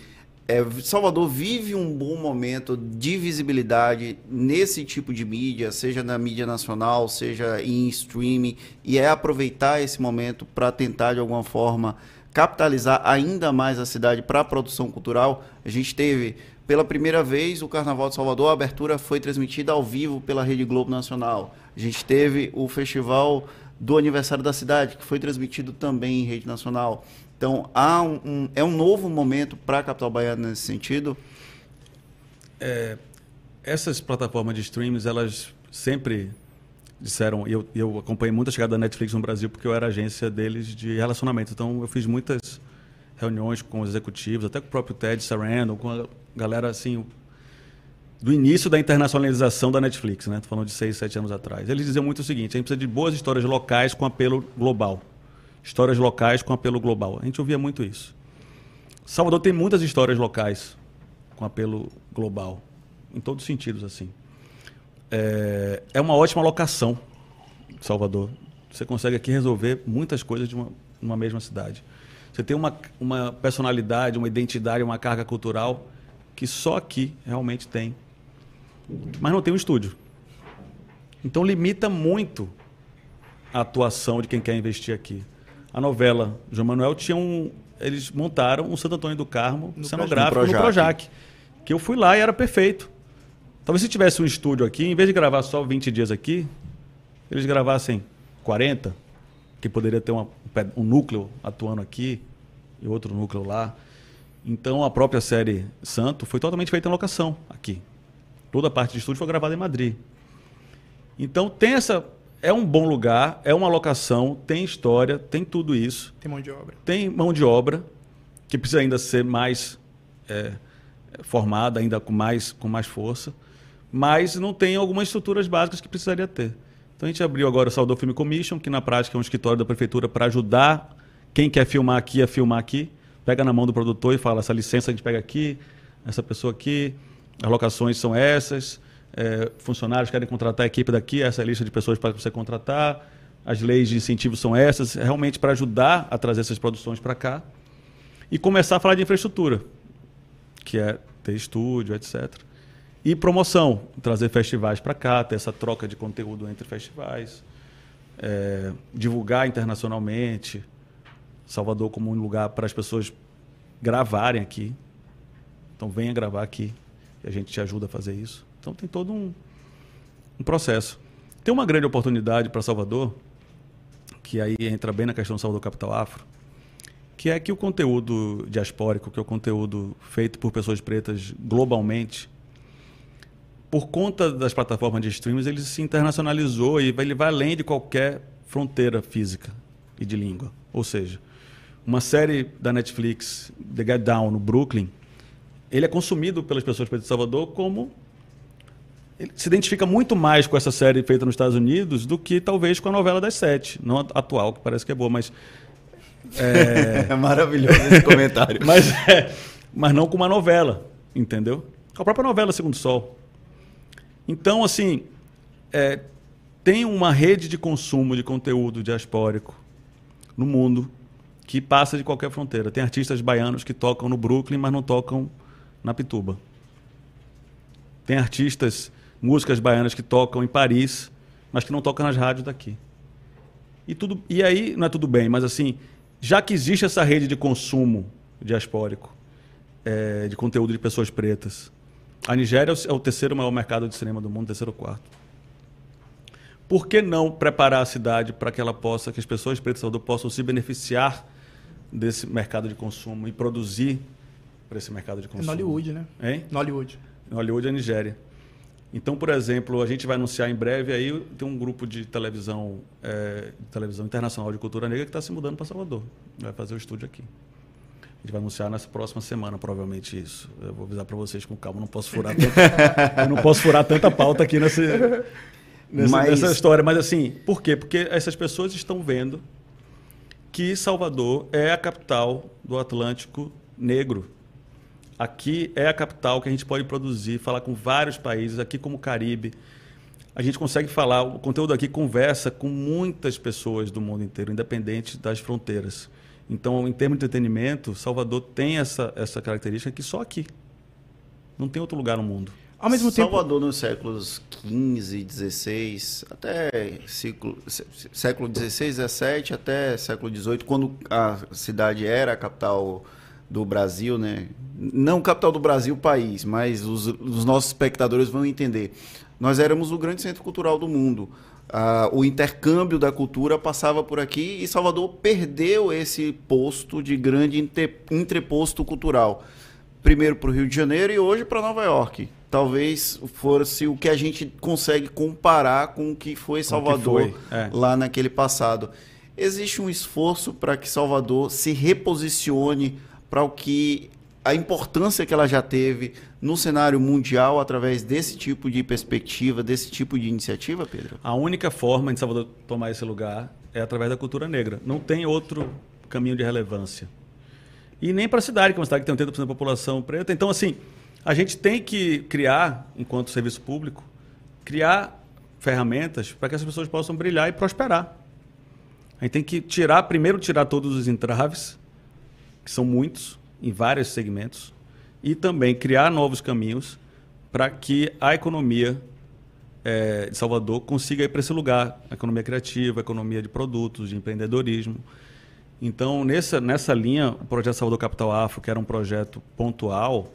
É, 0.47 0.65
Salvador 0.81 1.27
vive 1.27 1.75
um 1.75 1.93
bom 1.93 2.15
momento 2.15 2.75
de 2.75 3.17
visibilidade 3.17 4.17
nesse 4.27 4.85
tipo 4.85 5.13
de 5.13 5.23
mídia, 5.23 5.71
seja 5.71 6.01
na 6.01 6.17
mídia 6.17 6.45
nacional, 6.45 7.07
seja 7.07 7.61
em 7.61 7.87
streaming, 7.89 8.57
e 8.83 8.97
é 8.97 9.07
aproveitar 9.07 9.81
esse 9.81 10.01
momento 10.01 10.45
para 10.45 10.71
tentar, 10.71 11.13
de 11.13 11.19
alguma 11.19 11.43
forma, 11.43 11.97
capitalizar 12.33 13.01
ainda 13.03 13.51
mais 13.51 13.77
a 13.77 13.85
cidade 13.85 14.21
para 14.21 14.39
a 14.39 14.45
produção 14.45 14.89
cultural. 14.89 15.43
A 15.65 15.69
gente 15.69 15.93
teve, 15.93 16.37
pela 16.67 16.83
primeira 16.83 17.23
vez, 17.23 17.61
o 17.61 17.67
Carnaval 17.69 18.09
de 18.09 18.15
Salvador, 18.15 18.49
a 18.49 18.53
abertura 18.53 18.97
foi 18.97 19.19
transmitida 19.21 19.71
ao 19.71 19.81
vivo 19.81 20.19
pela 20.21 20.43
Rede 20.43 20.65
Globo 20.65 20.91
Nacional. 20.91 21.55
A 21.75 21.79
gente 21.79 22.03
teve 22.03 22.51
o 22.53 22.67
Festival 22.67 23.47
do 23.79 23.97
Aniversário 23.97 24.43
da 24.43 24.51
Cidade, 24.51 24.97
que 24.97 25.05
foi 25.05 25.17
transmitido 25.17 25.71
também 25.71 26.21
em 26.21 26.25
rede 26.25 26.45
nacional. 26.45 27.05
Então, 27.37 27.69
há 27.73 28.01
um, 28.01 28.19
um- 28.25 28.49
é 28.53 28.63
um 28.63 28.71
novo 28.75 29.09
momento 29.09 29.55
para 29.55 29.79
a 29.79 29.83
capital 29.83 30.09
baiana 30.09 30.49
nesse 30.49 30.63
sentido. 30.63 31.15
Essas 33.63 33.99
plataformas 34.01 34.55
de 34.55 34.61
streams, 34.61 35.05
elas 35.07 35.53
sempre 35.71 36.31
disseram, 36.99 37.47
eu, 37.47 37.67
eu 37.75 37.99
acompanhei 37.99 38.31
muito 38.31 38.47
a 38.47 38.51
chegada 38.51 38.71
da 38.71 38.77
Netflix 38.77 39.13
no 39.13 39.19
Brasil 39.19 39.49
porque 39.49 39.67
eu 39.67 39.73
era 39.73 39.87
agência 39.87 40.29
deles 40.29 40.67
de 40.67 40.95
relacionamento. 40.95 41.53
Então 41.53 41.81
eu 41.81 41.87
fiz 41.87 42.05
muitas 42.05 42.59
reuniões 43.17 43.61
com 43.61 43.81
os 43.81 43.89
executivos, 43.89 44.45
até 44.45 44.61
com 44.61 44.67
o 44.67 44.69
próprio 44.69 44.95
Ted 44.95 45.21
Sarandos, 45.21 45.77
com 45.79 45.89
a 45.89 46.07
galera 46.35 46.69
assim 46.69 47.03
do 48.21 48.33
início 48.33 48.69
da 48.69 48.79
internacionalização 48.79 49.71
da 49.71 49.79
Netflix, 49.79 50.27
né? 50.27 50.39
Tô 50.39 50.47
falando 50.47 50.65
de 50.65 50.71
seis, 50.71 50.97
sete 50.97 51.17
anos 51.19 51.31
atrás. 51.31 51.69
Eles 51.69 51.85
diziam 51.85 52.03
muito 52.03 52.19
o 52.19 52.23
seguinte: 52.23 52.55
a 52.55 52.57
gente 52.57 52.65
precisa 52.65 52.77
de 52.77 52.87
boas 52.87 53.13
histórias 53.13 53.45
locais 53.45 53.93
com 53.93 54.05
apelo 54.05 54.43
global. 54.57 55.01
Histórias 55.63 55.97
locais 55.97 56.41
com 56.41 56.53
apelo 56.53 56.79
global. 56.79 57.19
A 57.21 57.25
gente 57.25 57.39
ouvia 57.41 57.57
muito 57.57 57.83
isso. 57.83 58.15
Salvador 59.05 59.39
tem 59.39 59.53
muitas 59.53 59.81
histórias 59.81 60.17
locais 60.17 60.77
com 61.35 61.45
apelo 61.45 61.89
global, 62.11 62.61
em 63.13 63.19
todos 63.19 63.43
os 63.43 63.47
sentidos 63.47 63.83
assim. 63.83 64.09
É, 65.09 65.83
é 65.93 66.01
uma 66.01 66.13
ótima 66.15 66.41
locação, 66.41 66.97
Salvador. 67.79 68.29
Você 68.71 68.85
consegue 68.85 69.15
aqui 69.15 69.31
resolver 69.31 69.81
muitas 69.85 70.23
coisas 70.23 70.49
de 70.49 70.55
uma, 70.55 70.69
numa 71.01 71.15
mesma 71.15 71.39
cidade. 71.39 71.83
Você 72.37 72.43
tem 72.43 72.55
uma, 72.55 72.77
uma 73.01 73.33
personalidade, 73.33 74.15
uma 74.15 74.27
identidade, 74.27 74.83
uma 74.83 74.99
carga 74.99 75.25
cultural 75.25 75.87
que 76.35 76.45
só 76.45 76.77
aqui 76.77 77.11
realmente 77.25 77.67
tem. 77.67 77.95
Mas 79.19 79.33
não 79.33 79.41
tem 79.41 79.51
um 79.51 79.57
estúdio. 79.57 79.95
Então 81.25 81.43
limita 81.43 81.89
muito 81.89 82.47
a 83.51 83.61
atuação 83.61 84.21
de 84.21 84.27
quem 84.27 84.39
quer 84.39 84.55
investir 84.55 84.93
aqui. 84.93 85.23
A 85.73 85.81
novela 85.81 86.39
João 86.51 86.67
Manuel 86.67 86.93
tinha 86.93 87.15
um. 87.17 87.49
Eles 87.79 88.11
montaram 88.11 88.69
um 88.71 88.77
Santo 88.77 88.93
Antônio 88.93 89.17
do 89.17 89.25
Carmo 89.25 89.73
No 89.75 89.83
cenográfico 89.83 90.35
Projac. 90.35 90.53
no 90.55 90.61
Projac. 90.61 91.09
Que 91.65 91.73
eu 91.73 91.79
fui 91.79 91.97
lá 91.97 92.15
e 92.15 92.19
era 92.21 92.31
perfeito. 92.31 92.87
Talvez 93.65 93.81
se 93.81 93.89
tivesse 93.89 94.21
um 94.21 94.25
estúdio 94.25 94.63
aqui, 94.63 94.85
em 94.85 94.93
vez 94.93 95.07
de 95.09 95.13
gravar 95.13 95.41
só 95.41 95.63
20 95.63 95.89
dias 95.89 96.11
aqui, 96.11 96.45
eles 97.31 97.47
gravassem 97.47 98.03
40, 98.43 98.95
que 99.59 99.67
poderia 99.67 99.99
ter 99.99 100.11
uma- 100.11 100.27
um 100.75 100.83
núcleo 100.83 101.31
atuando 101.43 101.81
aqui 101.81 102.21
e 102.81 102.87
outro 102.87 103.13
núcleo 103.13 103.43
lá. 103.43 103.75
Então 104.45 104.83
a 104.83 104.89
própria 104.89 105.19
série 105.19 105.65
Santo 105.83 106.25
foi 106.25 106.39
totalmente 106.39 106.71
feita 106.71 106.87
em 106.87 106.91
locação 106.91 107.37
aqui. 107.49 107.81
Toda 108.51 108.67
a 108.67 108.71
parte 108.71 108.93
de 108.93 108.99
estúdio 108.99 109.17
foi 109.17 109.27
gravada 109.27 109.53
em 109.53 109.57
Madrid. 109.57 109.95
Então 111.19 111.49
tem 111.49 111.73
essa. 111.73 112.05
É 112.41 112.53
um 112.53 112.63
bom 112.63 112.87
lugar, 112.87 113.41
é 113.43 113.53
uma 113.53 113.67
locação, 113.67 114.37
tem 114.45 114.63
história, 114.63 115.17
tem 115.17 115.43
tudo 115.43 115.75
isso. 115.75 116.13
Tem 116.19 116.29
mão 116.29 116.39
de 116.39 116.51
obra. 116.51 116.75
Tem 116.85 117.09
mão 117.09 117.33
de 117.33 117.43
obra, 117.43 117.83
que 118.47 118.59
precisa 118.59 118.79
ainda 118.79 118.99
ser 118.99 119.23
mais 119.23 119.79
é, 120.29 120.53
formada, 121.23 121.79
ainda 121.79 121.99
com 121.99 122.13
mais, 122.13 122.51
com 122.51 122.67
mais 122.67 122.85
força. 122.85 123.33
Mas 123.91 124.35
não 124.35 124.53
tem 124.53 124.75
algumas 124.75 125.07
estruturas 125.07 125.47
básicas 125.47 125.81
que 125.81 125.87
precisaria 125.87 126.27
ter. 126.27 126.55
Então 126.95 127.07
a 127.07 127.11
gente 127.11 127.23
abriu 127.23 127.47
agora 127.47 127.69
o 127.69 127.71
Salvador 127.71 127.97
Film 127.97 128.11
Commission, 128.11 128.59
que 128.59 128.69
na 128.69 128.81
prática 128.81 129.15
é 129.15 129.19
um 129.19 129.21
escritório 129.21 129.57
da 129.57 129.65
prefeitura 129.65 130.07
para 130.07 130.25
ajudar 130.25 130.96
quem 131.37 131.51
quer 131.51 131.67
filmar 131.67 131.97
aqui 131.97 132.23
a 132.23 132.25
filmar 132.25 132.57
aqui. 132.57 132.89
Pega 133.23 133.43
na 133.43 133.53
mão 133.53 133.67
do 133.67 133.71
produtor 133.71 134.15
e 134.15 134.17
fala: 134.17 134.39
essa 134.39 134.51
licença 134.51 134.89
a 134.89 134.91
gente 134.91 135.03
pega 135.03 135.19
aqui, 135.19 135.55
essa 136.03 136.23
pessoa 136.23 136.49
aqui, 136.49 136.95
as 137.43 137.47
locações 137.47 137.95
são 137.97 138.15
essas, 138.15 138.81
é, 139.15 139.51
funcionários 139.59 140.09
querem 140.09 140.27
contratar 140.27 140.63
a 140.63 140.67
equipe 140.67 140.91
daqui, 140.91 141.21
essa 141.21 141.43
é 141.43 141.45
lista 141.45 141.63
de 141.63 141.69
pessoas 141.69 141.99
para 141.99 142.11
você 142.11 142.31
contratar, 142.31 143.07
as 143.45 143.61
leis 143.61 143.87
de 143.87 143.97
incentivo 143.97 144.35
são 144.35 144.55
essas, 144.55 144.95
realmente 144.95 145.37
para 145.37 145.51
ajudar 145.51 146.07
a 146.09 146.17
trazer 146.17 146.41
essas 146.41 146.57
produções 146.57 146.99
para 146.99 147.13
cá. 147.13 147.43
E 148.31 148.39
começar 148.39 148.77
a 148.77 148.79
falar 148.79 148.95
de 148.95 149.03
infraestrutura, 149.03 149.61
que 150.65 150.79
é 150.79 150.97
ter 151.21 151.35
estúdio, 151.35 151.93
etc. 151.93 152.33
E 153.05 153.15
promoção, 153.15 153.83
trazer 154.01 154.29
festivais 154.29 154.79
para 154.79 154.95
cá, 154.95 155.23
ter 155.23 155.35
essa 155.35 155.53
troca 155.53 155.87
de 155.87 155.95
conteúdo 155.95 156.49
entre 156.49 156.67
festivais, 156.67 157.43
é, 158.17 158.71
divulgar 158.91 159.47
internacionalmente, 159.47 160.63
Salvador 161.47 161.89
como 161.89 162.11
um 162.11 162.13
lugar 162.13 162.49
para 162.49 162.65
as 162.65 162.73
pessoas 162.73 163.11
gravarem 163.81 164.41
aqui. 164.41 164.75
Então 165.75 165.89
venha 165.89 166.11
gravar 166.13 166.43
aqui, 166.43 166.73
e 167.23 167.27
a 167.27 167.31
gente 167.31 167.51
te 167.51 167.61
ajuda 167.61 167.85
a 167.85 167.89
fazer 167.89 168.13
isso. 168.13 168.45
Então 168.59 168.73
tem 168.73 168.87
todo 168.87 169.13
um, 169.13 169.33
um 170.39 170.43
processo. 170.43 170.99
Tem 171.43 171.53
uma 171.53 171.65
grande 171.65 171.85
oportunidade 171.85 172.49
para 172.49 172.61
Salvador, 172.61 173.15
que 174.21 174.41
aí 174.41 174.55
entra 174.59 174.91
bem 174.91 175.05
na 175.05 175.13
questão 175.13 175.37
do 175.37 175.39
Salvador 175.39 175.61
Capital 175.61 175.93
Afro, 175.93 176.25
que 177.15 177.29
é 177.29 177.39
que 177.39 177.51
o 177.51 177.55
conteúdo 177.55 178.45
diaspórico, 178.49 179.09
que 179.09 179.17
é 179.17 179.21
o 179.21 179.25
conteúdo 179.25 179.95
feito 180.01 180.37
por 180.37 180.51
pessoas 180.51 180.81
pretas 180.81 181.33
globalmente, 181.39 182.29
por 183.71 183.87
conta 183.87 184.31
das 184.31 184.53
plataformas 184.53 185.01
de 185.01 185.09
streams, 185.09 185.47
ele 185.47 185.61
se 185.61 185.81
internacionalizou 185.81 186.79
e 186.79 186.93
ele 186.97 187.13
vai 187.13 187.27
além 187.27 187.55
de 187.55 187.63
qualquer 187.63 188.21
fronteira 188.45 189.01
física 189.01 189.51
e 189.99 190.05
de 190.05 190.15
língua. 190.15 190.51
Ou 190.71 190.83
seja, 190.83 191.19
uma 191.87 192.01
série 192.01 192.51
da 192.59 192.73
Netflix, 192.73 193.49
The 193.73 193.85
Get 193.85 194.01
Down, 194.01 194.29
no 194.29 194.39
Brooklyn, 194.39 194.89
ele 195.71 195.85
é 195.85 195.87
consumido 195.87 196.43
pelas 196.43 196.61
pessoas 196.61 196.89
de 196.89 197.07
Salvador 197.07 197.47
como 197.47 197.89
ele 199.17 199.31
se 199.35 199.47
identifica 199.47 199.85
muito 199.85 200.15
mais 200.15 200.45
com 200.45 200.55
essa 200.57 200.69
série 200.69 201.01
feita 201.01 201.25
nos 201.25 201.33
Estados 201.33 201.55
Unidos 201.55 202.05
do 202.05 202.17
que 202.17 202.41
talvez 202.41 202.79
com 202.79 202.89
a 202.89 202.91
novela 202.91 203.19
das 203.19 203.33
sete, 203.35 203.79
não 203.81 203.97
a 203.99 204.01
atual, 204.13 204.53
que 204.53 204.59
parece 204.59 204.85
que 204.85 204.91
é 204.91 204.95
boa, 204.95 205.09
mas. 205.09 205.31
É, 206.35 207.07
é 207.09 207.15
maravilhoso 207.15 207.79
esse 207.79 208.03
comentário. 208.03 208.59
mas, 208.67 208.91
é, 209.07 209.33
mas 209.73 209.93
não 209.93 210.07
com 210.07 210.17
uma 210.17 210.27
novela, 210.27 210.85
entendeu? 211.15 211.65
A 211.97 212.03
própria 212.03 212.27
novela 212.27 212.51
Segundo 212.51 212.75
Sol. 212.75 213.17
Então, 214.27 214.63
assim, 214.63 215.03
é, 215.73 216.01
tem 216.63 216.85
uma 216.85 217.11
rede 217.11 217.47
de 217.47 217.57
consumo 217.57 218.15
de 218.15 218.23
conteúdo 218.23 218.83
diaspórico 218.83 219.55
no 220.35 220.45
mundo 220.45 220.91
que 221.47 221.61
passa 221.61 221.97
de 221.97 222.03
qualquer 222.03 222.29
fronteira. 222.29 222.69
Tem 222.69 222.83
artistas 222.83 223.21
baianos 223.21 223.63
que 223.63 223.73
tocam 223.73 224.09
no 224.09 224.17
Brooklyn, 224.17 224.57
mas 224.57 224.71
não 224.71 224.83
tocam 224.83 225.31
na 225.81 225.93
Pituba. 225.93 226.37
Tem 228.05 228.17
artistas, 228.17 228.91
músicas 229.21 229.57
baianas 229.57 229.93
que 229.93 230.03
tocam 230.03 230.43
em 230.43 230.47
Paris, 230.47 231.09
mas 231.51 231.63
que 231.63 231.71
não 231.71 231.81
tocam 231.81 232.05
nas 232.05 232.17
rádios 232.17 232.43
daqui. 232.43 232.77
E, 233.87 233.95
tudo, 233.95 234.21
e 234.29 234.43
aí, 234.43 234.75
não 234.75 234.87
é 234.87 234.89
tudo 234.89 235.07
bem, 235.07 235.29
mas 235.29 235.45
assim, 235.45 235.77
já 236.19 236.41
que 236.41 236.53
existe 236.53 236.83
essa 236.83 237.01
rede 237.01 237.27
de 237.27 237.37
consumo 237.37 238.05
diaspórico, 238.41 239.15
é, 239.85 240.27
de 240.27 240.35
conteúdo 240.35 240.73
de 240.73 240.77
pessoas 240.77 241.09
pretas, 241.09 241.71
a 242.27 242.35
Nigéria 242.35 242.73
é 242.73 242.91
o 242.91 242.99
terceiro 242.99 243.33
maior 243.33 243.51
mercado 243.51 243.87
de 243.87 243.95
cinema 243.95 244.19
do 244.19 244.29
mundo, 244.29 244.47
terceiro 244.47 244.71
ou 244.71 244.77
quarto. 244.77 245.09
Por 246.67 246.87
que 246.87 247.01
não 247.01 247.31
preparar 247.31 247.81
a 247.81 247.85
cidade 247.85 248.33
para 248.33 248.51
que 248.51 248.59
ela 248.59 248.73
possa, 248.73 249.13
que 249.13 249.19
as 249.21 249.25
pessoas 249.25 249.61
pretas 249.61 249.81
possam 250.05 250.29
se 250.29 250.43
beneficiar 250.43 251.25
desse 251.91 252.27
mercado 252.27 252.67
de 252.67 252.75
consumo 252.75 253.27
e 253.27 253.31
produzir 253.31 253.99
para 254.67 254.77
esse 254.77 254.91
mercado 254.91 255.21
de 255.21 255.27
consumo. 255.27 255.51
É 255.51 255.55
Nollywood, 255.55 255.93
né? 255.93 256.05
Hein? 256.21 256.45
Nollywood. 256.51 256.99
Nollywood 257.29 257.67
é 257.67 257.69
a 257.69 257.73
Nigéria. 257.73 258.17
Então, 258.93 259.17
por 259.17 259.29
exemplo, 259.29 259.81
a 259.81 259.85
gente 259.85 260.07
vai 260.07 260.15
anunciar 260.15 260.49
em 260.49 260.55
breve 260.55 260.93
aí 260.93 261.19
tem 261.37 261.47
um 261.47 261.57
grupo 261.57 261.85
de 261.85 262.05
televisão, 262.05 262.79
é, 263.03 263.51
televisão 263.69 264.05
internacional 264.05 264.51
de 264.51 264.57
cultura 264.57 264.87
negra 264.87 265.05
que 265.05 265.09
está 265.09 265.21
se 265.21 265.31
mudando 265.31 265.57
para 265.57 265.65
Salvador. 265.65 266.03
Vai 266.39 266.53
fazer 266.53 266.73
o 266.73 266.77
estúdio 266.77 267.05
aqui. 267.05 267.21
A 267.21 268.21
gente 268.21 268.31
vai 268.31 268.39
anunciar 268.39 268.69
nessa 268.69 268.87
próxima 268.87 269.21
semana, 269.21 269.57
provavelmente 269.57 270.17
isso. 270.17 270.49
Eu 270.61 270.73
vou 270.73 270.85
avisar 270.85 271.05
para 271.05 271.15
vocês 271.15 271.45
com 271.45 271.55
calma, 271.55 271.79
não 271.79 271.87
posso 271.87 272.09
furar 272.09 272.33
tanta, 272.35 273.21
eu 273.23 273.29
não 273.29 273.37
posso 273.37 273.61
furar 273.61 273.83
tanta 273.83 274.09
pauta 274.09 274.43
aqui 274.43 274.59
nessa, 274.59 274.81
nessa, 275.91 276.11
Mas... 276.11 276.29
nessa 276.29 276.51
história. 276.51 276.83
Mas 276.83 276.97
assim, 276.97 277.31
por 277.45 277.61
quê? 277.61 277.75
Porque 277.75 278.07
essas 278.09 278.35
pessoas 278.35 278.73
estão 278.73 279.03
vendo 279.03 279.41
que 280.57 280.75
Salvador 280.75 281.47
é 281.53 281.71
a 281.71 281.77
capital 281.77 282.49
do 282.63 282.79
Atlântico 282.79 283.51
Negro. 283.77 284.31
Aqui 285.15 285.71
é 285.75 285.85
a 285.87 285.93
capital 285.93 286.41
que 286.41 286.49
a 286.49 286.51
gente 286.51 286.65
pode 286.65 286.83
produzir, 286.83 287.37
falar 287.37 287.61
com 287.61 287.75
vários 287.75 288.17
países, 288.17 288.57
aqui 288.57 288.75
como 288.79 288.95
o 288.95 288.99
Caribe. 288.99 289.53
A 290.35 290.41
gente 290.41 290.57
consegue 290.57 290.87
falar, 290.87 291.21
o 291.21 291.37
conteúdo 291.37 291.73
aqui 291.73 291.87
conversa 291.87 292.49
com 292.49 292.69
muitas 292.69 293.37
pessoas 293.37 293.91
do 293.91 294.01
mundo 294.01 294.23
inteiro, 294.23 294.51
independente 294.51 295.15
das 295.19 295.37
fronteiras. 295.37 296.09
Então, 296.49 296.87
em 296.87 296.91
termos 296.91 297.19
de 297.19 297.25
entretenimento, 297.25 297.93
Salvador 297.93 298.41
tem 298.41 298.79
essa, 298.79 299.13
essa 299.15 299.39
característica 299.39 299.91
que 299.91 300.01
só 300.01 300.21
aqui. 300.21 300.47
Não 301.55 301.69
tem 301.69 301.79
outro 301.79 301.95
lugar 301.95 302.17
no 302.17 302.23
mundo. 302.23 302.51
Ao 302.79 302.91
mesmo 302.91 303.09
Salvador 303.09 303.59
tempo... 303.59 303.65
nos 303.65 303.77
séculos 303.77 304.41
XV, 304.63 305.25
XVI, 305.27 306.25
até 306.29 306.99
século, 307.07 307.57
século 307.65 308.51
XVI, 308.53 308.93
XVII, 308.93 309.53
até 309.53 309.97
século 309.97 310.35
XVIII, 310.35 310.59
quando 310.59 310.95
a 311.09 311.39
cidade 311.51 312.05
era 312.05 312.33
a 312.33 312.37
capital 312.37 313.03
do 313.49 313.65
Brasil, 313.65 314.19
né? 314.19 314.49
Não 314.77 315.21
capital 315.21 315.51
do 315.51 315.59
Brasil, 315.59 315.97
país, 315.97 316.45
mas 316.45 316.85
os, 316.85 317.07
os 317.07 317.43
nossos 317.45 317.69
espectadores 317.69 318.29
vão 318.29 318.45
entender. 318.45 318.91
Nós 319.39 319.57
éramos 319.57 319.91
o 319.91 319.97
grande 319.97 320.21
centro 320.21 320.43
cultural 320.43 320.77
do 320.77 320.87
mundo. 320.87 321.29
Ah, 321.69 322.09
o 322.13 322.23
intercâmbio 322.23 322.99
da 322.99 323.11
cultura 323.11 323.57
passava 323.57 324.03
por 324.03 324.19
aqui 324.19 324.59
e 324.61 324.67
Salvador 324.67 325.15
perdeu 325.15 325.91
esse 325.91 326.31
posto 326.31 327.01
de 327.01 327.17
grande 327.17 327.57
entreposto 328.11 328.85
cultural. 328.85 329.43
Primeiro 330.03 330.35
para 330.35 330.51
o 330.51 330.53
Rio 330.53 330.69
de 330.69 330.75
Janeiro 330.75 331.11
e 331.11 331.17
hoje 331.17 331.43
para 331.43 331.59
Nova 331.59 331.83
York 331.83 332.29
talvez 332.49 333.19
fosse 333.33 333.87
o 333.87 333.97
que 333.97 334.09
a 334.09 334.15
gente 334.15 334.45
consegue 334.59 335.07
comparar 335.09 335.89
com 335.89 336.11
o 336.11 336.15
que 336.15 336.35
foi 336.35 336.63
Salvador 336.63 337.27
que 337.27 337.31
foi. 337.31 337.57
É. 337.57 337.69
lá 337.71 337.97
naquele 337.97 338.29
passado. 338.29 338.89
Existe 339.37 339.81
um 339.81 339.89
esforço 339.89 340.53
para 340.53 340.75
que 340.75 340.89
Salvador 340.89 341.51
se 341.51 341.71
reposicione 341.71 342.97
para 343.29 343.43
o 343.43 343.49
que 343.49 344.09
a 344.43 344.55
importância 344.55 345.25
que 345.25 345.33
ela 345.33 345.45
já 345.45 345.61
teve 345.61 346.13
no 346.41 346.55
cenário 346.55 346.99
mundial 346.99 347.59
através 347.59 348.01
desse 348.01 348.37
tipo 348.37 348.71
de 348.71 348.81
perspectiva, 348.81 349.61
desse 349.61 349.91
tipo 349.91 350.17
de 350.17 350.29
iniciativa, 350.29 350.85
Pedro? 350.85 351.19
A 351.21 351.35
única 351.35 351.69
forma 351.69 352.13
de 352.13 352.19
Salvador 352.19 352.47
tomar 352.65 352.89
esse 352.89 353.03
lugar 353.03 353.53
é 353.73 353.81
através 353.81 354.09
da 354.09 354.15
cultura 354.15 354.47
negra. 354.47 354.79
Não 354.85 354.99
tem 354.99 355.25
outro 355.25 355.69
caminho 356.07 356.35
de 356.35 356.43
relevância. 356.43 357.09
E 358.01 358.13
nem 358.13 358.27
para 358.29 358.39
a 358.39 358.41
cidade, 358.41 358.73
que 358.73 358.79
é 358.79 358.79
uma 358.79 358.85
cidade 358.85 359.03
que 359.03 359.13
tem 359.13 359.25
80% 359.25 359.37
da 359.37 359.47
população 359.47 360.01
preta. 360.01 360.31
Então, 360.31 360.49
assim, 360.49 360.77
a 361.27 361.33
gente 361.33 361.57
tem 361.57 361.83
que 361.83 362.19
criar, 362.19 362.89
enquanto 362.95 363.31
serviço 363.31 363.59
público, 363.59 364.01
criar 364.63 365.21
ferramentas 365.59 366.31
para 366.31 366.47
que 366.47 366.55
as 366.55 366.63
pessoas 366.63 366.87
possam 366.87 367.13
brilhar 367.13 367.49
e 367.49 367.51
prosperar. 367.51 368.15
A 369.19 369.25
gente 369.25 369.33
tem 369.33 369.43
que 369.43 369.59
tirar, 369.59 370.03
primeiro 370.03 370.39
tirar 370.39 370.63
todos 370.63 370.95
os 370.95 371.05
entraves, 371.05 371.77
que 372.63 372.71
são 372.71 372.85
muitos, 372.85 373.37
em 373.61 373.73
vários 373.73 374.07
segmentos, 374.07 374.73
e 375.21 375.35
também 375.35 375.75
criar 375.75 376.09
novos 376.09 376.39
caminhos 376.39 376.97
para 377.51 377.69
que 377.69 378.09
a 378.21 378.33
economia 378.33 378.97
é, 379.83 380.29
de 380.29 380.37
Salvador 380.37 380.79
consiga 380.79 381.25
ir 381.25 381.27
para 381.27 381.41
esse 381.41 381.51
lugar, 381.51 381.99
a 382.09 382.13
economia 382.13 382.41
criativa, 382.41 383.01
a 383.01 383.03
economia 383.03 383.41
de 383.41 383.49
produtos, 383.49 384.07
de 384.07 384.15
empreendedorismo. 384.15 384.95
Então, 385.81 386.23
nessa, 386.23 386.61
nessa 386.61 386.93
linha, 386.93 387.31
o 387.31 387.45
projeto 387.45 387.73
Salvador 387.73 387.99
Capital 387.99 388.31
Afro, 388.31 388.61
que 388.61 388.69
era 388.69 388.79
um 388.79 388.85
projeto 388.85 389.43
pontual, 389.57 390.31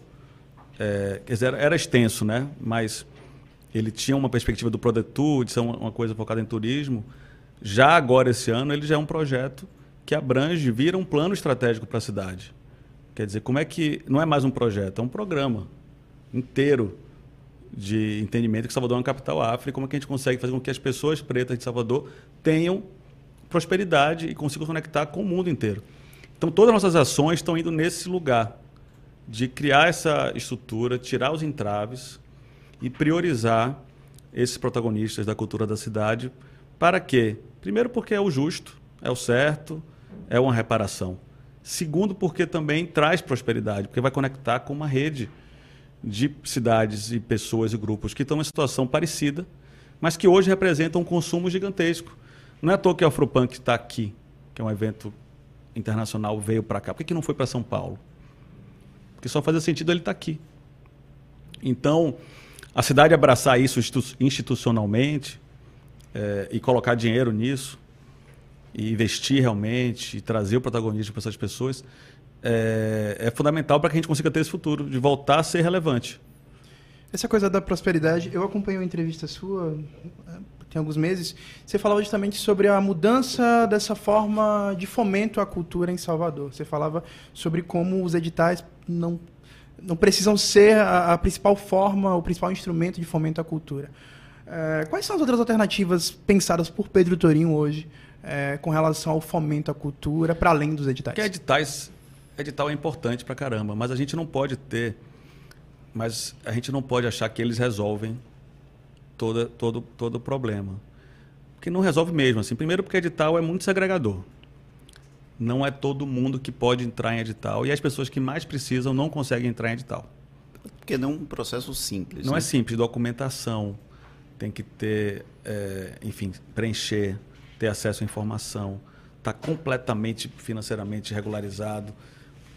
é, 0.78 1.20
quer 1.24 1.32
dizer, 1.32 1.54
era 1.54 1.76
extenso, 1.76 2.24
né? 2.24 2.48
Mas 2.60 3.06
ele 3.74 3.90
tinha 3.90 4.16
uma 4.16 4.28
perspectiva 4.28 4.70
do 4.70 4.78
Prodetur, 4.78 5.44
de 5.44 5.52
ser 5.52 5.60
uma, 5.60 5.76
uma 5.76 5.92
coisa 5.92 6.14
focada 6.14 6.40
em 6.40 6.44
turismo. 6.44 7.04
Já 7.60 7.90
agora, 7.96 8.30
esse 8.30 8.50
ano, 8.50 8.72
ele 8.72 8.86
já 8.86 8.94
é 8.94 8.98
um 8.98 9.06
projeto 9.06 9.68
que 10.04 10.14
abrange, 10.14 10.70
vira 10.70 10.98
um 10.98 11.04
plano 11.04 11.32
estratégico 11.32 11.86
para 11.86 11.98
a 11.98 12.00
cidade. 12.00 12.54
Quer 13.14 13.26
dizer, 13.26 13.40
como 13.40 13.58
é 13.58 13.64
que. 13.64 14.02
Não 14.08 14.20
é 14.20 14.26
mais 14.26 14.44
um 14.44 14.50
projeto, 14.50 15.00
é 15.00 15.04
um 15.04 15.08
programa 15.08 15.68
inteiro 16.32 16.98
de 17.74 18.20
entendimento 18.20 18.66
que 18.66 18.72
Salvador 18.74 18.96
é 18.96 18.98
uma 18.98 19.04
capital 19.04 19.40
afro 19.40 19.72
como 19.72 19.86
é 19.86 19.88
que 19.88 19.96
a 19.96 19.98
gente 19.98 20.06
consegue 20.06 20.38
fazer 20.38 20.52
com 20.52 20.60
que 20.60 20.70
as 20.70 20.78
pessoas 20.78 21.22
pretas 21.22 21.56
de 21.56 21.64
Salvador 21.64 22.10
tenham 22.42 22.82
prosperidade 23.48 24.26
e 24.26 24.34
consigam 24.34 24.66
conectar 24.66 25.06
com 25.06 25.22
o 25.22 25.24
mundo 25.24 25.48
inteiro. 25.48 25.82
Então, 26.36 26.50
todas 26.50 26.74
as 26.74 26.82
nossas 26.82 26.96
ações 26.96 27.34
estão 27.34 27.56
indo 27.56 27.70
nesse 27.70 28.08
lugar 28.08 28.61
de 29.26 29.48
criar 29.48 29.88
essa 29.88 30.32
estrutura, 30.34 30.98
tirar 30.98 31.32
os 31.32 31.42
entraves 31.42 32.20
e 32.80 32.90
priorizar 32.90 33.78
esses 34.32 34.56
protagonistas 34.56 35.26
da 35.26 35.34
cultura 35.34 35.66
da 35.66 35.76
cidade. 35.76 36.32
Para 36.78 36.98
quê? 36.98 37.36
Primeiro, 37.60 37.88
porque 37.88 38.14
é 38.14 38.20
o 38.20 38.30
justo, 38.30 38.76
é 39.00 39.10
o 39.10 39.16
certo, 39.16 39.82
é 40.28 40.40
uma 40.40 40.52
reparação. 40.52 41.18
Segundo, 41.62 42.14
porque 42.14 42.44
também 42.46 42.86
traz 42.86 43.20
prosperidade, 43.20 43.86
porque 43.88 44.00
vai 44.00 44.10
conectar 44.10 44.60
com 44.60 44.72
uma 44.72 44.86
rede 44.86 45.30
de 46.02 46.34
cidades 46.42 47.12
e 47.12 47.20
pessoas 47.20 47.72
e 47.72 47.76
grupos 47.76 48.12
que 48.12 48.22
estão 48.22 48.40
em 48.40 48.44
situação 48.44 48.86
parecida, 48.86 49.46
mas 50.00 50.16
que 50.16 50.26
hoje 50.26 50.48
representam 50.48 51.00
um 51.00 51.04
consumo 51.04 51.48
gigantesco. 51.48 52.16
Não 52.60 52.72
é 52.72 52.74
à 52.74 52.78
toa 52.78 52.94
que 52.94 53.04
o 53.04 53.08
Afropunk 53.08 53.54
está 53.54 53.74
aqui, 53.74 54.12
que 54.52 54.60
é 54.60 54.64
um 54.64 54.70
evento 54.70 55.14
internacional, 55.76 56.40
veio 56.40 56.62
para 56.62 56.80
cá. 56.80 56.92
Por 56.92 56.98
que, 56.98 57.04
que 57.04 57.14
não 57.14 57.22
foi 57.22 57.34
para 57.34 57.46
São 57.46 57.62
Paulo? 57.62 57.98
Porque 59.22 59.28
só 59.28 59.40
fazia 59.40 59.60
sentido 59.60 59.92
ele 59.92 60.00
estar 60.00 60.12
tá 60.12 60.18
aqui. 60.18 60.40
Então, 61.62 62.16
a 62.74 62.82
cidade 62.82 63.14
abraçar 63.14 63.60
isso 63.60 63.78
institucionalmente 64.18 65.40
é, 66.12 66.48
e 66.50 66.58
colocar 66.58 66.96
dinheiro 66.96 67.30
nisso, 67.30 67.78
e 68.74 68.90
investir 68.90 69.40
realmente, 69.40 70.16
e 70.16 70.20
trazer 70.20 70.56
o 70.56 70.60
protagonismo 70.60 71.12
para 71.12 71.20
essas 71.20 71.36
pessoas, 71.36 71.84
é, 72.42 73.16
é 73.20 73.30
fundamental 73.30 73.78
para 73.78 73.90
que 73.90 73.94
a 73.94 73.98
gente 73.98 74.08
consiga 74.08 74.28
ter 74.28 74.40
esse 74.40 74.50
futuro, 74.50 74.90
de 74.90 74.98
voltar 74.98 75.38
a 75.38 75.42
ser 75.44 75.62
relevante. 75.62 76.20
Essa 77.12 77.28
coisa 77.28 77.48
da 77.48 77.60
prosperidade, 77.60 78.28
eu 78.32 78.42
acompanhei 78.42 78.80
uma 78.80 78.84
entrevista 78.84 79.28
sua 79.28 79.78
tem 80.72 80.80
alguns 80.80 80.96
meses, 80.96 81.36
você 81.66 81.78
falava 81.78 82.00
justamente 82.00 82.38
sobre 82.38 82.66
a 82.66 82.80
mudança 82.80 83.66
dessa 83.66 83.94
forma 83.94 84.74
de 84.78 84.86
fomento 84.86 85.38
à 85.38 85.44
cultura 85.44 85.92
em 85.92 85.98
Salvador. 85.98 86.50
Você 86.50 86.64
falava 86.64 87.04
sobre 87.34 87.60
como 87.60 88.02
os 88.02 88.14
editais 88.14 88.64
não, 88.88 89.18
não 89.80 89.96
precisam 89.96 90.36
ser 90.36 90.76
a, 90.76 91.12
a 91.12 91.18
principal 91.18 91.56
forma, 91.56 92.14
o 92.14 92.22
principal 92.22 92.50
instrumento 92.52 93.00
de 93.00 93.06
fomento 93.06 93.40
à 93.40 93.44
cultura. 93.44 93.90
É, 94.46 94.86
quais 94.90 95.06
são 95.06 95.16
as 95.16 95.20
outras 95.20 95.40
alternativas 95.40 96.10
pensadas 96.10 96.68
por 96.68 96.88
Pedro 96.88 97.16
Torinho 97.16 97.54
hoje 97.54 97.88
é, 98.22 98.58
com 98.58 98.70
relação 98.70 99.12
ao 99.12 99.20
fomento 99.20 99.70
à 99.70 99.74
cultura, 99.74 100.34
para 100.34 100.50
além 100.50 100.74
dos 100.74 100.86
editais? 100.86 101.14
Porque 101.14 101.26
editais 101.26 101.90
edital 102.36 102.70
é 102.70 102.72
importante 102.72 103.24
para 103.24 103.34
caramba, 103.34 103.74
mas 103.74 103.90
a 103.90 103.96
gente 103.96 104.16
não 104.16 104.26
pode 104.26 104.56
ter, 104.56 104.96
mas 105.94 106.34
a 106.44 106.52
gente 106.52 106.72
não 106.72 106.82
pode 106.82 107.06
achar 107.06 107.28
que 107.28 107.40
eles 107.40 107.58
resolvem 107.58 108.18
toda, 109.16 109.46
todo 109.46 109.80
todo 109.96 110.16
o 110.16 110.20
problema, 110.20 110.74
porque 111.54 111.70
não 111.70 111.80
resolve 111.80 112.12
mesmo. 112.12 112.40
Assim, 112.40 112.54
primeiro 112.54 112.82
porque 112.82 112.96
edital 112.96 113.38
é 113.38 113.40
muito 113.40 113.64
segregador. 113.64 114.20
Não 115.38 115.64
é 115.64 115.70
todo 115.70 116.06
mundo 116.06 116.38
que 116.38 116.52
pode 116.52 116.84
entrar 116.84 117.14
em 117.14 117.18
edital 117.18 117.66
e 117.66 117.72
as 117.72 117.80
pessoas 117.80 118.08
que 118.08 118.20
mais 118.20 118.44
precisam 118.44 118.94
não 118.94 119.08
conseguem 119.08 119.48
entrar 119.48 119.70
em 119.70 119.72
edital. 119.72 120.08
Porque 120.78 120.96
não 120.96 121.10
é 121.10 121.14
um 121.14 121.24
processo 121.24 121.74
simples. 121.74 122.26
Não 122.26 122.32
né? 122.32 122.38
é 122.38 122.40
simples, 122.40 122.76
documentação, 122.76 123.78
tem 124.38 124.50
que 124.50 124.62
ter, 124.62 125.24
é, 125.44 125.98
enfim, 126.02 126.32
preencher, 126.54 127.18
ter 127.58 127.68
acesso 127.68 128.02
à 128.02 128.04
informação, 128.04 128.80
está 129.18 129.32
completamente 129.32 130.28
financeiramente 130.36 131.14
regularizado 131.14 131.92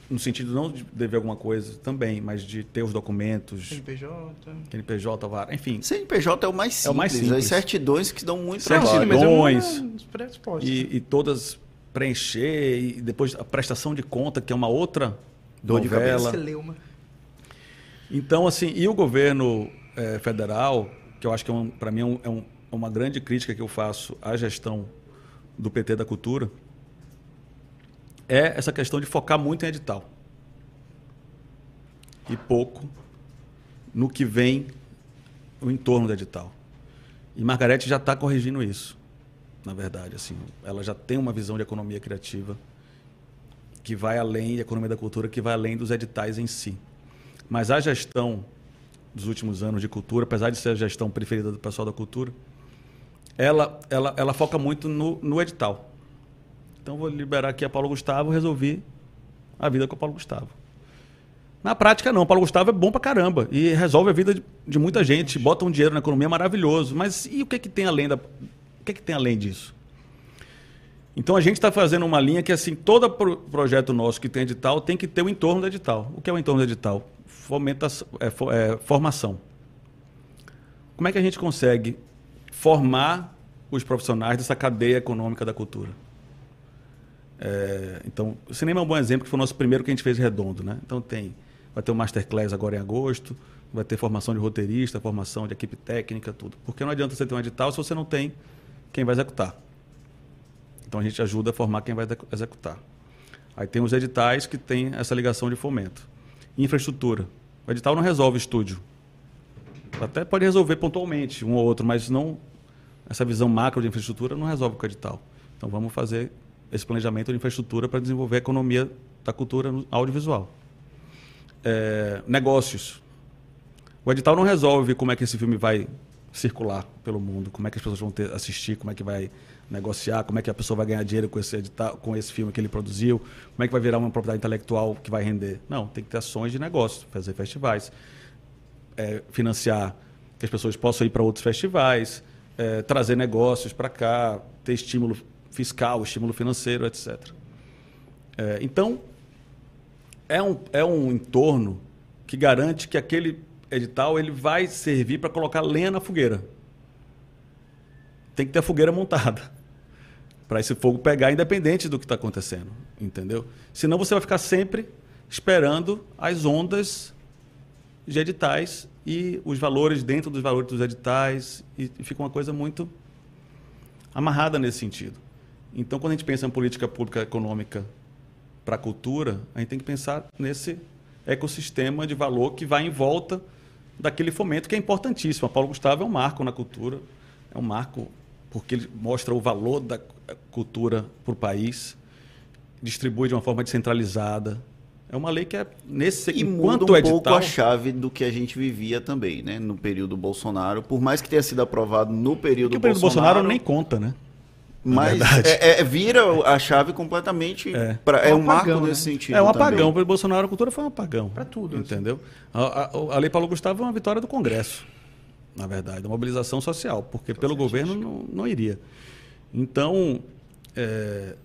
no 0.10 0.20
sentido 0.20 0.54
não 0.54 0.72
de 0.72 0.84
dever 0.94 1.18
alguma 1.18 1.36
coisa 1.36 1.78
também, 1.78 2.22
mas 2.22 2.44
de 2.44 2.64
ter 2.64 2.84
os 2.84 2.94
documentos. 2.94 3.70
CNPJ. 3.70 4.36
CNPJ, 4.70 5.28
VAR, 5.28 5.54
enfim. 5.54 5.82
CNPJ 5.82 6.46
é 6.46 6.50
o 6.50 6.54
mais 6.54 6.74
simples. 6.74 6.86
É 6.86 6.92
o 6.92 6.96
mais 6.96 7.12
simples. 7.12 7.32
As 7.32 7.46
certidões 7.46 8.12
que 8.12 8.24
dão 8.24 8.38
muito 8.38 8.64
certidões, 8.64 9.84
trabalho. 10.12 10.62
É 10.62 10.66
e, 10.66 10.98
e 10.98 11.00
todas 11.00 11.60
preencher, 11.96 12.78
e 12.78 13.02
depois 13.02 13.34
a 13.36 13.44
prestação 13.46 13.96
de 13.96 14.04
conta, 14.04 14.42
que 14.42 14.52
é 14.52 14.56
uma 14.56 14.68
outra 14.68 15.18
Dor 15.64 15.82
novela. 15.82 16.30
De 16.30 16.38
cabeça. 16.38 16.76
Então, 18.12 18.46
assim, 18.46 18.74
e 18.76 18.86
o 18.86 18.94
governo 18.94 19.72
é, 19.96 20.20
federal, 20.20 20.92
que 21.22 21.26
eu 21.26 21.32
acho 21.32 21.46
que 21.46 21.50
é 21.50 21.54
um, 21.54 21.70
para 21.70 21.92
mim 21.92 22.02
é, 22.02 22.06
um, 22.06 22.20
é 22.22 22.30
um, 22.30 22.44
uma 22.70 22.90
grande 22.90 23.22
crítica 23.22 23.56
que 23.56 23.62
eu 23.62 23.68
faço 23.70 24.18
à 24.22 24.36
gestão 24.36 24.86
do 25.58 25.72
PT 25.72 25.96
da 25.96 26.04
cultura, 26.04 26.52
é 28.28 28.58
essa 28.58 28.74
questão 28.74 29.00
de 29.00 29.06
focar 29.06 29.40
muito 29.40 29.64
em 29.64 29.70
edital. 29.70 30.04
E 32.30 32.36
pouco 32.36 32.90
no 33.94 34.10
que 34.10 34.26
vem 34.26 34.68
o 35.62 35.72
entorno 35.72 36.08
do 36.08 36.14
edital. 36.14 36.52
E 37.38 37.44
Margarete 37.44 37.88
já 37.88 37.96
está 37.96 38.18
corrigindo 38.18 38.62
isso, 38.62 38.98
na 39.66 39.74
verdade. 39.74 40.16
Assim, 40.16 40.38
ela 40.64 40.84
já 40.84 40.94
tem 40.94 41.18
uma 41.18 41.34
visão 41.34 41.58
de 41.58 41.64
economia 41.64 42.00
criativa 42.00 42.58
que 43.84 43.96
vai 43.96 44.18
além, 44.18 44.56
de 44.56 44.62
economia 44.62 44.90
da 44.90 44.98
cultura, 44.98 45.28
que 45.28 45.42
vai 45.42 45.54
além 45.54 45.76
dos 45.76 45.92
editais 45.92 46.38
em 46.38 46.48
si. 46.48 46.78
Mas 47.50 47.70
a 47.70 47.80
gestão 47.80 48.44
dos 49.14 49.28
últimos 49.28 49.64
anos 49.64 49.82
de 49.82 49.88
cultura, 49.88 50.24
apesar 50.24 50.50
de 50.50 50.58
ser 50.58 50.70
a 50.70 50.76
gestão 50.76 51.10
preferida 51.10 51.52
do 51.52 51.60
pessoal 51.60 51.86
da 51.86 51.92
cultura, 51.92 52.32
ela, 53.38 53.80
ela, 53.90 54.14
ela 54.18 54.34
foca 54.34 54.58
muito 54.58 54.88
no, 54.90 55.20
no 55.22 55.42
edital. 55.42 55.90
Então 56.82 56.98
vou 56.98 57.08
liberar 57.08 57.50
aqui 57.50 57.64
a 57.64 57.70
Paulo 57.70 57.90
Gustavo, 57.90 58.30
resolvi 58.30 58.84
a 59.60 59.70
vida 59.70 59.88
com 59.88 59.96
o 59.96 60.00
Paulo 60.00 60.14
Gustavo. 60.14 60.50
Na 61.64 61.74
prática, 61.74 62.14
não. 62.14 62.22
O 62.22 62.26
Paulo 62.26 62.42
Gustavo 62.42 62.70
é 62.70 62.74
bom 62.74 62.92
pra 62.92 63.00
caramba 63.00 63.48
e 63.52 63.70
resolve 63.74 64.10
a 64.10 64.14
vida 64.14 64.36
de, 64.36 64.44
de 64.68 64.78
muita 64.78 65.04
gente, 65.04 65.40
bota 65.40 65.66
um 65.66 65.72
dinheiro 65.72 65.94
na 65.94 66.00
economia 66.00 66.30
maravilhoso. 66.30 66.96
Mas 66.96 67.26
e 67.26 67.42
o 67.42 67.46
que, 67.46 67.56
é 67.56 67.60
que 67.60 67.70
tem 67.70 67.86
além 67.86 68.08
da, 68.08 68.20
que, 68.86 68.94
que 68.94 69.02
tem 69.02 69.16
além 69.16 69.38
disso? 69.38 69.74
Então 71.16 71.36
a 71.36 71.42
gente 71.42 71.54
está 71.54 71.72
fazendo 71.72 72.06
uma 72.06 72.20
linha 72.20 72.44
que 72.44 72.52
assim 72.52 72.76
todo 72.76 73.10
pro 73.10 73.38
projeto 73.38 73.94
nosso 73.94 74.20
que 74.20 74.28
tem 74.28 74.44
edital 74.44 74.82
tem 74.82 74.98
que 74.98 75.08
ter 75.08 75.22
o 75.22 75.30
entorno 75.30 75.62
do 75.62 75.68
edital. 75.68 76.12
O 76.16 76.22
que 76.22 76.30
é 76.30 76.34
o 76.34 76.38
entorno 76.38 76.62
do 76.62 76.64
edital? 76.66 77.10
Fomenta, 77.26 77.88
é, 78.20 78.28
é, 78.28 78.78
formação. 78.78 79.40
Como 80.96 81.08
é 81.08 81.12
que 81.12 81.18
a 81.18 81.22
gente 81.22 81.40
consegue 81.40 81.98
formar 82.52 83.36
os 83.72 83.84
profissionais 83.84 84.38
dessa 84.38 84.56
cadeia 84.56 84.98
econômica 84.98 85.46
da 85.46 85.54
cultura? 85.54 85.90
É, 87.40 88.02
então, 88.06 88.38
o 88.50 88.54
cinema 88.54 88.80
é 88.80 88.84
um 88.84 88.86
bom 88.86 88.98
exemplo, 88.98 89.26
que 89.26 89.30
foi 89.30 89.38
o 89.38 89.42
nosso 89.42 89.56
primeiro 89.56 89.84
que 89.84 89.92
a 89.92 89.94
gente 89.94 90.04
fez 90.04 90.18
redondo. 90.18 90.64
Né? 90.64 90.78
Então, 90.86 91.02
tem, 91.02 91.36
vai 91.74 91.84
ter 91.84 91.92
o 91.92 91.96
Masterclass 91.96 92.54
agora 92.54 92.78
em 92.78 92.80
agosto, 92.80 93.36
vai 93.74 93.84
ter 93.84 93.98
formação 93.98 94.34
de 94.34 94.40
roteirista, 94.40 95.00
formação 95.00 95.48
de 95.48 95.54
equipe 95.54 95.76
técnica, 95.76 96.32
tudo. 96.32 96.58
Porque 96.66 96.84
não 96.84 96.92
adianta 96.92 97.14
você 97.14 97.26
ter 97.26 97.36
um 97.36 97.40
edital 97.40 97.72
se 97.72 97.78
você 97.78 97.94
não 97.94 98.06
tem 98.06 98.34
quem 98.96 99.04
vai 99.04 99.14
executar. 99.14 99.54
Então, 100.88 101.02
a 101.02 101.04
gente 101.04 101.22
ajuda 101.22 101.50
a 101.50 101.54
formar 101.54 101.82
quem 101.82 101.94
vai 101.94 102.08
executar. 102.32 102.80
Aí 103.58 103.68
tem 103.68 103.82
os 103.82 103.92
editais 103.92 104.48
que 104.48 104.58
têm 104.58 104.94
essa 104.96 105.14
ligação 105.14 105.50
de 105.50 105.58
fomento. 105.58 106.08
Infraestrutura. 106.58 107.28
O 107.68 107.72
edital 107.72 107.94
não 107.94 108.02
resolve 108.02 108.38
estúdio. 108.38 108.80
Até 110.00 110.24
pode 110.24 110.46
resolver 110.46 110.78
pontualmente 110.78 111.44
um 111.44 111.56
ou 111.56 111.66
outro, 111.66 111.86
mas 111.86 112.10
não 112.10 112.38
essa 113.10 113.26
visão 113.26 113.50
macro 113.50 113.82
de 113.82 113.88
infraestrutura 113.90 114.34
não 114.34 114.48
resolve 114.48 114.78
com 114.78 114.84
o 114.84 114.88
edital. 114.88 115.22
Então 115.58 115.68
vamos 115.68 115.94
fazer 115.94 116.32
esse 116.72 116.86
planejamento 116.86 117.34
de 117.34 117.36
infraestrutura 117.36 117.90
para 117.90 118.00
desenvolver 118.00 118.38
a 118.38 118.40
economia 118.40 118.90
da 119.26 119.34
cultura 119.34 119.74
audiovisual. 119.92 120.50
É, 121.66 122.22
negócios. 122.26 123.04
O 124.06 124.12
edital 124.12 124.38
não 124.38 124.44
resolve 124.44 124.96
como 124.96 125.12
é 125.12 125.18
que 125.18 125.26
esse 125.26 125.38
filme 125.38 125.58
vai 125.58 125.86
circular 126.36 126.86
pelo 127.04 127.20
mundo, 127.20 127.50
como 127.50 127.68
é 127.68 127.72
que 127.72 127.78
as 127.78 127.82
pessoas 127.82 128.00
vão 128.00 128.12
ter, 128.12 128.32
assistir, 128.34 128.76
como 128.76 128.92
é 128.92 128.94
que 128.94 129.04
vai 129.04 129.32
negociar, 129.70 130.24
como 130.24 130.38
é 130.38 130.42
que 130.42 130.50
a 130.50 130.54
pessoa 130.54 130.78
vai 130.78 130.86
ganhar 130.86 131.04
dinheiro 131.04 131.30
com 131.30 131.40
esse, 131.40 131.56
edital, 131.56 131.98
com 131.98 132.16
esse 132.16 132.32
filme 132.32 132.52
que 132.52 132.60
ele 132.60 132.68
produziu, 132.68 133.20
como 133.20 133.64
é 133.64 133.68
que 133.68 133.72
vai 133.72 133.82
virar 133.82 133.98
uma 133.98 134.12
propriedade 134.12 134.40
intelectual 134.40 134.96
que 134.96 135.10
vai 135.10 135.24
render. 135.24 135.60
Não, 135.70 135.88
tem 135.88 136.04
que 136.04 136.10
ter 136.10 136.18
ações 136.18 136.52
de 136.52 136.60
negócio, 136.60 137.08
fazer 137.10 137.34
festivais, 137.34 137.92
é, 138.98 139.24
financiar 139.32 139.96
que 140.38 140.46
as 140.46 140.52
pessoas 140.52 140.76
possam 140.76 141.08
ir 141.08 141.10
para 141.10 141.24
outros 141.24 141.42
festivais, 141.42 142.22
é, 142.58 142.82
trazer 142.82 143.16
negócios 143.16 143.72
para 143.72 143.88
cá, 143.88 144.42
ter 144.64 144.74
estímulo 144.74 145.18
fiscal, 145.52 146.04
estímulo 146.04 146.34
financeiro, 146.34 146.86
etc. 146.86 147.18
É, 148.38 148.60
então, 148.62 149.00
é 150.28 150.44
um, 150.44 150.60
é 150.74 150.84
um 150.84 151.12
entorno 151.12 151.80
que 152.28 152.36
garante 152.36 152.88
que 152.88 152.98
aquele 152.98 153.42
edital 153.76 154.18
ele 154.18 154.32
vai 154.32 154.68
servir 154.68 155.20
para 155.20 155.30
colocar 155.30 155.62
lenha 155.62 155.92
na 155.92 156.00
fogueira. 156.00 156.44
Tem 158.36 158.46
que 158.46 158.52
ter 158.52 158.60
a 158.60 158.62
fogueira 158.62 158.92
montada 158.92 159.52
para 160.48 160.60
esse 160.60 160.76
fogo 160.76 161.00
pegar, 161.00 161.32
independente 161.32 161.88
do 161.88 161.98
que 161.98 162.06
está 162.06 162.16
acontecendo, 162.16 162.72
entendeu? 163.00 163.46
Senão 163.74 163.98
você 163.98 164.14
vai 164.14 164.22
ficar 164.22 164.38
sempre 164.38 164.88
esperando 165.30 166.06
as 166.18 166.46
ondas 166.46 167.14
de 168.08 168.20
editais 168.20 168.88
e 169.06 169.42
os 169.44 169.58
valores 169.58 170.04
dentro 170.04 170.30
dos 170.30 170.42
valores 170.42 170.70
dos 170.70 170.82
editais 170.82 171.64
e 171.78 171.90
fica 172.04 172.22
uma 172.22 172.30
coisa 172.30 172.54
muito 172.54 172.90
amarrada 174.14 174.58
nesse 174.58 174.80
sentido. 174.80 175.20
Então, 175.74 176.00
quando 176.00 176.12
a 176.12 176.16
gente 176.16 176.26
pensa 176.26 176.46
em 176.46 176.50
política 176.50 176.88
pública 176.88 177.22
econômica 177.22 177.86
para 178.64 178.76
a 178.76 178.78
cultura, 178.78 179.42
a 179.54 179.60
gente 179.60 179.70
tem 179.70 179.80
que 179.80 179.86
pensar 179.86 180.28
nesse 180.40 180.80
ecossistema 181.26 182.08
de 182.08 182.16
valor 182.16 182.52
que 182.52 182.66
vai 182.66 182.86
em 182.86 182.90
volta 182.90 183.42
daquele 184.00 184.32
fomento 184.32 184.68
que 184.68 184.76
é 184.76 184.78
importantíssimo. 184.78 185.46
A 185.46 185.50
Paulo 185.50 185.70
Gustavo 185.70 186.04
é 186.04 186.06
um 186.06 186.10
marco 186.10 186.44
na 186.44 186.52
cultura, 186.52 187.00
é 187.54 187.58
um 187.58 187.62
marco 187.62 188.08
porque 188.50 188.76
ele 188.76 188.90
mostra 189.02 189.34
o 189.34 189.40
valor 189.40 189.82
da 189.82 190.00
cultura 190.50 191.06
para 191.24 191.34
o 191.34 191.36
país, 191.36 191.98
distribui 192.82 193.28
de 193.28 193.36
uma 193.36 193.42
forma 193.42 193.64
descentralizada. 193.64 194.62
É 195.10 195.16
uma 195.16 195.30
lei 195.30 195.46
que 195.46 195.56
é 195.56 195.68
nesse 195.86 196.32
e 196.32 196.44
muda 196.44 196.92
um 196.92 196.96
edital, 196.96 197.22
pouco 197.22 197.30
a 197.30 197.42
chave 197.42 197.92
do 197.92 198.10
que 198.10 198.24
a 198.24 198.32
gente 198.32 198.58
vivia 198.58 199.00
também, 199.00 199.42
né? 199.44 199.60
No 199.60 199.76
período 199.76 200.18
Bolsonaro, 200.18 200.82
por 200.82 201.00
mais 201.00 201.22
que 201.22 201.30
tenha 201.30 201.44
sido 201.44 201.62
aprovado 201.62 202.12
no 202.12 202.36
período, 202.36 202.76
é 202.76 202.78
o 202.78 202.82
período 202.82 203.02
Bolsonaro, 203.02 203.36
Bolsonaro 203.36 203.48
nem 203.48 203.60
conta, 203.60 204.00
né? 204.00 204.14
Mas 204.88 205.20
é, 205.44 205.80
é, 205.80 205.84
vira 205.84 206.24
a 206.48 206.60
chave 206.60 206.94
completamente. 206.94 207.76
É, 207.76 207.98
pra, 208.06 208.20
é 208.20 208.36
um, 208.36 208.38
um 208.38 208.52
apagão, 208.52 208.76
marco 208.76 208.88
nesse 208.88 209.10
né? 209.10 209.14
sentido. 209.14 209.36
É 209.36 209.42
um 209.42 209.50
apagão. 209.50 209.92
Para 209.92 210.04
o 210.04 210.06
Bolsonaro, 210.06 210.46
a 210.46 210.48
cultura 210.48 210.70
foi 210.70 210.84
um 210.84 210.88
apagão. 210.88 211.30
Para 211.30 211.44
tudo. 211.44 211.76
Entendeu? 211.76 212.20
Assim. 212.54 212.68
A, 212.68 212.82
a, 212.82 213.16
a, 213.16 213.18
Lei 213.18 213.32
Paulo 213.32 213.48
Gustavo 213.48 213.82
é 213.82 213.86
uma 213.88 213.92
vitória 213.92 214.22
do 214.22 214.28
Congresso, 214.28 214.86
na 215.56 215.66
verdade, 215.66 216.02
uma 216.02 216.10
mobilização 216.10 216.62
social, 216.62 217.02
porque 217.02 217.34
Tô 217.34 217.42
pelo 217.42 217.56
governo 217.56 217.96
não, 217.96 218.26
não, 218.32 218.48
iria. 218.48 218.80
Então, 219.52 220.20
é, 220.76 221.36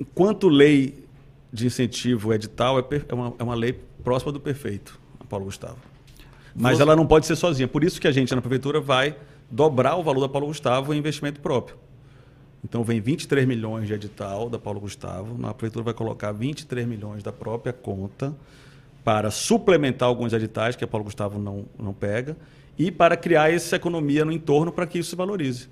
enquanto 0.00 0.48
lei 0.48 1.04
de 1.52 1.64
incentivo 1.64 2.34
edital, 2.34 2.76
é, 2.80 2.84
é, 3.08 3.14
uma, 3.14 3.34
é 3.38 3.42
uma 3.44 3.54
lei 3.54 3.72
próxima 4.02 4.32
do 4.32 4.40
perfeito, 4.40 4.98
a 5.20 5.24
Paulo 5.24 5.44
Gustavo. 5.44 5.78
Mas 6.56 6.78
Você... 6.78 6.82
ela 6.82 6.96
não 6.96 7.06
pode 7.06 7.24
ser 7.24 7.36
sozinha. 7.36 7.68
Por 7.68 7.84
isso 7.84 8.00
que 8.00 8.08
a 8.08 8.12
gente, 8.12 8.34
na 8.34 8.40
prefeitura, 8.40 8.80
vai 8.80 9.14
dobrar 9.48 9.94
o 9.94 10.02
valor 10.02 10.22
da 10.22 10.28
Paulo 10.28 10.48
Gustavo 10.48 10.92
em 10.92 10.98
investimento 10.98 11.40
próprio. 11.40 11.85
Então 12.68 12.82
vem 12.82 13.00
23 13.00 13.46
milhões 13.46 13.86
de 13.86 13.94
edital 13.94 14.50
da 14.50 14.58
Paulo 14.58 14.80
Gustavo, 14.80 15.38
a 15.46 15.54
prefeitura 15.54 15.84
vai 15.84 15.94
colocar 15.94 16.32
23 16.32 16.84
milhões 16.84 17.22
da 17.22 17.32
própria 17.32 17.72
conta 17.72 18.34
para 19.04 19.30
suplementar 19.30 20.08
alguns 20.08 20.32
editais 20.32 20.74
que 20.74 20.82
a 20.82 20.86
Paulo 20.88 21.04
Gustavo 21.04 21.38
não, 21.38 21.64
não 21.78 21.92
pega 21.92 22.36
e 22.76 22.90
para 22.90 23.16
criar 23.16 23.52
essa 23.52 23.76
economia 23.76 24.24
no 24.24 24.32
entorno 24.32 24.72
para 24.72 24.84
que 24.84 24.98
isso 24.98 25.10
se 25.10 25.16
valorize. 25.16 25.68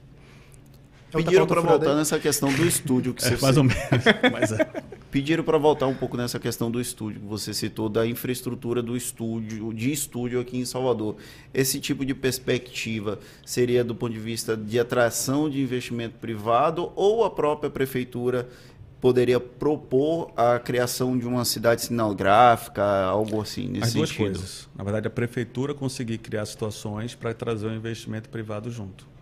Pediram 1.15 1.47
para 1.47 1.61
voltar 1.61 1.95
nessa 1.95 2.19
questão 2.19 2.53
do 2.53 2.67
estúdio 2.67 3.15
que 3.15 3.25
é, 3.25 3.31
você 3.31 3.43
mais 3.43 3.57
ou 3.57 3.65
menos. 3.65 3.81
É. 4.55 4.83
Pediram 5.11 5.45
para 5.45 5.57
voltar 5.59 5.87
um 5.87 5.95
pouco 5.95 6.17
nessa 6.17 6.41
questão 6.41 6.71
do 6.71 6.81
estúdio 6.81 7.21
que 7.21 7.27
você 7.27 7.55
citou 7.55 7.89
da 7.89 8.05
infraestrutura 8.05 8.83
do 8.83 8.97
estúdio, 8.97 9.73
de 9.73 9.93
estúdio 9.93 10.41
aqui 10.41 10.59
em 10.59 10.65
Salvador. 10.65 11.17
Esse 11.53 11.79
tipo 11.79 12.05
de 12.05 12.15
perspectiva 12.15 13.21
seria 13.47 13.85
do 13.85 13.95
ponto 13.95 14.13
de 14.13 14.19
vista 14.19 14.57
de 14.57 14.79
atração 14.79 15.49
de 15.49 15.61
investimento 15.61 16.19
privado 16.19 16.91
ou 16.97 17.25
a 17.25 17.31
própria 17.31 17.71
prefeitura 17.71 18.49
poderia 19.01 19.39
propor 19.39 20.33
a 20.37 20.59
criação 20.59 21.17
de 21.17 21.27
uma 21.27 21.45
cidade 21.45 21.83
sinalgráfica, 21.83 22.83
algo 23.05 23.41
assim 23.41 23.69
nesse 23.69 23.85
As 23.85 23.93
duas 23.93 24.09
sentido? 24.09 24.33
coisas. 24.33 24.69
Na 24.75 24.83
verdade, 24.83 25.07
a 25.07 25.11
prefeitura 25.11 25.75
conseguir 25.75 26.19
criar 26.19 26.45
situações 26.47 27.15
para 27.15 27.33
trazer 27.33 27.67
o 27.67 27.75
investimento 27.75 28.29
privado 28.29 28.71
junto 28.71 29.14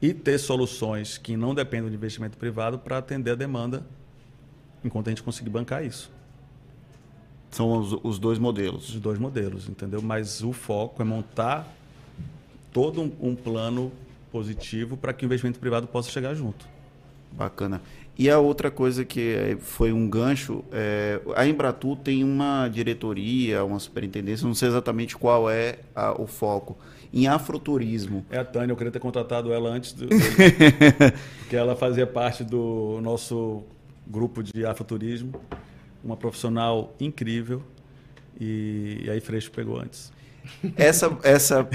e 0.00 0.12
ter 0.12 0.38
soluções 0.38 1.18
que 1.18 1.36
não 1.36 1.54
dependam 1.54 1.88
de 1.88 1.96
investimento 1.96 2.36
privado 2.36 2.78
para 2.78 2.98
atender 2.98 3.30
a 3.32 3.34
demanda 3.34 3.84
enquanto 4.84 5.08
a 5.08 5.10
gente 5.10 5.22
conseguir 5.22 5.50
bancar 5.50 5.84
isso. 5.84 6.10
São 7.50 7.78
os, 7.78 7.96
os, 8.02 8.18
dois 8.18 8.38
modelos. 8.38 8.88
Os 8.90 9.00
dois 9.00 9.18
modelos, 9.18 9.68
entendeu? 9.68 10.02
Mas 10.02 10.42
o 10.42 10.52
foco 10.52 11.00
é 11.00 11.04
montar 11.04 11.72
todo 12.72 13.00
um, 13.00 13.12
um 13.20 13.34
plano 13.34 13.92
positivo 14.30 14.96
para 14.96 15.12
que 15.12 15.24
o 15.24 15.26
investimento 15.26 15.58
privado 15.60 15.86
possa 15.86 16.10
chegar 16.10 16.34
junto. 16.34 16.66
Bacana. 17.30 17.80
E 18.16 18.30
a 18.30 18.38
outra 18.38 18.70
coisa 18.70 19.04
que 19.04 19.56
foi 19.60 19.92
um 19.92 20.08
gancho, 20.08 20.64
é, 20.70 21.20
a 21.34 21.46
Embratu 21.46 21.96
tem 21.96 22.22
uma 22.22 22.68
diretoria, 22.68 23.64
uma 23.64 23.78
superintendência, 23.78 24.46
não 24.46 24.54
sei 24.54 24.68
exatamente 24.68 25.16
qual 25.16 25.50
é 25.50 25.78
a, 25.94 26.20
o 26.20 26.26
foco, 26.26 26.76
em 27.14 27.28
afroturismo. 27.28 28.26
É 28.28 28.38
a 28.38 28.44
Tânia, 28.44 28.72
eu 28.72 28.76
queria 28.76 28.90
ter 28.90 28.98
contratado 28.98 29.52
ela 29.52 29.70
antes, 29.70 29.92
do, 29.92 30.08
porque 31.38 31.54
ela 31.54 31.76
fazia 31.76 32.06
parte 32.06 32.42
do 32.42 32.98
nosso 33.00 33.62
grupo 34.04 34.42
de 34.42 34.66
afroturismo, 34.66 35.32
uma 36.02 36.16
profissional 36.16 36.92
incrível, 36.98 37.62
e, 38.38 39.02
e 39.04 39.10
aí 39.10 39.20
Freixo 39.20 39.52
pegou 39.52 39.80
antes. 39.80 40.12
Essa, 40.76 41.16
essa... 41.22 41.66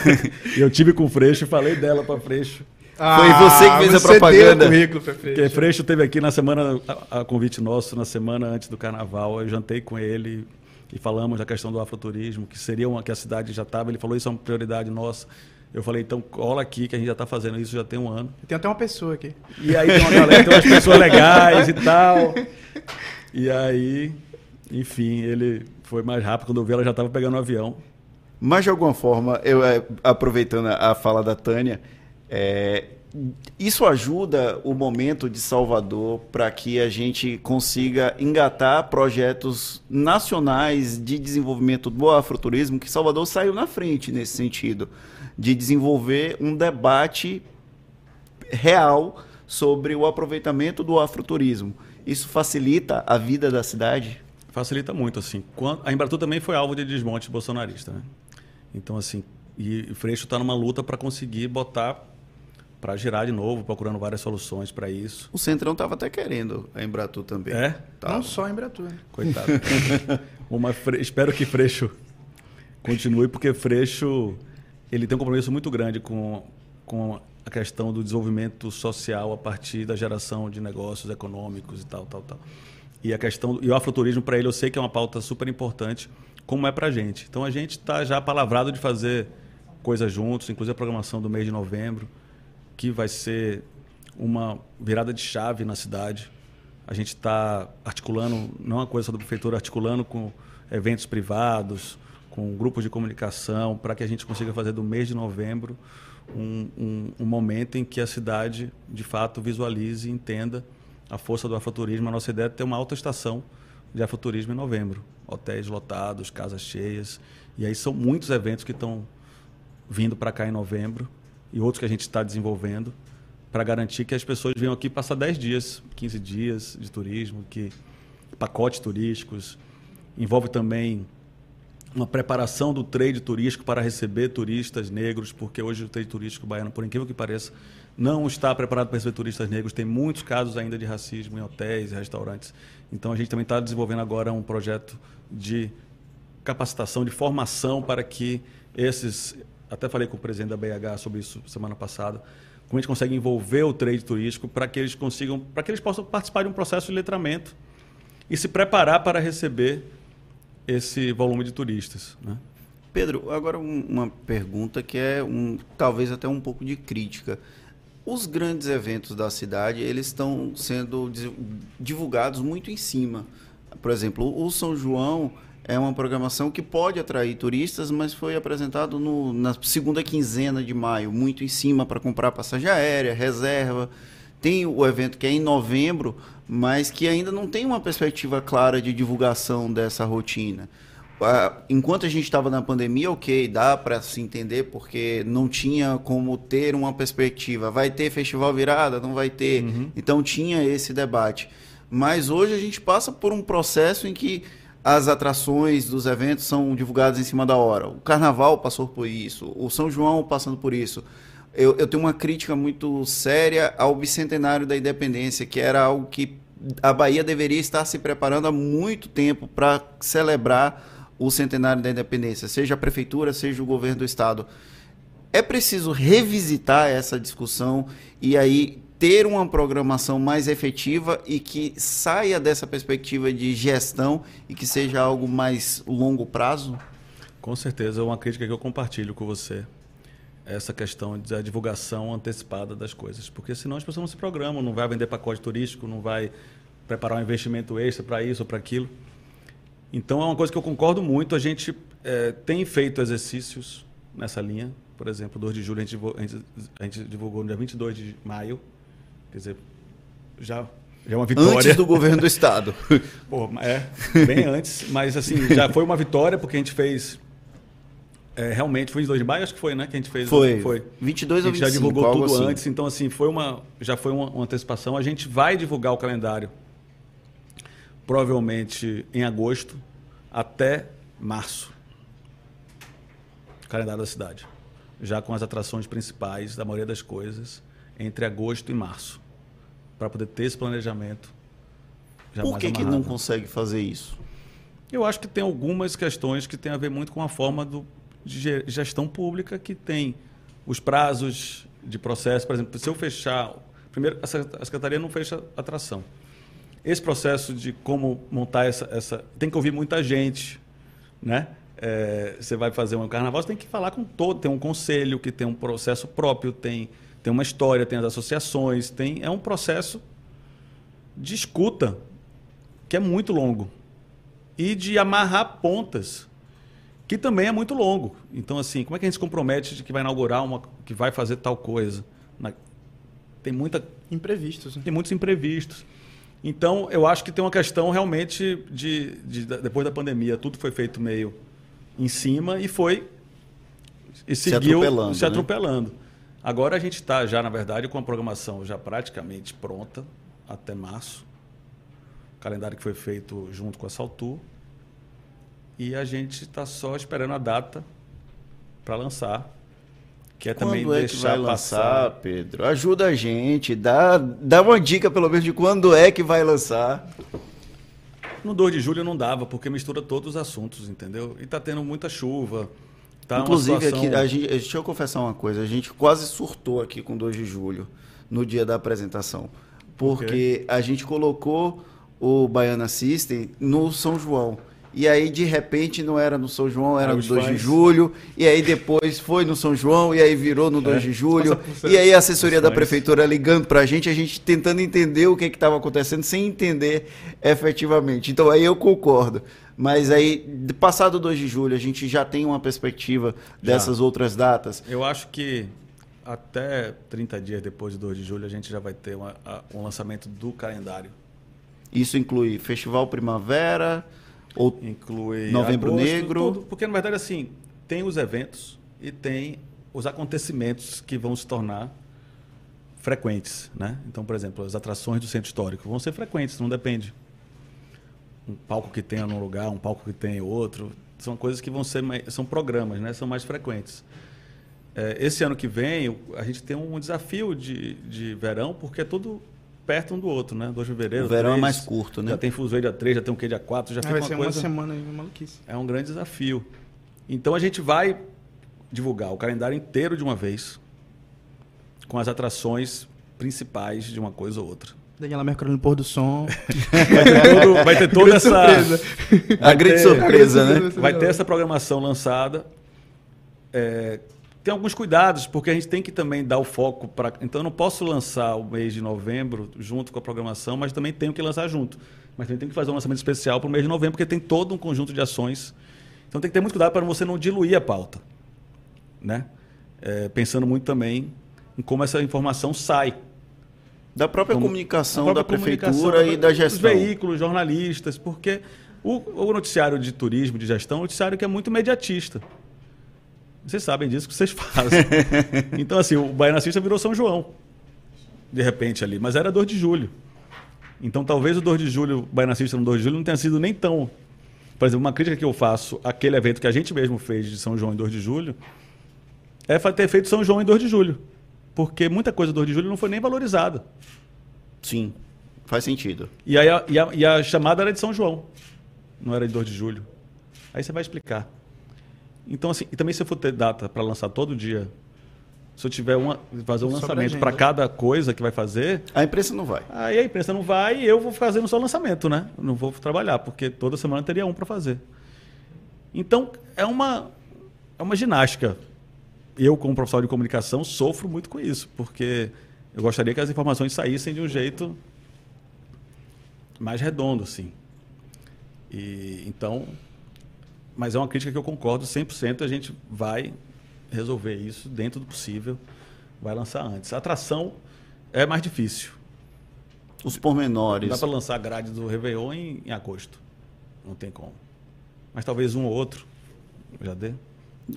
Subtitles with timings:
[0.56, 2.62] eu tive com o Freixo e falei dela para Freixo.
[2.98, 4.68] Ah, Foi você que fez você a propaganda.
[4.68, 5.20] Deu o Freixo.
[5.20, 9.40] Porque Freixo teve aqui na semana, a, a, convite nosso, na semana antes do carnaval.
[9.40, 10.46] Eu jantei com ele,
[10.92, 13.90] e falamos da questão do afroturismo, que seria uma que a cidade já estava.
[13.90, 15.26] Ele falou isso é uma prioridade nossa.
[15.72, 18.08] Eu falei, então cola aqui que a gente já está fazendo isso já tem um
[18.08, 18.32] ano.
[18.46, 19.34] Tem até uma pessoa aqui.
[19.58, 22.34] E aí tem uma galera, tem umas pessoas legais e tal.
[23.32, 24.12] E aí,
[24.70, 26.48] enfim, ele foi mais rápido.
[26.48, 27.76] Quando eu vi, ela já estava pegando o um avião.
[28.38, 31.80] Mas de alguma forma, eu é, aproveitando a fala da Tânia,
[32.28, 32.84] é,
[33.58, 41.18] isso ajuda o momento de Salvador para que a gente consiga engatar projetos nacionais de
[41.18, 44.88] desenvolvimento do afroturismo, que Salvador saiu na frente nesse sentido,
[45.38, 47.42] de desenvolver um debate
[48.50, 51.74] real sobre o aproveitamento do afroturismo.
[52.06, 54.22] Isso facilita a vida da cidade?
[54.48, 55.44] Facilita muito, assim.
[55.84, 58.02] A Embratur também foi alvo de desmonte bolsonarista, né?
[58.74, 59.22] Então, assim,
[59.56, 62.11] e Freixo está numa luta para conseguir botar
[62.82, 65.30] para girar de novo, procurando várias soluções para isso.
[65.32, 67.54] O Centrão estava até querendo a Embratur também.
[67.54, 67.78] É?
[68.00, 68.14] Tava.
[68.14, 68.86] Não só a Embratur.
[68.86, 68.98] Né?
[69.12, 69.46] Coitado.
[70.50, 71.00] Uma fre...
[71.00, 71.88] Espero que Freixo
[72.82, 74.34] continue, porque Freixo
[74.90, 76.44] ele tem um compromisso muito grande com,
[76.84, 82.04] com a questão do desenvolvimento social a partir da geração de negócios econômicos e tal,
[82.04, 82.40] tal, tal.
[83.04, 85.46] E a questão e o afroturismo para ele eu sei que é uma pauta super
[85.46, 86.10] importante,
[86.44, 87.28] como é para a gente.
[87.30, 89.28] Então a gente está já palavrado de fazer
[89.84, 92.08] coisas juntos, inclusive a programação do mês de novembro
[92.90, 93.62] vai ser
[94.16, 96.30] uma virada de chave na cidade.
[96.86, 100.32] A gente está articulando, não é coisa só da prefeitura, articulando com
[100.70, 101.98] eventos privados,
[102.30, 105.76] com grupos de comunicação, para que a gente consiga fazer do mês de novembro
[106.34, 110.64] um, um, um, momento em que a cidade, de fato, visualize e entenda
[111.10, 112.08] a força do afroturismo.
[112.08, 113.42] A nossa ideia é ter uma alta estação
[113.94, 115.04] de afroturismo em novembro.
[115.26, 117.20] Hotéis lotados, casas cheias.
[117.56, 119.06] E aí são muitos eventos que estão
[119.88, 121.08] vindo para cá em novembro
[121.52, 122.92] e outros que a gente está desenvolvendo
[123.50, 127.70] para garantir que as pessoas venham aqui passar 10 dias, 15 dias de turismo, que
[128.38, 129.58] pacotes turísticos,
[130.16, 131.06] envolve também
[131.94, 136.70] uma preparação do trade turístico para receber turistas negros, porque hoje o trade turístico baiano,
[136.70, 137.52] por incrível que pareça,
[137.96, 139.74] não está preparado para receber turistas negros.
[139.74, 142.54] Tem muitos casos ainda de racismo em hotéis e restaurantes.
[142.90, 144.98] Então a gente também está desenvolvendo agora um projeto
[145.30, 145.70] de
[146.42, 148.40] capacitação, de formação para que
[148.74, 149.36] esses
[149.72, 152.22] até falei com o presidente da BH sobre isso semana passada,
[152.68, 155.80] como a gente consegue envolver o trade turístico para que eles consigam, para que eles
[155.80, 157.56] possam participar de um processo de letramento
[158.28, 159.84] e se preparar para receber
[160.68, 162.18] esse volume de turistas.
[162.22, 162.36] Né?
[162.92, 167.38] Pedro, agora um, uma pergunta que é um, talvez até um pouco de crítica.
[168.04, 171.10] Os grandes eventos da cidade, eles estão sendo
[171.80, 173.24] divulgados muito em cima.
[173.80, 175.32] Por exemplo, o São João
[175.64, 180.74] é uma programação que pode atrair turistas, mas foi apresentado no, na segunda quinzena de
[180.74, 183.88] maio, muito em cima para comprar passagem aérea, reserva.
[184.40, 186.16] Tem o evento que é em novembro,
[186.48, 190.68] mas que ainda não tem uma perspectiva clara de divulgação dessa rotina
[191.68, 196.36] enquanto a gente estava na pandemia, ok, dá para se entender, porque não tinha como
[196.36, 197.70] ter uma perspectiva.
[197.70, 199.00] Vai ter festival virada?
[199.00, 199.62] Não vai ter.
[199.62, 199.90] Uhum.
[199.96, 201.48] Então tinha esse debate.
[201.90, 204.42] Mas hoje a gente passa por um processo em que
[204.84, 207.88] as atrações dos eventos são divulgadas em cima da hora.
[207.88, 211.04] O carnaval passou por isso, o São João passando por isso.
[211.54, 216.38] Eu, eu tenho uma crítica muito séria ao bicentenário da independência, que era algo que
[216.82, 222.48] a Bahia deveria estar se preparando há muito tempo para celebrar o centenário da independência,
[222.48, 224.46] seja a prefeitura, seja o governo do estado.
[225.32, 227.86] É preciso revisitar essa discussão
[228.20, 234.54] e aí ter uma programação mais efetiva e que saia dessa perspectiva de gestão e
[234.54, 236.78] que seja algo mais longo prazo?
[237.40, 239.66] Com certeza, é uma crítica que eu compartilho com você.
[240.46, 243.28] Essa questão da divulgação antecipada das coisas.
[243.28, 246.30] Porque senão as pessoas não se programam, não vai vender pacote turístico, não vai
[246.86, 248.88] preparar um investimento extra para isso ou para aquilo.
[249.92, 251.34] Então é uma coisa que eu concordo muito.
[251.34, 251.74] A gente
[252.04, 253.84] é, tem feito exercícios
[254.14, 254.72] nessa linha.
[254.96, 256.20] Por exemplo, 2 de julho a gente, divulgou,
[256.78, 258.60] a, gente, divulgou no dia 22 de maio.
[259.32, 259.56] Quer dizer,
[260.38, 260.66] já,
[261.06, 261.58] já é uma vitória.
[261.58, 262.74] Antes do governo do estado.
[263.30, 263.86] Pô, é,
[264.26, 264.84] bem antes.
[264.90, 267.18] Mas assim, já foi uma vitória porque a gente fez...
[268.36, 269.86] É, realmente, foi em 2 de maio, acho que foi, né?
[269.86, 270.28] Que a gente fez.
[270.28, 270.60] Foi.
[270.60, 270.82] foi.
[271.00, 272.44] 22 ou 25, A gente já divulgou tudo assim.
[272.46, 272.66] antes.
[272.66, 274.96] Então, assim, foi uma, já foi uma, uma antecipação.
[274.96, 276.48] A gente vai divulgar o calendário
[278.06, 279.76] provavelmente em agosto
[280.30, 280.86] até
[281.20, 281.72] março.
[283.68, 284.46] Calendário da cidade.
[285.00, 287.62] Já com as atrações principais da maioria das coisas
[287.98, 289.20] entre agosto e março.
[289.98, 291.32] Para poder ter esse planejamento.
[292.40, 294.18] Por que, que não consegue fazer isso?
[294.90, 297.86] Eu acho que tem algumas questões que têm a ver muito com a forma do,
[298.24, 300.14] de gestão pública que tem
[300.66, 302.46] os prazos de processo.
[302.46, 303.54] Por exemplo, se eu fechar.
[303.90, 306.02] Primeiro, a secretaria não fecha atração
[306.84, 310.60] esse processo de como montar essa, essa tem que ouvir muita gente,
[311.22, 311.48] né?
[311.76, 315.18] É, você vai fazer um carnaval, você tem que falar com todo, tem um conselho
[315.18, 316.88] que tem um processo próprio, tem
[317.22, 320.02] tem uma história, tem as associações, tem é um processo
[321.16, 321.98] de escuta
[322.88, 323.70] que é muito longo
[324.56, 326.28] e de amarrar pontas
[327.06, 328.16] que também é muito longo.
[328.32, 330.94] Então assim, como é que a gente se compromete de que vai inaugurar uma que
[330.94, 332.04] vai fazer tal coisa?
[332.38, 332.52] Na,
[333.42, 334.76] tem muita imprevistos.
[334.76, 334.82] Né?
[334.84, 335.84] Tem muitos imprevistos.
[336.44, 340.58] Então, eu acho que tem uma questão realmente de, de, de, depois da pandemia, tudo
[340.58, 341.32] foi feito meio
[341.96, 343.08] em cima e foi
[344.26, 345.14] e seguiu se atropelando.
[345.14, 345.92] Se atropelando.
[346.42, 350.04] Agora a gente está já, na verdade, com a programação já praticamente pronta
[350.48, 351.24] até março.
[352.36, 354.38] O calendário que foi feito junto com a Saltur.
[355.78, 357.84] E a gente está só esperando a data
[358.84, 359.48] para lançar
[360.42, 362.10] que é também quando é que vai lançar, passar.
[362.20, 362.66] Pedro?
[362.66, 367.08] Ajuda a gente, dá, dá uma dica pelo menos de quando é que vai lançar.
[368.42, 371.36] No 2 de julho não dava, porque mistura todos os assuntos, entendeu?
[371.38, 372.68] E tá tendo muita chuva.
[373.26, 374.06] Tá Inclusive, situação...
[374.06, 377.36] aqui, a gente, deixa eu confessar uma coisa, a gente quase surtou aqui com 2
[377.36, 377.86] de julho,
[378.30, 379.48] no dia da apresentação.
[379.96, 380.64] Porque okay.
[380.68, 381.84] a gente colocou
[382.18, 384.58] o Baiana System no São João.
[384.94, 388.12] E aí, de repente, não era no São João, era no 2 de julho.
[388.36, 391.58] E aí depois foi no São João, e aí virou no 2 é, de julho.
[391.84, 395.36] E aí a assessoria da prefeitura ligando para a gente, a gente tentando entender o
[395.36, 397.06] que estava acontecendo, sem entender
[397.42, 398.30] efetivamente.
[398.30, 399.42] Então aí eu concordo.
[399.76, 400.46] Mas aí,
[400.78, 404.04] passado o 2 de julho, a gente já tem uma perspectiva dessas já.
[404.04, 404.82] outras datas?
[404.86, 405.66] Eu acho que
[406.24, 409.34] até 30 dias depois do 2 de julho, a gente já vai ter uma,
[409.74, 411.10] um lançamento do calendário.
[411.92, 414.04] Isso inclui Festival Primavera
[414.54, 416.40] ou inclui Novembro agosto, Negro?
[416.40, 417.50] Tudo, porque, na verdade, assim,
[417.88, 419.58] tem os eventos e tem
[419.92, 421.94] os acontecimentos que vão se tornar
[422.96, 423.70] frequentes.
[423.74, 423.98] Né?
[424.06, 427.12] Então, por exemplo, as atrações do centro histórico vão ser frequentes, não depende.
[428.48, 430.92] Um palco que tenha num lugar, um palco que tenha outro.
[431.18, 433.12] São coisas que vão ser mais, são programas, né?
[433.12, 434.04] são mais frequentes.
[434.94, 439.04] É, esse ano que vem, a gente tem um desafio de, de verão, porque é
[439.04, 439.40] tudo
[439.92, 440.72] perto um do outro, né?
[440.74, 441.26] 2 de fevereiro.
[441.26, 442.30] O verão 3, é mais curto, né?
[442.30, 444.20] Já tem fuso dia 3, já tem um que dia 4, já ah, fica vai
[444.22, 444.58] uma ser coisa.
[444.58, 445.58] uma semana aí, maluquice.
[445.66, 446.64] É um grande desafio.
[447.28, 448.16] Então a gente vai
[448.90, 450.80] divulgar o calendário inteiro de uma vez,
[452.08, 454.92] com as atrações principais de uma coisa ou outra.
[455.20, 456.46] Daniela Mercury no pôr do som.
[456.90, 458.48] Vai ter, todo, vai ter toda essa.
[458.48, 459.58] surpresa.
[459.60, 460.90] A grande ter- surpresa, né?
[460.96, 462.64] Vai ter essa programação lançada.
[463.72, 464.20] É,
[464.62, 467.32] tem alguns cuidados, porque a gente tem que também dar o foco para.
[467.40, 471.12] Então, eu não posso lançar o mês de novembro junto com a programação, mas também
[471.12, 471.98] tenho que lançar junto.
[472.36, 474.38] Mas também tenho que fazer um lançamento especial para o mês de novembro, porque tem
[474.38, 475.74] todo um conjunto de ações.
[476.28, 478.20] Então, tem que ter muito cuidado para você não diluir a pauta.
[479.20, 479.46] Né?
[480.00, 481.32] É, pensando muito também
[481.76, 483.14] em como essa informação sai.
[484.14, 486.90] Da própria Como- comunicação da própria prefeitura comunicação, e da Os gestão.
[486.90, 488.60] veículos, jornalistas, porque
[489.02, 492.40] o, o noticiário de turismo, de gestão, é um noticiário que é muito imediatista.
[493.66, 495.00] Vocês sabem disso que vocês fazem.
[495.78, 497.50] então, assim, o Baianacista virou São João,
[498.52, 500.10] de repente ali, mas era 2 de julho.
[501.00, 503.58] Então, talvez o 2 de julho, o Baianacista no 2 de julho, não tenha sido
[503.58, 504.10] nem tão.
[504.78, 507.58] Por exemplo, uma crítica que eu faço àquele evento que a gente mesmo fez de
[507.58, 508.54] São João em 2 de julho
[509.68, 511.20] é ter feito São João em 2 de julho.
[511.74, 513.84] Porque muita coisa do 2 de julho não foi nem valorizada.
[514.82, 515.12] Sim,
[515.64, 516.28] faz sentido.
[516.44, 518.44] E, aí e, a, e a chamada era de São João,
[519.20, 520.06] não era de 2 de julho.
[520.74, 521.48] Aí você vai explicar.
[522.46, 524.88] Então, assim, e também se eu for ter data para lançar todo dia,
[525.76, 529.22] se eu tiver uma, fazer um Sobra lançamento para cada coisa que vai fazer, A
[529.24, 529.82] imprensa não vai.
[529.90, 532.50] aí a imprensa não vai e eu vou fazendo só lançamento, né?
[532.58, 534.98] Eu Não vou trabalhar, porque toda semana teria um para fazer.
[536.12, 537.30] Então, é uma,
[537.98, 538.76] é uma ginástica.
[539.56, 542.50] Eu, como profissional de comunicação, sofro muito com isso, porque
[542.94, 544.96] eu gostaria que as informações saíssem de um jeito
[546.78, 547.72] mais redondo, assim.
[548.90, 549.86] E, então,
[550.96, 553.52] mas é uma crítica que eu concordo 100%, a gente vai
[554.10, 555.78] resolver isso dentro do possível,
[556.40, 557.12] vai lançar antes.
[557.12, 557.72] A atração
[558.32, 559.10] é mais difícil.
[560.24, 561.08] Os Não pormenores.
[561.08, 563.40] dá para lançar a grade do Réveillon em, em agosto.
[564.06, 564.52] Não tem como.
[565.34, 566.26] Mas talvez um ou outro
[567.00, 567.32] já dê.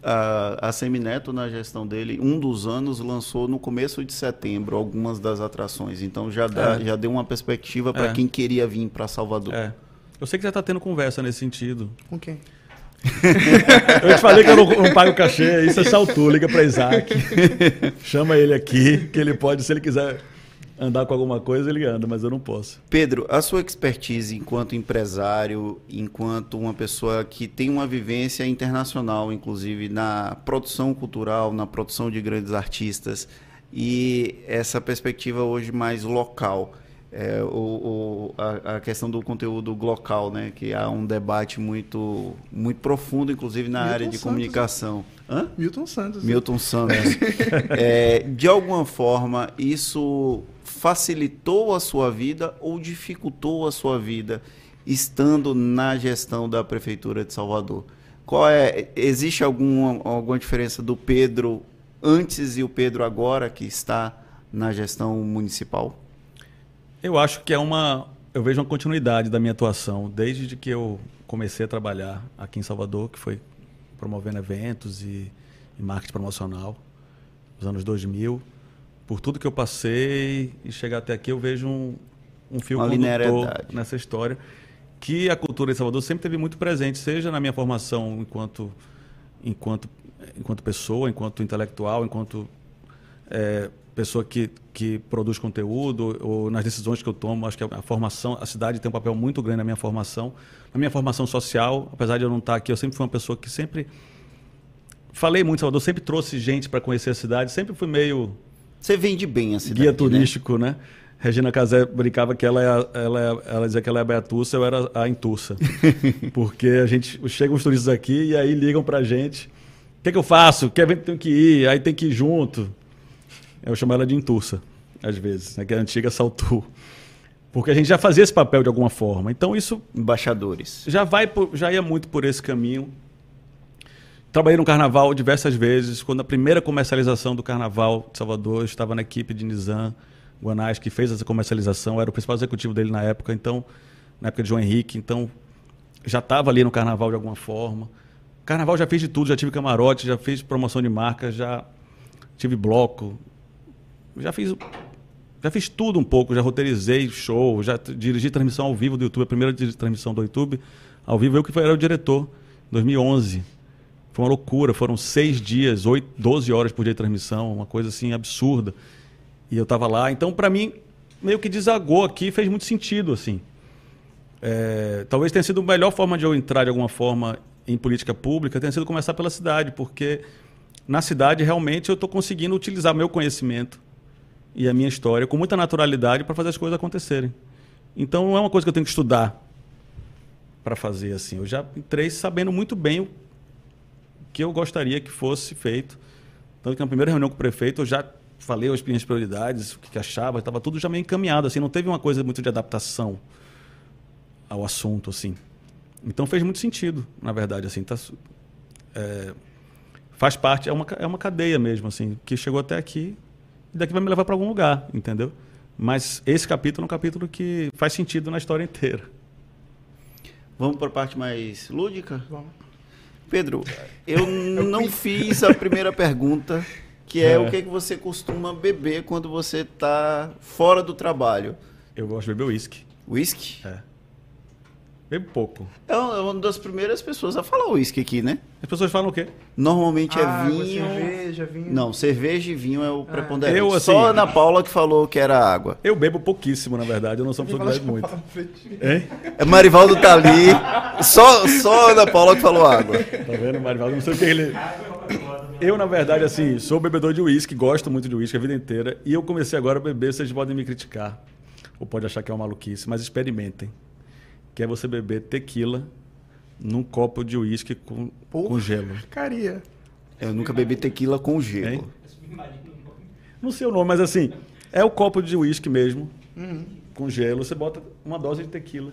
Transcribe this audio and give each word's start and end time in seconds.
A, 0.01 0.69
a 0.69 0.71
Semineto, 0.71 1.31
na 1.31 1.47
gestão 1.47 1.85
dele, 1.85 2.19
um 2.19 2.39
dos 2.39 2.65
anos 2.65 2.99
lançou 2.99 3.47
no 3.47 3.59
começo 3.59 4.03
de 4.03 4.11
setembro 4.13 4.75
algumas 4.75 5.19
das 5.19 5.39
atrações. 5.39 6.01
Então 6.01 6.31
já, 6.31 6.47
dá, 6.47 6.79
É. 6.79 6.85
já 6.85 6.95
deu 6.95 7.11
uma 7.11 7.23
perspectiva 7.23 7.93
para 7.93 8.07
É. 8.07 8.13
quem 8.13 8.27
queria 8.27 8.65
vir 8.65 8.89
para 8.89 9.07
Salvador. 9.07 9.53
É. 9.53 9.73
Eu 10.19 10.25
sei 10.25 10.39
que 10.39 10.43
já 10.43 10.49
está 10.49 10.63
tendo 10.63 10.79
conversa 10.79 11.21
nesse 11.21 11.39
sentido. 11.39 11.91
Com 12.09 12.17
quem? 12.19 12.39
Eu 14.03 14.15
te 14.15 14.21
falei 14.21 14.43
que 14.43 14.49
eu 14.49 14.55
não, 14.55 14.65
não 14.65 14.93
pago 14.93 15.13
cachê, 15.13 15.65
isso 15.65 15.79
é 15.79 15.83
saltou, 15.83 16.29
liga 16.29 16.47
para 16.47 16.63
Isaac. 16.63 17.13
Chama 18.03 18.35
ele 18.37 18.53
aqui, 18.53 19.09
que 19.11 19.19
ele 19.19 19.33
pode, 19.33 19.63
se 19.63 19.71
ele 19.71 19.81
quiser 19.81 20.17
andar 20.79 21.05
com 21.05 21.13
alguma 21.13 21.39
coisa, 21.39 21.69
ele 21.69 21.85
anda, 21.85 22.05
mas 22.05 22.23
eu 22.23 22.29
não 22.29 22.39
posso. 22.39 22.81
Pedro, 22.89 23.25
a 23.29 23.41
sua 23.41 23.61
expertise 23.61 24.35
enquanto 24.35 24.75
empresário, 24.75 25.79
enquanto 25.89 26.57
uma 26.57 26.73
pessoa 26.73 27.23
que 27.23 27.47
tem 27.47 27.69
uma 27.69 27.87
vivência 27.87 28.45
internacional, 28.45 29.31
inclusive 29.31 29.87
na 29.87 30.37
produção 30.43 30.93
cultural, 30.93 31.53
na 31.53 31.65
produção 31.65 32.11
de 32.11 32.21
grandes 32.21 32.51
artistas, 32.51 33.27
e 33.71 34.39
essa 34.47 34.79
perspectiva 34.79 35.43
hoje 35.43 35.71
mais 35.71 36.03
local, 36.03 36.73
é, 37.17 37.41
o, 37.41 37.47
o- 37.47 38.35
a, 38.37 38.75
a 38.75 38.79
questão 38.81 39.09
do 39.09 39.21
conteúdo 39.21 39.73
local, 39.73 40.29
né, 40.29 40.51
que 40.53 40.73
há 40.73 40.89
um 40.89 41.05
debate 41.05 41.59
muito, 41.61 42.33
muito 42.51 42.81
profundo, 42.81 43.31
inclusive 43.31 43.69
na 43.69 43.79
Milton 43.79 43.93
área 43.93 44.05
de 44.07 44.17
Santos, 44.17 44.23
comunicação. 44.23 45.05
Hã? 45.29 45.47
Milton 45.57 45.87
Santos. 45.87 46.23
Milton 46.23 46.59
Santos. 46.59 46.97
É, 47.71 48.19
de 48.19 48.47
alguma 48.47 48.83
forma, 48.85 49.49
isso 49.57 50.43
facilitou 50.63 51.73
a 51.73 51.79
sua 51.79 52.11
vida 52.11 52.53
ou 52.59 52.79
dificultou 52.79 53.65
a 53.65 53.71
sua 53.71 53.97
vida 53.97 54.41
estando 54.85 55.55
na 55.55 55.97
gestão 55.97 56.47
da 56.49 56.63
Prefeitura 56.63 57.23
de 57.25 57.33
Salvador? 57.33 57.85
Qual 58.25 58.47
é, 58.49 58.89
existe 58.95 59.43
alguma, 59.43 60.01
alguma 60.03 60.37
diferença 60.37 60.81
do 60.83 60.95
Pedro 60.97 61.61
antes 62.03 62.57
e 62.57 62.63
o 62.63 62.69
Pedro 62.69 63.03
agora 63.03 63.49
que 63.49 63.63
está 63.65 64.15
na 64.51 64.71
gestão 64.71 65.15
municipal? 65.17 65.97
Eu 67.05 67.19
acho 67.19 67.43
que 67.43 67.53
é 67.53 67.57
uma. 67.59 68.07
Eu 68.33 68.41
vejo 68.41 68.59
uma 68.59 68.67
continuidade 68.67 69.29
da 69.29 69.39
minha 69.39 69.51
atuação 69.51 70.09
desde 70.09 70.55
que 70.55 70.71
eu 70.71 70.99
comecei 71.27 71.63
a 71.63 71.67
trabalhar 71.69 72.25
aqui 72.35 72.57
em 72.57 72.63
Salvador, 72.63 73.09
que 73.09 73.19
foi 73.19 73.39
promovendo 73.99 74.39
eventos 74.39 75.03
e, 75.03 75.31
e 75.77 75.83
marketing 75.83 76.11
promocional, 76.11 76.75
nos 77.59 77.67
anos 77.69 77.83
2000. 77.83 78.41
Por 79.05 79.21
tudo 79.21 79.37
que 79.37 79.45
eu 79.45 79.51
passei 79.51 80.51
e 80.65 80.71
chegar 80.71 80.97
até 80.97 81.13
aqui, 81.13 81.31
eu 81.31 81.37
vejo 81.37 81.67
um, 81.67 81.95
um 82.51 82.59
fio 82.59 82.79
Uma 82.79 82.89
condutor 82.89 83.65
nessa 83.71 83.95
história. 83.95 84.35
Que 84.99 85.29
a 85.29 85.35
cultura 85.35 85.73
de 85.73 85.77
Salvador 85.77 86.01
sempre 86.01 86.23
teve 86.23 86.37
muito 86.37 86.57
presente, 86.57 86.97
seja 86.97 87.29
na 87.29 87.39
minha 87.39 87.53
formação 87.53 88.17
enquanto, 88.19 88.71
enquanto, 89.43 89.87
enquanto 90.35 90.63
pessoa, 90.63 91.07
enquanto 91.07 91.43
intelectual, 91.43 92.03
enquanto 92.03 92.49
é, 93.29 93.69
pessoa 93.95 94.23
que, 94.25 94.49
que 94.73 94.99
produz 95.09 95.39
conteúdo 95.39 96.17
ou 96.21 96.51
nas 96.51 96.63
decisões 96.63 97.01
que 97.01 97.07
eu 97.07 97.13
tomo. 97.13 97.47
Acho 97.47 97.57
que 97.57 97.63
a 97.63 97.81
formação, 97.81 98.37
a 98.39 98.45
cidade 98.45 98.79
tem 98.79 98.89
um 98.89 98.91
papel 98.91 99.15
muito 99.15 99.41
grande 99.41 99.57
na 99.57 99.63
minha 99.63 99.77
formação. 99.77 100.33
Na 100.73 100.77
minha 100.77 100.91
formação 100.91 101.25
social, 101.25 101.89
apesar 101.93 102.17
de 102.17 102.25
eu 102.25 102.29
não 102.29 102.39
estar 102.39 102.55
aqui, 102.55 102.71
eu 102.71 102.77
sempre 102.77 102.97
fui 102.97 103.03
uma 103.05 103.09
pessoa 103.11 103.37
que 103.37 103.49
sempre 103.49 103.87
falei 105.13 105.43
muito 105.43 105.61
Salvador, 105.61 105.81
sempre 105.81 106.03
trouxe 106.03 106.37
gente 106.37 106.67
para 106.67 106.81
conhecer 106.81 107.09
a 107.09 107.13
cidade, 107.13 107.51
sempre 107.51 107.73
fui 107.73 107.87
meio 107.87 108.35
Você 108.81 108.97
vende 108.97 109.25
bem 109.25 109.55
a 109.55 109.59
cidade, 109.59 109.79
guia 109.79 109.91
né? 109.91 109.97
turístico, 109.97 110.57
né? 110.57 110.75
Regina 111.17 111.49
Casé 111.49 111.85
brincava 111.85 112.35
que 112.35 112.45
ela, 112.45 112.61
é 112.61 112.99
ela, 113.05 113.19
é- 113.21 113.55
ela 113.55 113.65
dizia 113.65 113.81
que 113.81 113.87
ela 113.87 113.99
é 113.99 114.01
a 114.01 114.05
Beatussa, 114.05 114.57
eu 114.57 114.65
era 114.65 114.91
a 114.93 115.07
Intussa. 115.07 115.55
Porque 116.33 116.67
a 116.67 116.85
gente 116.85 117.17
chegam 117.29 117.55
os 117.55 117.63
turistas 117.63 117.87
aqui 117.87 118.31
e 118.31 118.35
aí 118.35 118.53
ligam 118.53 118.83
pra 118.83 119.01
gente. 119.01 119.47
O 119.47 120.03
que, 120.03 120.09
é 120.09 120.11
que 120.11 120.17
eu 120.17 120.21
faço? 120.23 120.69
Que 120.69 120.81
evento 120.81 121.03
tenho 121.03 121.17
que 121.17 121.29
ir? 121.29 121.67
Aí 121.69 121.79
tem 121.79 121.93
que 121.93 122.07
ir 122.07 122.11
junto. 122.11 122.69
Eu 123.65 123.75
chamo 123.75 123.93
ela 123.93 124.05
de 124.05 124.15
Intussa, 124.15 124.61
às 125.01 125.17
vezes, 125.17 125.57
né? 125.57 125.65
que 125.65 125.73
é 125.73 125.77
a 125.77 125.81
antiga 125.81 126.09
Saltu. 126.11 126.63
Porque 127.51 127.71
a 127.71 127.73
gente 127.73 127.87
já 127.87 127.97
fazia 127.97 128.23
esse 128.23 128.33
papel 128.33 128.61
de 128.63 128.67
alguma 128.69 128.89
forma. 128.89 129.31
Então 129.31 129.55
isso 129.55 129.81
Embaixadores. 129.95 130.83
já 130.87 131.03
vai 131.03 131.25
por- 131.25 131.49
já 131.53 131.71
ia 131.71 131.81
muito 131.81 132.07
por 132.09 132.25
esse 132.25 132.41
caminho. 132.41 132.89
Trabalhei 134.31 134.57
no 134.57 134.65
carnaval 134.65 135.13
diversas 135.13 135.55
vezes. 135.55 136.03
Quando 136.03 136.19
a 136.19 136.23
primeira 136.23 136.61
comercialização 136.61 137.35
do 137.35 137.41
carnaval 137.41 138.09
de 138.11 138.17
Salvador, 138.17 138.59
eu 138.59 138.65
estava 138.65 138.93
na 138.93 139.01
equipe 139.01 139.33
de 139.33 139.45
Nizam 139.45 139.95
Guanais, 140.43 140.77
que 140.77 140.89
fez 140.89 141.11
essa 141.11 141.23
comercialização, 141.23 141.95
eu 141.95 142.01
era 142.01 142.09
o 142.09 142.13
principal 142.13 142.35
executivo 142.35 142.73
dele 142.73 142.91
na 142.91 143.01
época, 143.01 143.31
então, 143.33 143.63
na 144.19 144.27
época 144.27 144.43
de 144.43 144.49
João 144.49 144.59
Henrique, 144.61 144.97
então 144.97 145.31
já 146.05 146.19
estava 146.19 146.49
ali 146.51 146.61
no 146.63 146.69
carnaval 146.69 147.09
de 147.09 147.15
alguma 147.15 147.35
forma. 147.37 147.89
Carnaval 148.45 148.75
já 148.77 148.85
fiz 148.85 148.99
de 148.99 149.07
tudo, 149.07 149.27
já 149.27 149.35
tive 149.37 149.49
camarote, 149.49 150.05
já 150.05 150.17
fiz 150.17 150.41
promoção 150.41 150.81
de 150.81 150.89
marca, 150.89 151.31
já 151.31 151.63
tive 152.37 152.57
bloco, 152.57 153.17
já 154.17 154.31
fiz 154.31 154.55
já 155.43 155.51
fiz 155.51 155.69
tudo 155.69 155.99
um 155.99 156.03
pouco, 156.03 156.33
já 156.33 156.41
roteirizei 156.41 157.07
show, 157.07 157.61
já 157.61 157.77
dirigi 157.77 158.31
transmissão 158.31 158.65
ao 158.65 158.75
vivo 158.75 158.97
do 158.97 159.03
YouTube, 159.03 159.23
a 159.23 159.27
primeira 159.27 159.53
transmissão 159.53 160.11
do 160.11 160.23
YouTube 160.23 160.59
ao 161.05 161.19
vivo, 161.19 161.37
eu 161.37 161.43
que 161.43 161.57
era 161.59 161.71
o 161.71 161.77
diretor, 161.77 162.27
2011. 162.71 163.43
Foi 164.11 164.23
uma 164.23 164.29
loucura, 164.29 164.73
foram 164.73 164.97
seis 164.97 165.39
dias, 165.39 165.85
oito, 165.85 166.07
12 166.17 166.51
horas 166.51 166.71
por 166.71 166.83
dia 166.83 166.93
de 166.93 166.97
transmissão, 166.97 167.53
uma 167.53 167.65
coisa 167.65 167.89
assim 167.89 168.11
absurda. 168.11 168.73
E 169.51 169.57
eu 169.57 169.63
estava 169.63 169.85
lá, 169.85 170.11
então 170.11 170.33
para 170.33 170.49
mim 170.49 170.73
meio 171.21 171.37
que 171.37 171.47
desagou 171.47 172.03
aqui, 172.03 172.31
fez 172.31 172.47
muito 172.47 172.65
sentido 172.65 173.13
assim. 173.13 173.39
É, 174.41 175.05
talvez 175.07 175.31
tenha 175.31 175.43
sido 175.43 175.61
a 175.61 175.63
melhor 175.63 175.91
forma 175.91 176.17
de 176.17 176.25
eu 176.25 176.33
entrar 176.33 176.63
de 176.63 176.69
alguma 176.69 176.89
forma 176.89 177.37
em 177.67 177.77
política 177.77 178.15
pública, 178.15 178.59
tenha 178.59 178.71
sido 178.71 178.85
começar 178.85 179.13
pela 179.13 179.29
cidade, 179.29 179.71
porque 179.73 180.21
na 180.87 181.03
cidade 181.03 181.43
realmente 181.43 181.89
eu 181.89 181.93
estou 181.93 182.09
conseguindo 182.09 182.55
utilizar 182.55 182.95
meu 182.95 183.09
conhecimento 183.09 183.79
e 184.55 184.69
a 184.69 184.73
minha 184.73 184.87
história 184.87 185.27
com 185.27 185.37
muita 185.37 185.57
naturalidade 185.57 186.23
para 186.23 186.33
fazer 186.33 186.49
as 186.49 186.57
coisas 186.57 186.75
acontecerem. 186.75 187.33
Então 187.95 188.25
não 188.25 188.37
é 188.37 188.39
uma 188.39 188.49
coisa 188.49 188.65
que 188.65 188.69
eu 188.69 188.73
tenho 188.73 188.85
que 188.85 188.89
estudar 188.89 189.41
para 190.63 190.75
fazer 190.75 191.11
assim. 191.11 191.37
Eu 191.37 191.45
já 191.45 191.65
entrei 191.75 192.09
sabendo 192.09 192.51
muito 192.51 192.75
bem 192.75 193.01
o 193.01 193.09
que 194.31 194.43
eu 194.43 194.51
gostaria 194.51 194.99
que 194.99 195.11
fosse 195.11 195.53
feito. 195.53 195.99
Tanto 196.63 196.75
que 196.75 196.81
na 196.81 196.87
primeira 196.87 197.11
reunião 197.11 197.29
com 197.29 197.35
o 197.35 197.37
prefeito 197.37 197.81
eu 197.81 197.85
já 197.85 198.03
falei 198.39 198.71
as 198.71 198.81
minhas 198.81 199.03
prioridades, 199.03 199.73
o 199.73 199.79
que 199.79 199.97
achava, 199.97 200.39
estava 200.39 200.59
tudo 200.59 200.79
já 200.79 200.87
meio 200.87 201.01
encaminhado, 201.01 201.47
assim, 201.47 201.59
não 201.59 201.69
teve 201.69 201.87
uma 201.87 201.97
coisa 201.97 202.23
muito 202.23 202.41
de 202.41 202.49
adaptação 202.49 203.19
ao 204.47 204.63
assunto, 204.63 205.09
assim. 205.09 205.35
Então 206.05 206.25
fez 206.27 206.43
muito 206.43 206.59
sentido, 206.59 207.07
na 207.21 207.31
verdade, 207.31 207.65
assim, 207.65 207.83
tá, 207.83 207.95
é, 208.93 209.33
faz 210.11 210.35
parte, 210.35 210.69
é 210.69 210.73
uma, 210.73 210.85
é 210.99 211.07
uma 211.07 211.17
cadeia 211.17 211.57
mesmo, 211.57 211.87
assim, 211.87 212.19
que 212.23 212.37
chegou 212.37 212.59
até 212.59 212.77
aqui 212.77 213.17
e 213.75 213.77
daqui 213.77 213.91
vai 213.91 214.01
me 214.01 214.07
levar 214.09 214.23
para 214.23 214.33
algum 214.33 214.47
lugar, 214.47 214.87
entendeu? 214.93 215.33
Mas 215.77 216.23
esse 216.25 216.47
capítulo 216.47 216.83
é 216.83 216.85
um 216.85 216.87
capítulo 216.87 217.27
que 217.27 217.69
faz 217.75 217.91
sentido 217.91 218.31
na 218.31 218.37
história 218.37 218.63
inteira. 218.63 219.03
Vamos 220.57 220.77
para 220.77 220.87
a 220.87 220.91
parte 220.91 221.19
mais 221.19 221.69
lúdica? 221.69 222.23
Vamos. 222.29 222.47
Pedro, 223.29 223.65
eu 224.07 224.25
não 224.25 224.89
fiz 224.89 225.43
a 225.43 225.53
primeira 225.53 225.91
pergunta 225.91 226.65
que 227.05 227.21
é, 227.21 227.33
é, 227.33 227.37
o 227.37 227.51
que, 227.51 227.63
que 227.63 227.67
você 227.67 227.97
costuma 227.97 228.53
beber 228.53 229.03
quando 229.03 229.27
você 229.29 229.59
está 229.59 230.31
fora 230.39 230.81
do 230.81 230.93
trabalho. 230.93 231.57
Eu 231.93 232.07
gosto 232.07 232.27
de 232.27 232.33
beber 232.33 232.51
uísque. 232.51 232.85
Whisky? 233.05 233.67
É. 233.67 233.79
Bebo 235.19 235.31
pouco. 235.31 235.65
É 235.87 235.95
uma 235.95 236.33
das 236.35 236.57
primeiras 236.57 237.01
pessoas 237.01 237.37
a 237.37 237.43
falar 237.43 237.69
uísque 237.71 238.01
aqui, 238.01 238.21
né? 238.21 238.37
As 238.61 238.67
pessoas 238.67 238.91
falam 238.91 239.09
o 239.09 239.13
quê? 239.13 239.27
Normalmente 239.55 240.19
é 240.19 240.23
Água, 240.23 240.49
vinho. 240.63 240.85
cerveja, 240.85 241.45
vinho. 241.45 241.73
Não, 241.73 241.93
cerveja 241.93 242.51
e 242.51 242.55
vinho 242.55 242.83
é 242.83 242.91
o 242.91 243.05
preponderante. 243.05 243.57
Eu, 243.57 243.73
assim- 243.73 243.93
Só 243.93 244.07
a 244.07 244.09
Ana 244.09 244.27
Paula 244.27 244.61
que 244.61 244.69
falou 244.69 245.07
que 245.07 245.17
era 245.17 245.39
água. 245.39 245.77
Eu 245.81 245.95
bebo 245.95 246.19
pouquíssimo, 246.19 246.75
na 246.75 246.83
verdade. 246.83 247.21
Eu 247.21 247.25
não 247.25 247.31
sou 247.31 247.45
uma 247.45 247.51
pessoa 247.51 247.71
que 247.71 247.79
bebe 247.79 247.89
muito. 247.91 248.09
Hein? 248.81 249.07
É 249.37 249.45
Marivaldo 249.45 249.95
tá 249.95 250.13
ali. 250.15 250.47
Só, 251.01 251.47
só 251.47 251.87
a 251.87 251.91
Ana 251.91 252.05
Paula 252.07 252.35
que 252.35 252.41
falou 252.41 252.65
água. 252.65 252.97
Tá 252.97 253.33
vendo, 253.39 253.61
Marivaldo? 253.61 253.95
Não 253.95 254.01
sei 254.01 254.13
o 254.13 254.17
que 254.17 254.25
ele. 254.25 254.53
Eu, 255.61 255.77
na 255.77 255.85
verdade, 255.85 256.25
assim, 256.25 256.59
sou 256.59 256.79
bebedor 256.79 257.13
de 257.13 257.21
uísque, 257.21 257.55
gosto 257.55 257.89
muito 257.89 258.09
de 258.09 258.15
uísque 258.15 258.35
a 258.35 258.39
vida 258.39 258.53
inteira. 258.53 258.97
E 259.05 259.13
eu 259.13 259.23
comecei 259.23 259.57
agora 259.57 259.79
a 259.79 259.81
beber, 259.81 260.13
vocês 260.13 260.29
podem 260.31 260.53
me 260.55 260.65
criticar. 260.65 261.23
Ou 261.79 261.85
pode 261.85 262.05
achar 262.05 262.21
que 262.23 262.31
é 262.31 262.33
uma 262.33 262.45
maluquice, 262.45 262.87
mas 262.89 263.01
experimentem. 263.01 263.69
Que 264.55 264.63
é 264.63 264.67
você 264.67 264.87
beber 264.87 265.21
tequila 265.21 265.87
num 266.59 266.81
copo 266.81 267.23
de 267.23 267.37
uísque 267.37 267.75
com, 267.75 268.09
com 268.31 268.59
gelo. 268.59 268.95
Caria. 269.09 269.61
Eu 270.19 270.33
nunca 270.33 270.53
bebi 270.53 270.75
tequila 270.75 271.19
com 271.19 271.39
gelo. 271.41 271.67
Hein? 271.67 271.83
Não 273.41 273.51
sei 273.51 273.67
o 273.67 273.71
nome, 273.71 273.87
mas 273.87 273.99
assim, 273.99 274.31
é 274.71 274.83
o 274.83 274.89
copo 274.89 275.21
de 275.21 275.35
uísque 275.35 275.69
mesmo, 275.69 276.09
com 276.93 277.09
gelo. 277.09 277.43
Você 277.43 277.53
bota 277.53 277.81
uma 278.03 278.17
dose 278.17 278.43
de 278.43 278.49
tequila. 278.49 278.91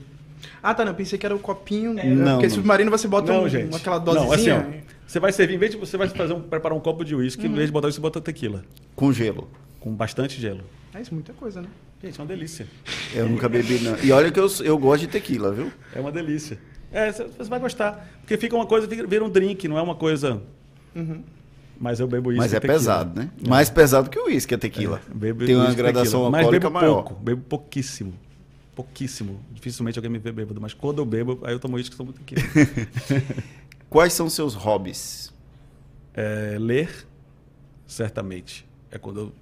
Ah, 0.61 0.75
tá, 0.75 0.85
não. 0.85 0.93
Pensei 0.95 1.19
que 1.19 1.25
era 1.25 1.35
o 1.35 1.39
copinho. 1.39 1.95
Não, 1.95 2.33
Porque 2.33 2.49
não. 2.49 2.55
submarino 2.55 2.91
você 2.91 3.07
bota 3.07 3.33
não, 3.33 3.45
um, 3.45 3.49
gente. 3.49 3.77
aquela 3.77 3.99
dosezinha. 3.99 4.59
Não, 4.59 4.69
assim, 4.69 4.81
ó, 4.81 4.93
você 5.07 5.21
vai 5.21 5.33
servir, 5.33 5.55
em 5.55 5.59
vez 5.59 5.71
de 5.71 5.77
você 5.77 5.97
vai 5.97 6.09
fazer 6.09 6.33
um, 6.33 6.41
preparar 6.41 6.77
um 6.77 6.81
copo 6.81 7.05
de 7.05 7.15
uísque, 7.15 7.47
em 7.47 7.53
vez 7.53 7.67
de 7.67 7.73
botar 7.73 7.89
isso, 7.89 7.97
você 7.97 8.03
bota 8.03 8.21
tequila. 8.21 8.65
Com 8.97 9.13
gelo. 9.13 9.49
Com 9.79 9.95
bastante 9.95 10.41
gelo. 10.41 10.63
É 10.93 11.01
isso, 11.01 11.15
muita 11.15 11.33
coisa, 11.33 11.63
né? 11.63 11.69
Gente, 12.03 12.19
é 12.19 12.23
uma 12.23 12.29
delícia. 12.29 12.67
Eu 13.15 13.29
nunca 13.29 13.49
bebi, 13.49 13.79
não. 13.79 13.97
E 14.03 14.11
olha 14.11 14.31
que 14.33 14.41
eu, 14.41 14.49
eu 14.65 14.77
gosto 14.77 15.03
de 15.03 15.07
tequila, 15.09 15.53
viu? 15.53 15.73
É 15.95 16.01
uma 16.01 16.11
delícia. 16.11 16.59
É, 16.91 17.13
você 17.13 17.45
vai 17.45 17.61
gostar. 17.61 18.09
Porque 18.21 18.37
fica 18.37 18.57
uma 18.57 18.67
coisa, 18.67 18.87
vira 18.87 19.25
um 19.25 19.31
drink, 19.31 19.69
não 19.69 19.79
é 19.79 19.83
uma 19.83 19.95
coisa. 19.95 20.43
Mas 21.79 22.01
eu 22.01 22.09
bebo 22.09 22.33
isso. 22.33 22.39
Mas 22.39 22.53
é 22.53 22.61
tequila. 22.61 22.79
pesado, 22.79 23.21
né? 23.21 23.31
Mais 23.47 23.71
pesado 23.71 24.11
que 24.11 24.19
o 24.19 24.27
uísque, 24.27 24.55
a 24.55 24.59
tequila. 24.59 25.01
É, 25.09 25.15
bebo 25.15 25.47
Tem 25.47 25.55
uma 25.55 25.73
gradação 25.73 26.21
tequila. 26.21 26.31
Mas 26.31 26.41
alcoólica 26.41 26.69
bebo 26.69 26.75
maior. 26.81 26.95
pouco, 27.03 27.15
bebo 27.15 27.43
pouquíssimo. 27.43 28.15
Pouquíssimo. 28.75 29.41
Dificilmente 29.53 29.99
alguém 29.99 30.11
me 30.11 30.19
vê 30.19 30.33
bêbado, 30.33 30.61
mas 30.61 30.75
quando 30.75 30.99
eu 30.99 31.05
bebo, 31.05 31.39
aí 31.45 31.53
eu 31.55 31.61
tomo 31.61 31.77
uísque 31.77 31.95
e 31.95 31.99
tomo 31.99 32.13
tequila. 32.13 32.43
Quais 33.89 34.13
são 34.13 34.29
seus 34.29 34.55
hobbies? 34.55 35.33
É, 36.15 36.57
ler, 36.59 37.07
certamente. 37.87 38.67
É 38.91 38.99
quando 38.99 39.21
eu 39.21 39.33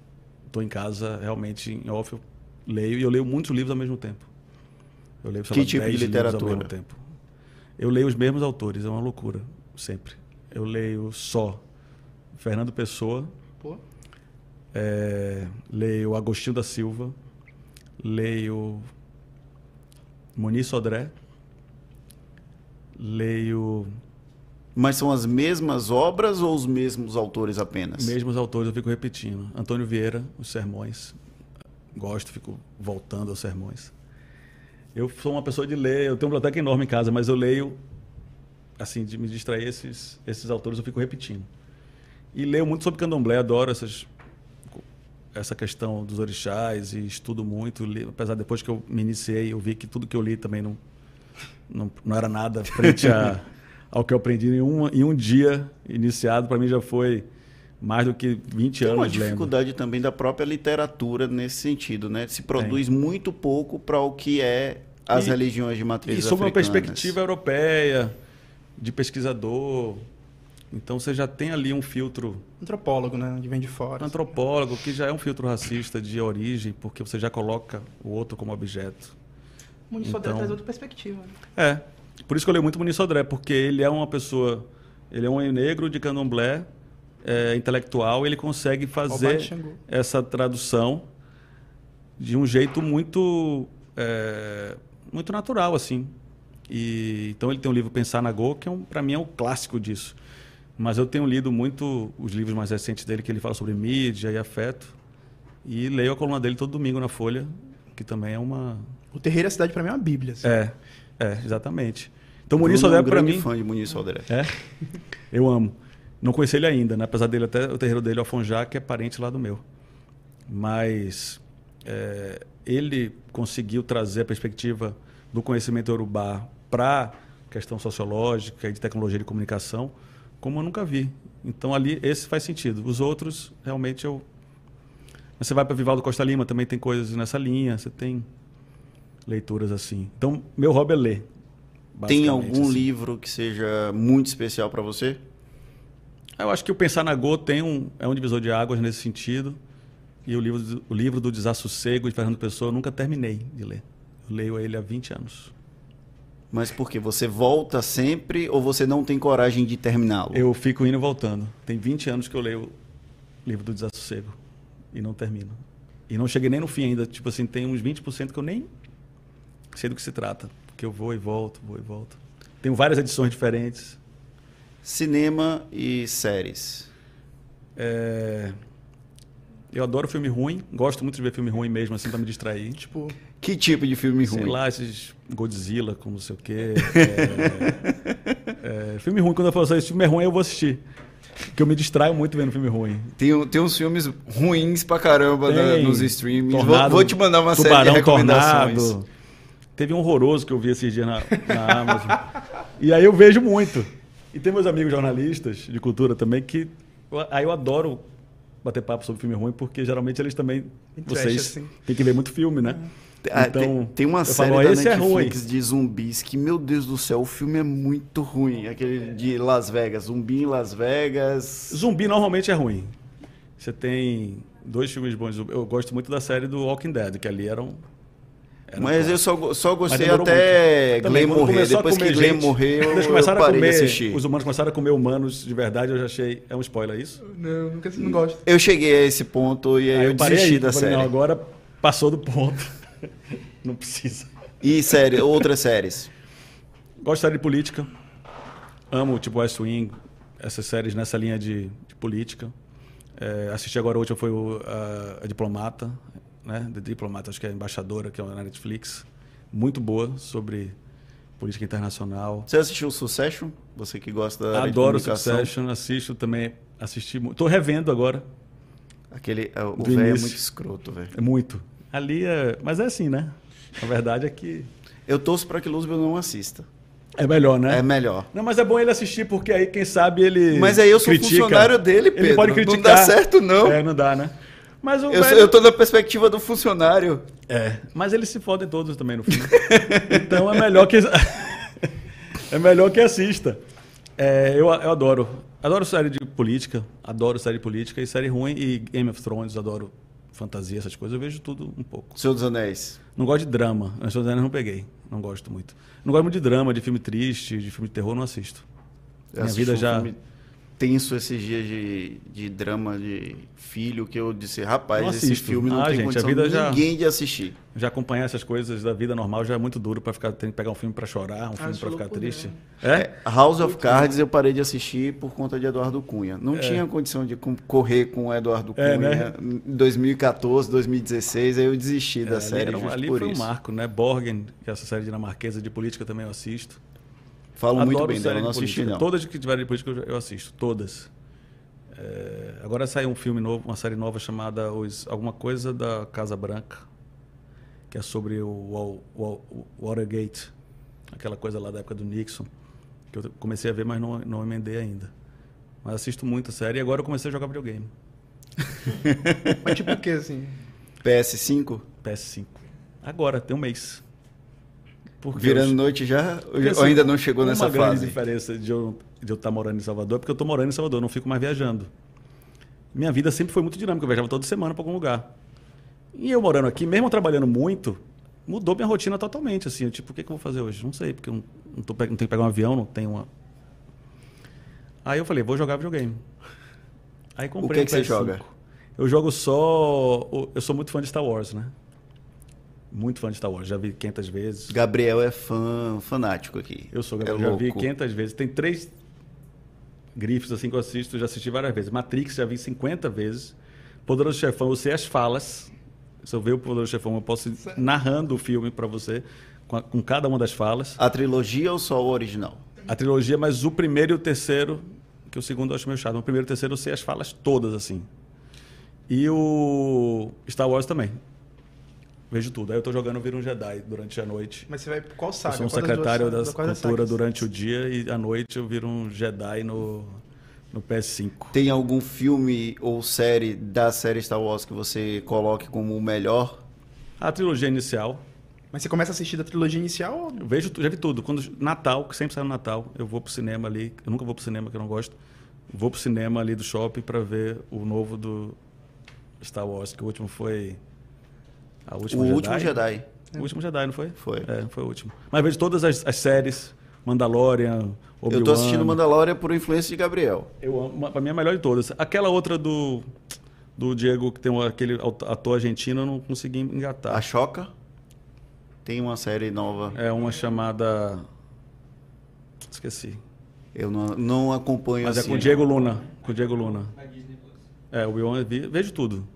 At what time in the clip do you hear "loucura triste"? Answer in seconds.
322.05-322.49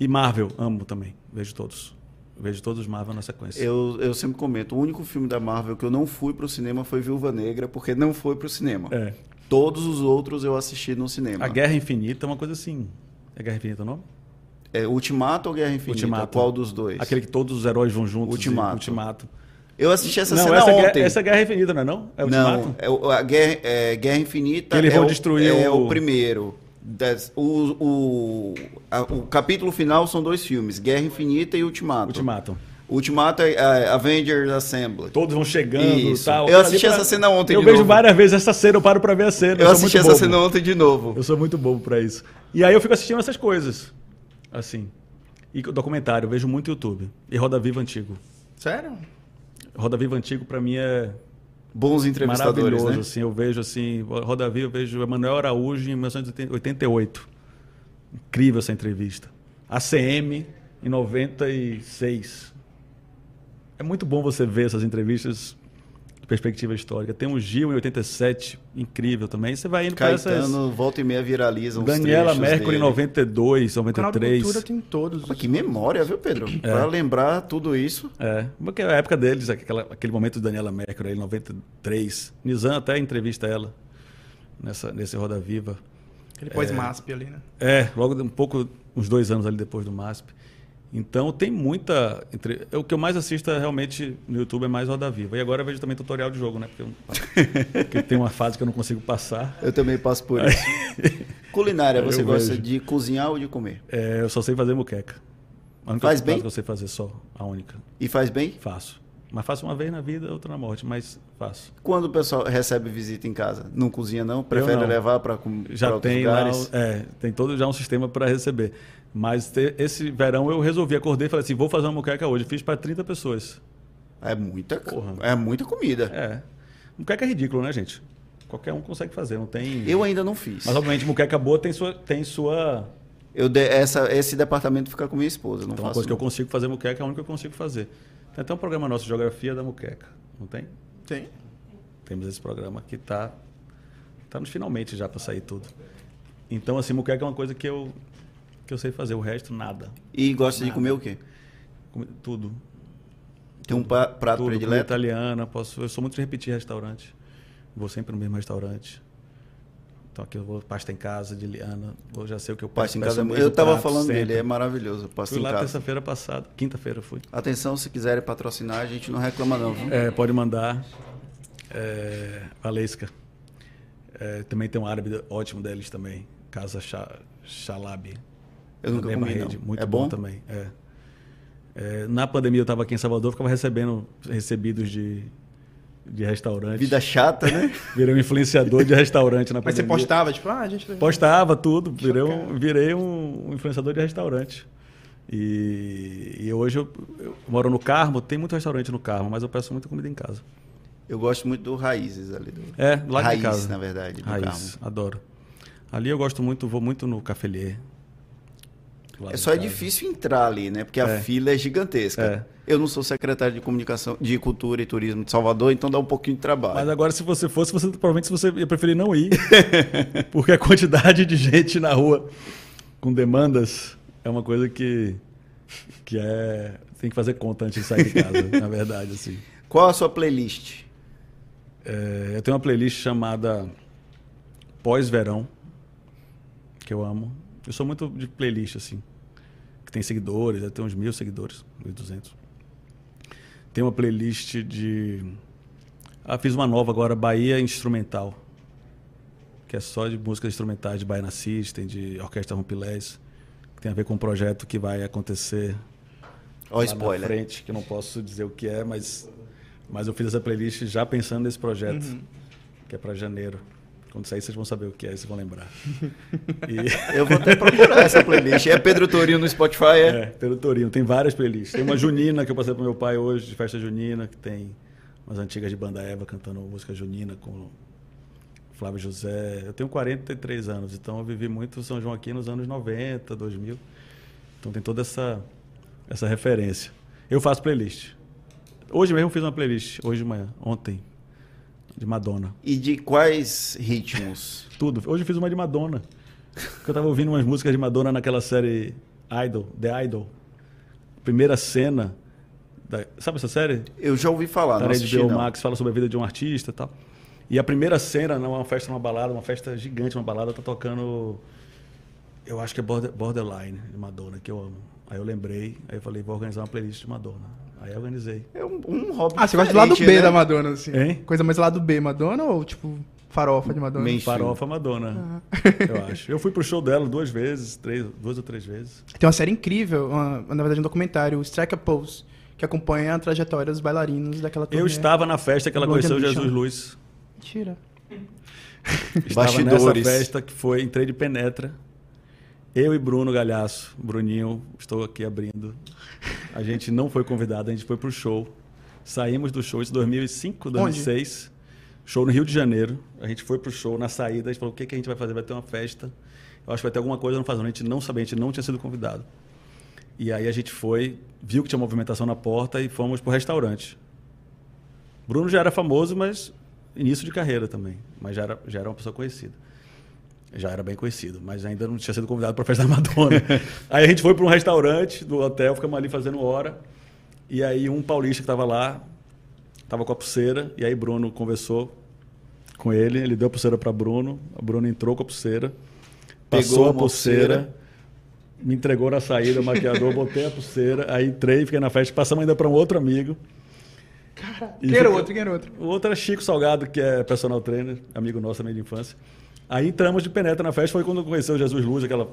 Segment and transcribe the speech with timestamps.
[0.00, 1.14] E Marvel, amo também.
[1.32, 1.94] Vejo todos.
[2.40, 3.62] Vejo todos os Marvel na sequência.
[3.62, 6.84] Eu, eu sempre comento, o único filme da Marvel que eu não fui pro cinema
[6.84, 8.88] foi Viúva Negra, porque não foi pro cinema.
[8.90, 9.12] É.
[9.46, 11.44] Todos os outros eu assisti no cinema.
[11.44, 12.88] A Guerra Infinita é uma coisa assim.
[13.36, 14.02] É Guerra Infinita o nome?
[14.72, 15.90] É Ultimato ou Guerra Infinita?
[15.98, 16.38] Ultimato.
[16.38, 16.98] Qual dos dois?
[16.98, 18.32] Aquele que todos os heróis vão juntos.
[18.34, 18.74] Ultimato.
[18.76, 19.28] Ultimato.
[19.76, 20.92] Eu assisti essa não, cena essa, ontem.
[20.92, 22.10] Guerra, essa é Guerra Infinita, não é não?
[22.16, 22.64] É Ultimato?
[22.68, 25.84] Não, é, o- a Guerra, é, Guerra Infinita Que eles é o- destruir é o-
[25.84, 26.54] o primeiro.
[26.82, 28.54] Das- o, o,
[28.90, 32.06] a- o capítulo final são dois filmes, Guerra Infinita e Ultimato.
[32.08, 32.58] Ultimato.
[32.88, 35.10] Ultimato é, é Avengers Assemble.
[35.10, 36.24] Todos vão chegando e Isso.
[36.24, 36.48] tal.
[36.48, 37.88] Eu assisti ali essa cena ontem Eu de vejo novo.
[37.88, 39.60] várias vezes essa cena, eu paro pra ver a cena.
[39.60, 40.18] Eu sou assisti essa bobo.
[40.18, 41.12] cena ontem de novo.
[41.16, 42.24] Eu sou muito bobo pra isso.
[42.52, 43.92] E aí eu fico assistindo essas coisas.
[44.50, 44.88] Assim.
[45.54, 47.08] E documentário, eu vejo muito YouTube.
[47.30, 48.16] E Roda Viva Antigo.
[48.56, 48.92] Sério?
[49.76, 51.10] Roda Viva Antigo pra mim é
[51.72, 52.90] Bons entrevistadores, maravilhoso.
[52.90, 53.00] né?
[53.00, 57.28] Assim, eu vejo assim, Roda Viva, eu vejo Emanuel Araújo em 1988.
[58.12, 59.30] Incrível essa entrevista.
[59.68, 60.46] ACM
[60.82, 62.52] em 96.
[63.78, 65.56] É muito bom você ver essas entrevistas
[66.30, 67.12] perspectiva histórica.
[67.12, 69.56] Tem o Gil em 87, incrível também.
[69.56, 70.32] Você vai indo para essas.
[70.32, 72.78] Caetano, volta e meia viraliza uns Daniela Mercury em dele.
[72.78, 74.42] 92, canal de 93.
[74.44, 75.22] cultura tem todos.
[75.24, 76.46] Pô, Que memória, viu, Pedro?
[76.60, 78.08] Pra lembrar tudo isso.
[78.16, 82.32] É, porque é a época deles, aquela, aquele momento de Daniela Mercury, em 93.
[82.44, 83.74] Nizam até entrevista ela
[84.62, 85.76] nessa, nesse Roda Viva.
[86.40, 87.40] Ele pós-MASP ali, né?
[87.58, 90.32] É, logo um pouco, uns dois anos ali depois do MASP.
[90.92, 92.26] Então tem muita.
[92.34, 95.36] entre- O que eu mais assisto é, realmente no YouTube é mais Roda Viva.
[95.36, 96.66] E agora eu vejo também tutorial de jogo, né?
[96.68, 96.88] Porque, eu-
[97.84, 99.56] porque tem uma fase que eu não consigo passar.
[99.62, 100.58] Eu também passo por isso.
[101.52, 102.62] Culinária, você Eu gosta vejo.
[102.62, 103.82] de cozinhar ou de comer?
[103.88, 105.16] É, eu só sei fazer muqueca.
[105.86, 106.40] A única Faz bem?
[106.40, 107.76] que eu sei fazer só, a única.
[107.98, 108.54] E faz bem?
[108.60, 109.00] Faço.
[109.32, 111.72] Mas faço uma vez na vida, outra na morte, mas faço.
[111.84, 113.70] Quando o pessoal recebe visita em casa?
[113.74, 114.42] Não cozinha não?
[114.42, 114.88] Prefere não.
[114.88, 115.38] levar para
[115.70, 118.72] Já outros tem lá, é, tem todo já um sistema para receber.
[119.12, 122.44] Mas esse verão eu resolvi, acordei e falei assim, vou fazer uma muqueca hoje.
[122.44, 123.60] Fiz para 30 pessoas.
[124.22, 125.14] É muita, Porra.
[125.20, 126.04] é muita comida.
[126.14, 126.42] É.
[126.96, 128.02] Muqueca é ridículo, né, gente?
[128.46, 129.88] Qualquer um consegue fazer, não tem...
[129.88, 130.66] Eu ainda não fiz.
[130.66, 131.94] Mas, obviamente, muqueca boa tem sua...
[131.94, 132.88] Tem sua...
[133.34, 135.94] Eu de- essa, esse departamento fica com minha esposa, não Então, uma faço.
[135.94, 137.84] coisa que eu consigo fazer muqueca é a única que eu consigo fazer.
[138.34, 140.06] Tem até um programa nosso, Geografia da Muqueca.
[140.38, 140.66] Não tem?
[141.06, 141.28] Tem.
[142.04, 143.30] Temos esse programa que tá,
[144.28, 145.66] tá nos finalmente já para sair tudo.
[146.50, 147.88] Então, assim, muqueca é uma coisa que eu,
[148.70, 149.14] que eu sei fazer.
[149.14, 149.90] O resto, nada.
[150.14, 151.18] E gosta de comer o quê?
[151.90, 152.52] Come- Tudo.
[153.66, 154.46] Tem um prato tudo.
[154.46, 154.84] Predileto?
[154.84, 155.44] italiana.
[155.46, 157.14] Posso, eu sou muito de repetir restaurante.
[157.76, 159.02] Vou sempre no mesmo restaurante.
[160.12, 161.94] Então aqui eu vou pasta em casa de Liana.
[162.16, 163.22] Eu já sei o que eu Pasta em casa.
[163.22, 164.14] Eu tava prato falando sempre.
[164.24, 165.08] dele, é maravilhoso.
[165.08, 167.20] Pasta Fui lá terça-feira passada, quinta-feira fui.
[167.32, 169.72] Atenção, se quiserem patrocinar, a gente não reclama não.
[169.74, 169.92] viu?
[169.92, 170.84] É, pode mandar.
[171.70, 173.08] É, Valesca.
[174.14, 176.26] É, também tem um árabe ótimo deles também.
[176.50, 178.14] Casa Cha- Chalab.
[178.82, 179.56] Eu nunca comi, rede.
[179.58, 179.66] não.
[179.66, 180.02] Muito É bom?
[180.02, 180.08] bom?
[180.08, 180.42] também.
[180.48, 180.66] É.
[181.74, 185.22] É, na pandemia eu estava aqui em Salvador, ficava recebendo recebidos de,
[186.04, 186.78] de restaurante.
[186.80, 187.72] Vida chata, né?
[187.94, 189.98] Virei um influenciador de restaurante na Mas você pandemia.
[189.98, 190.86] postava, tipo, ah, a gente...
[190.96, 194.66] Postava tudo, virei um, virei um, um influenciador de restaurante.
[195.32, 196.88] E, e hoje eu,
[197.20, 200.14] eu moro no Carmo, tem muito restaurante no Carmo, mas eu peço muita comida em
[200.14, 200.42] casa.
[201.08, 202.50] Eu gosto muito do Raízes ali.
[202.50, 202.62] Do...
[202.76, 203.68] É, lá Raiz, de casa.
[203.68, 204.86] na verdade, do Raiz, Carmo.
[204.86, 205.20] adoro.
[205.92, 207.76] Ali eu gosto muito, vou muito no Cafelier.
[209.20, 210.82] Lá É só é difícil entrar ali, né?
[210.82, 211.20] Porque a É.
[211.20, 212.46] fila é gigantesca.
[212.66, 212.72] É.
[212.72, 216.04] Eu não sou secretário de comunicação, de cultura e turismo de Salvador, então dá um
[216.04, 216.74] pouquinho de trabalho.
[216.76, 219.30] Mas agora, se você fosse, você, provavelmente você ia preferir não ir.
[220.30, 222.28] porque a quantidade de gente na rua
[223.00, 225.16] com demandas é uma coisa que,
[226.04, 226.74] que é.
[227.00, 229.38] Tem que fazer conta antes de sair de casa, na verdade, assim.
[229.68, 230.82] Qual a sua playlist?
[231.84, 233.66] É, eu tenho uma playlist chamada
[234.82, 235.48] Pós-Verão,
[236.84, 237.32] que eu amo.
[237.70, 239.00] Eu sou muito de playlist, assim.
[239.86, 242.32] Que tem seguidores, tenho uns mil seguidores, 1.200.
[243.72, 245.24] Tem uma playlist de.
[246.24, 248.34] Ah, fiz uma nova agora, Bahia Instrumental.
[249.68, 253.20] Que é só de músicas instrumentais de Baiana System, de Orquestra Rompilés.
[253.76, 255.76] Que tem a ver com um projeto que vai acontecer
[256.72, 257.20] lá spoiler.
[257.20, 259.30] na frente, que eu não posso dizer o que é, mas,
[259.88, 262.18] mas eu fiz essa playlist já pensando nesse projeto,
[262.88, 263.60] que é para janeiro.
[264.10, 265.68] Quando sair, vocês vão saber o que é, vocês vão lembrar.
[266.68, 266.76] E,
[267.16, 268.66] Eu vou até procurar essa playlist.
[268.66, 270.08] É Pedro Torinho no Spotify, é?
[270.08, 271.72] é, pelo Torinho, tem várias playlists.
[271.72, 274.74] Tem uma junina que eu passei pro meu pai hoje, de festa junina, que tem
[275.26, 277.68] umas antigas de banda Eva cantando música junina com
[278.72, 279.62] Flávio José.
[279.64, 283.78] Eu tenho 43 anos, então eu vivi muito São João aqui nos anos 90, 2000.
[284.58, 285.42] Então tem toda essa,
[286.08, 286.90] essa referência.
[287.30, 288.12] Eu faço playlist.
[288.90, 291.00] Hoje mesmo eu fiz uma playlist, hoje de manhã, ontem,
[292.00, 292.54] de Madonna.
[292.64, 294.66] E de quais ritmos?
[294.78, 295.02] Tudo.
[295.06, 296.00] Hoje eu fiz uma de Madonna.
[296.54, 298.94] Porque eu tava ouvindo umas músicas de Madonna naquela série
[299.44, 300.26] Idol, The Idol.
[301.22, 302.16] Primeira cena.
[302.88, 303.82] Da, sabe essa série?
[303.98, 305.28] Eu já ouvi falar, Da não assisti, não.
[305.28, 306.90] Max fala sobre a vida de um artista e tal.
[307.50, 311.38] E a primeira cena, numa festa, numa balada, uma festa gigante, uma balada, tá tocando.
[312.46, 314.76] Eu acho que é Border, Borderline, de Madonna, que eu amo.
[315.10, 317.60] Aí eu lembrei, aí eu falei, vou organizar uma playlist de Madonna.
[317.80, 318.44] Aí eu organizei.
[318.54, 320.20] É um, um hobby Ah, você gosta do lado B né?
[320.22, 320.92] da Madonna, assim?
[320.96, 321.22] Hein?
[321.24, 322.98] Coisa mais lado B, Madonna ou tipo
[323.30, 324.04] farofa de Madonna?
[324.04, 325.42] Main- Farofa Madonna,
[325.88, 326.30] eu acho.
[326.32, 329.02] Eu fui pro show dela duas vezes, três, duas ou três vezes.
[329.18, 332.24] Tem uma série incrível, uma- na verdade um documentário, o Strike a Pose,
[332.58, 334.82] que acompanha a trajetória dos bailarinos daquela turnê.
[334.82, 336.32] Eu estava na festa que ela conheceu Ambition.
[336.34, 336.98] Jesus Luz.
[337.38, 337.78] Mentira.
[339.26, 339.84] Estava Bastidores.
[340.04, 341.72] nessa festa que foi, entrei de penetra.
[342.72, 345.74] Eu e Bruno Galhaço, Bruninho, estou aqui abrindo.
[346.54, 348.46] A gente não foi convidado, a gente foi pro show.
[349.02, 351.50] Saímos do show, isso em 2005, 2006.
[352.04, 353.02] Show no Rio de Janeiro.
[353.20, 355.08] A gente foi pro show, na saída, a gente falou, o que, que a gente
[355.08, 355.34] vai fazer?
[355.34, 356.12] Vai ter uma festa.
[356.64, 357.64] Eu acho que vai ter alguma coisa não fazendo.
[357.64, 359.24] A gente não sabia, a gente não tinha sido convidado.
[360.16, 363.98] E aí a gente foi, viu que tinha movimentação na porta e fomos pro restaurante.
[365.26, 366.52] Bruno já era famoso, mas
[366.94, 367.98] início de carreira também.
[368.20, 369.54] Mas já era, já era uma pessoa conhecida.
[370.52, 373.40] Já era bem conhecido, mas ainda não tinha sido convidado para a festa da Madonna.
[373.88, 376.78] aí a gente foi para um restaurante do hotel, ficamos ali fazendo hora.
[377.48, 379.00] E aí um paulista que estava lá,
[379.82, 381.96] estava com a pulseira, e aí Bruno conversou
[382.76, 385.72] com ele, ele deu a pulseira para Bruno, o Bruno entrou com a pulseira,
[386.48, 387.76] passou Pegou a a pulseira, pulseira.
[388.62, 392.42] me entregou na saída, o maquiador, botei a pulseira, aí entrei, fiquei na festa, passamos
[392.42, 393.36] ainda para um outro amigo.
[394.80, 395.72] E Quem era outro, quem era outro?
[395.78, 399.16] o outro era Chico Salgado, que é personal trainer, amigo nosso também de infância.
[399.70, 402.28] Aí entramos de penetra na festa, foi quando conheceu Jesus Luz, aquela,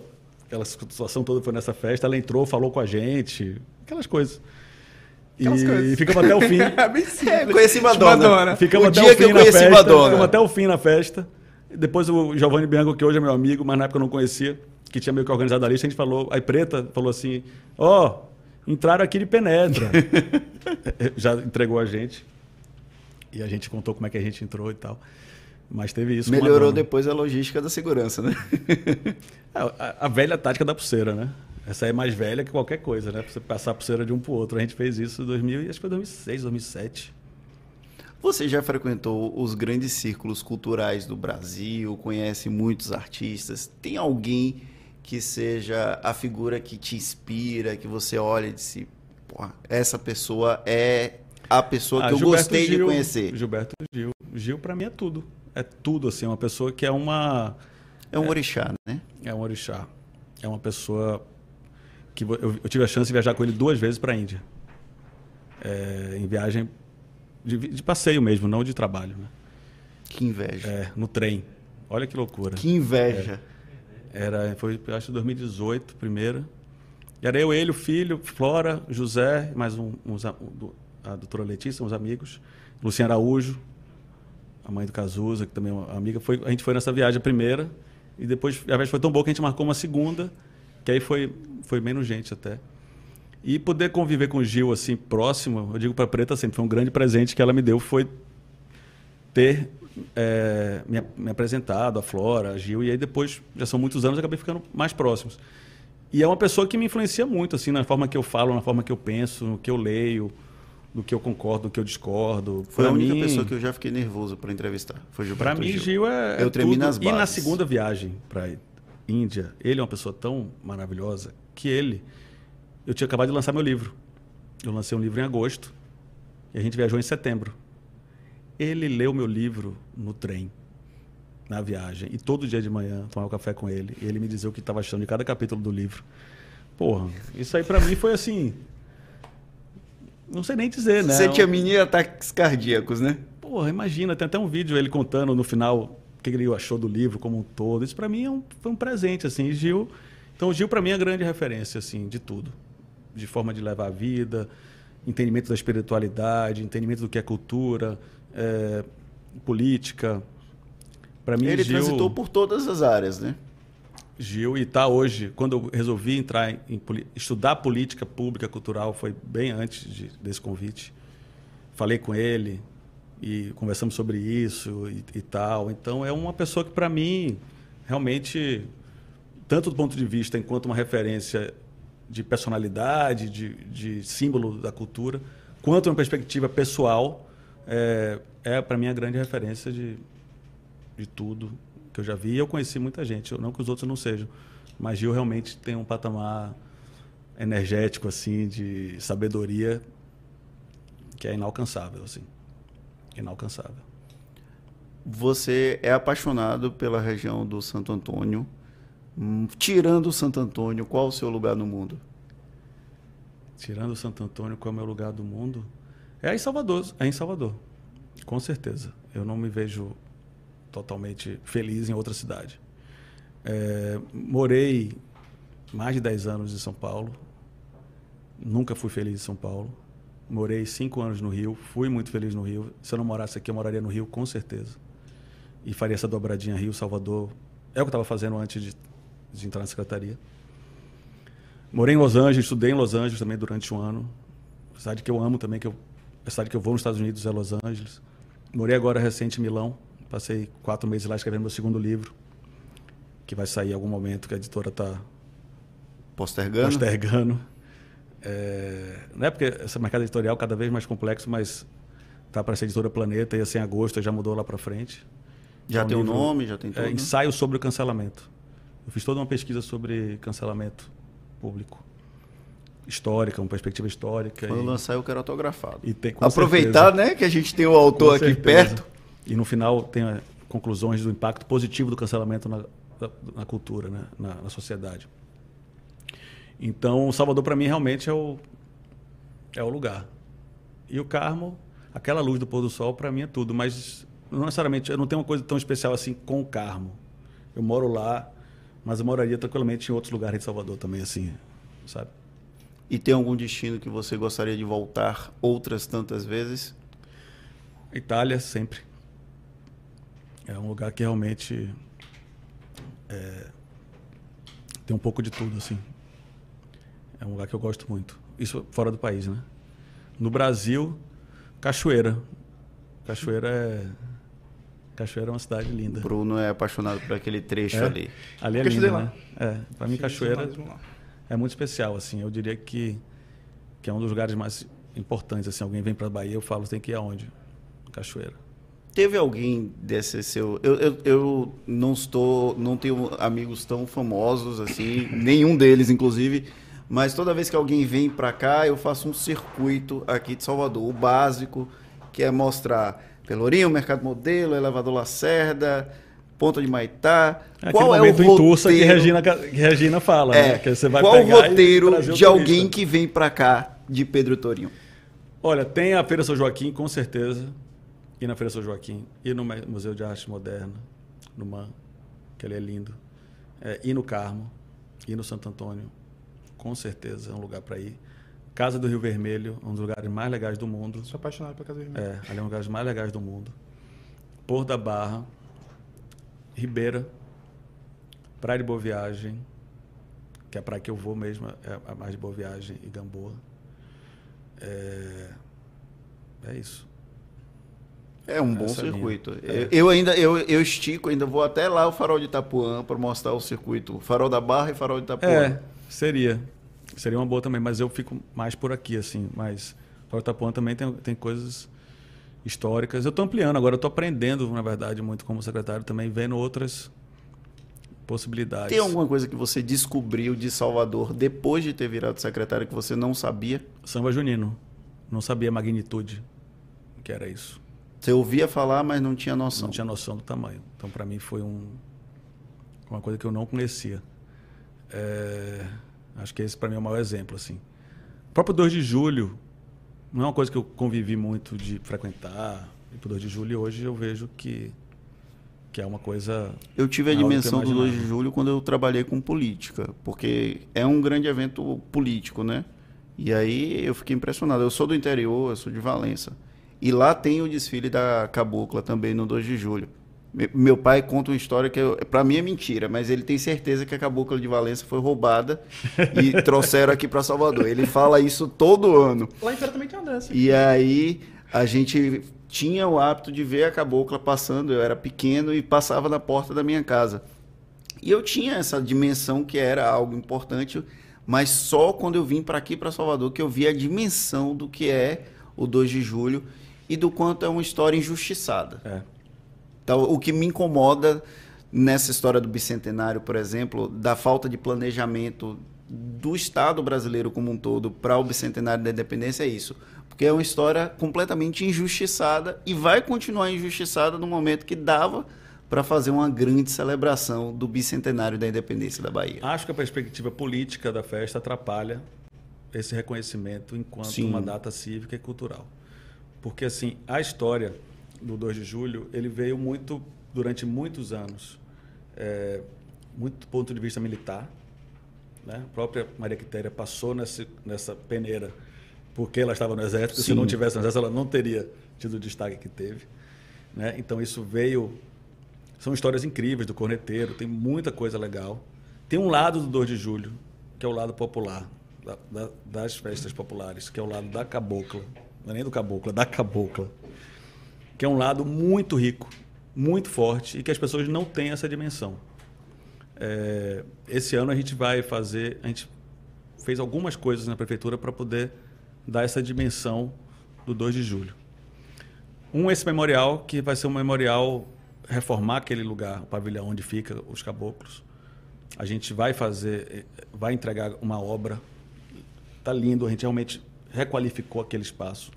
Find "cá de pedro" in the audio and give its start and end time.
363.29-364.37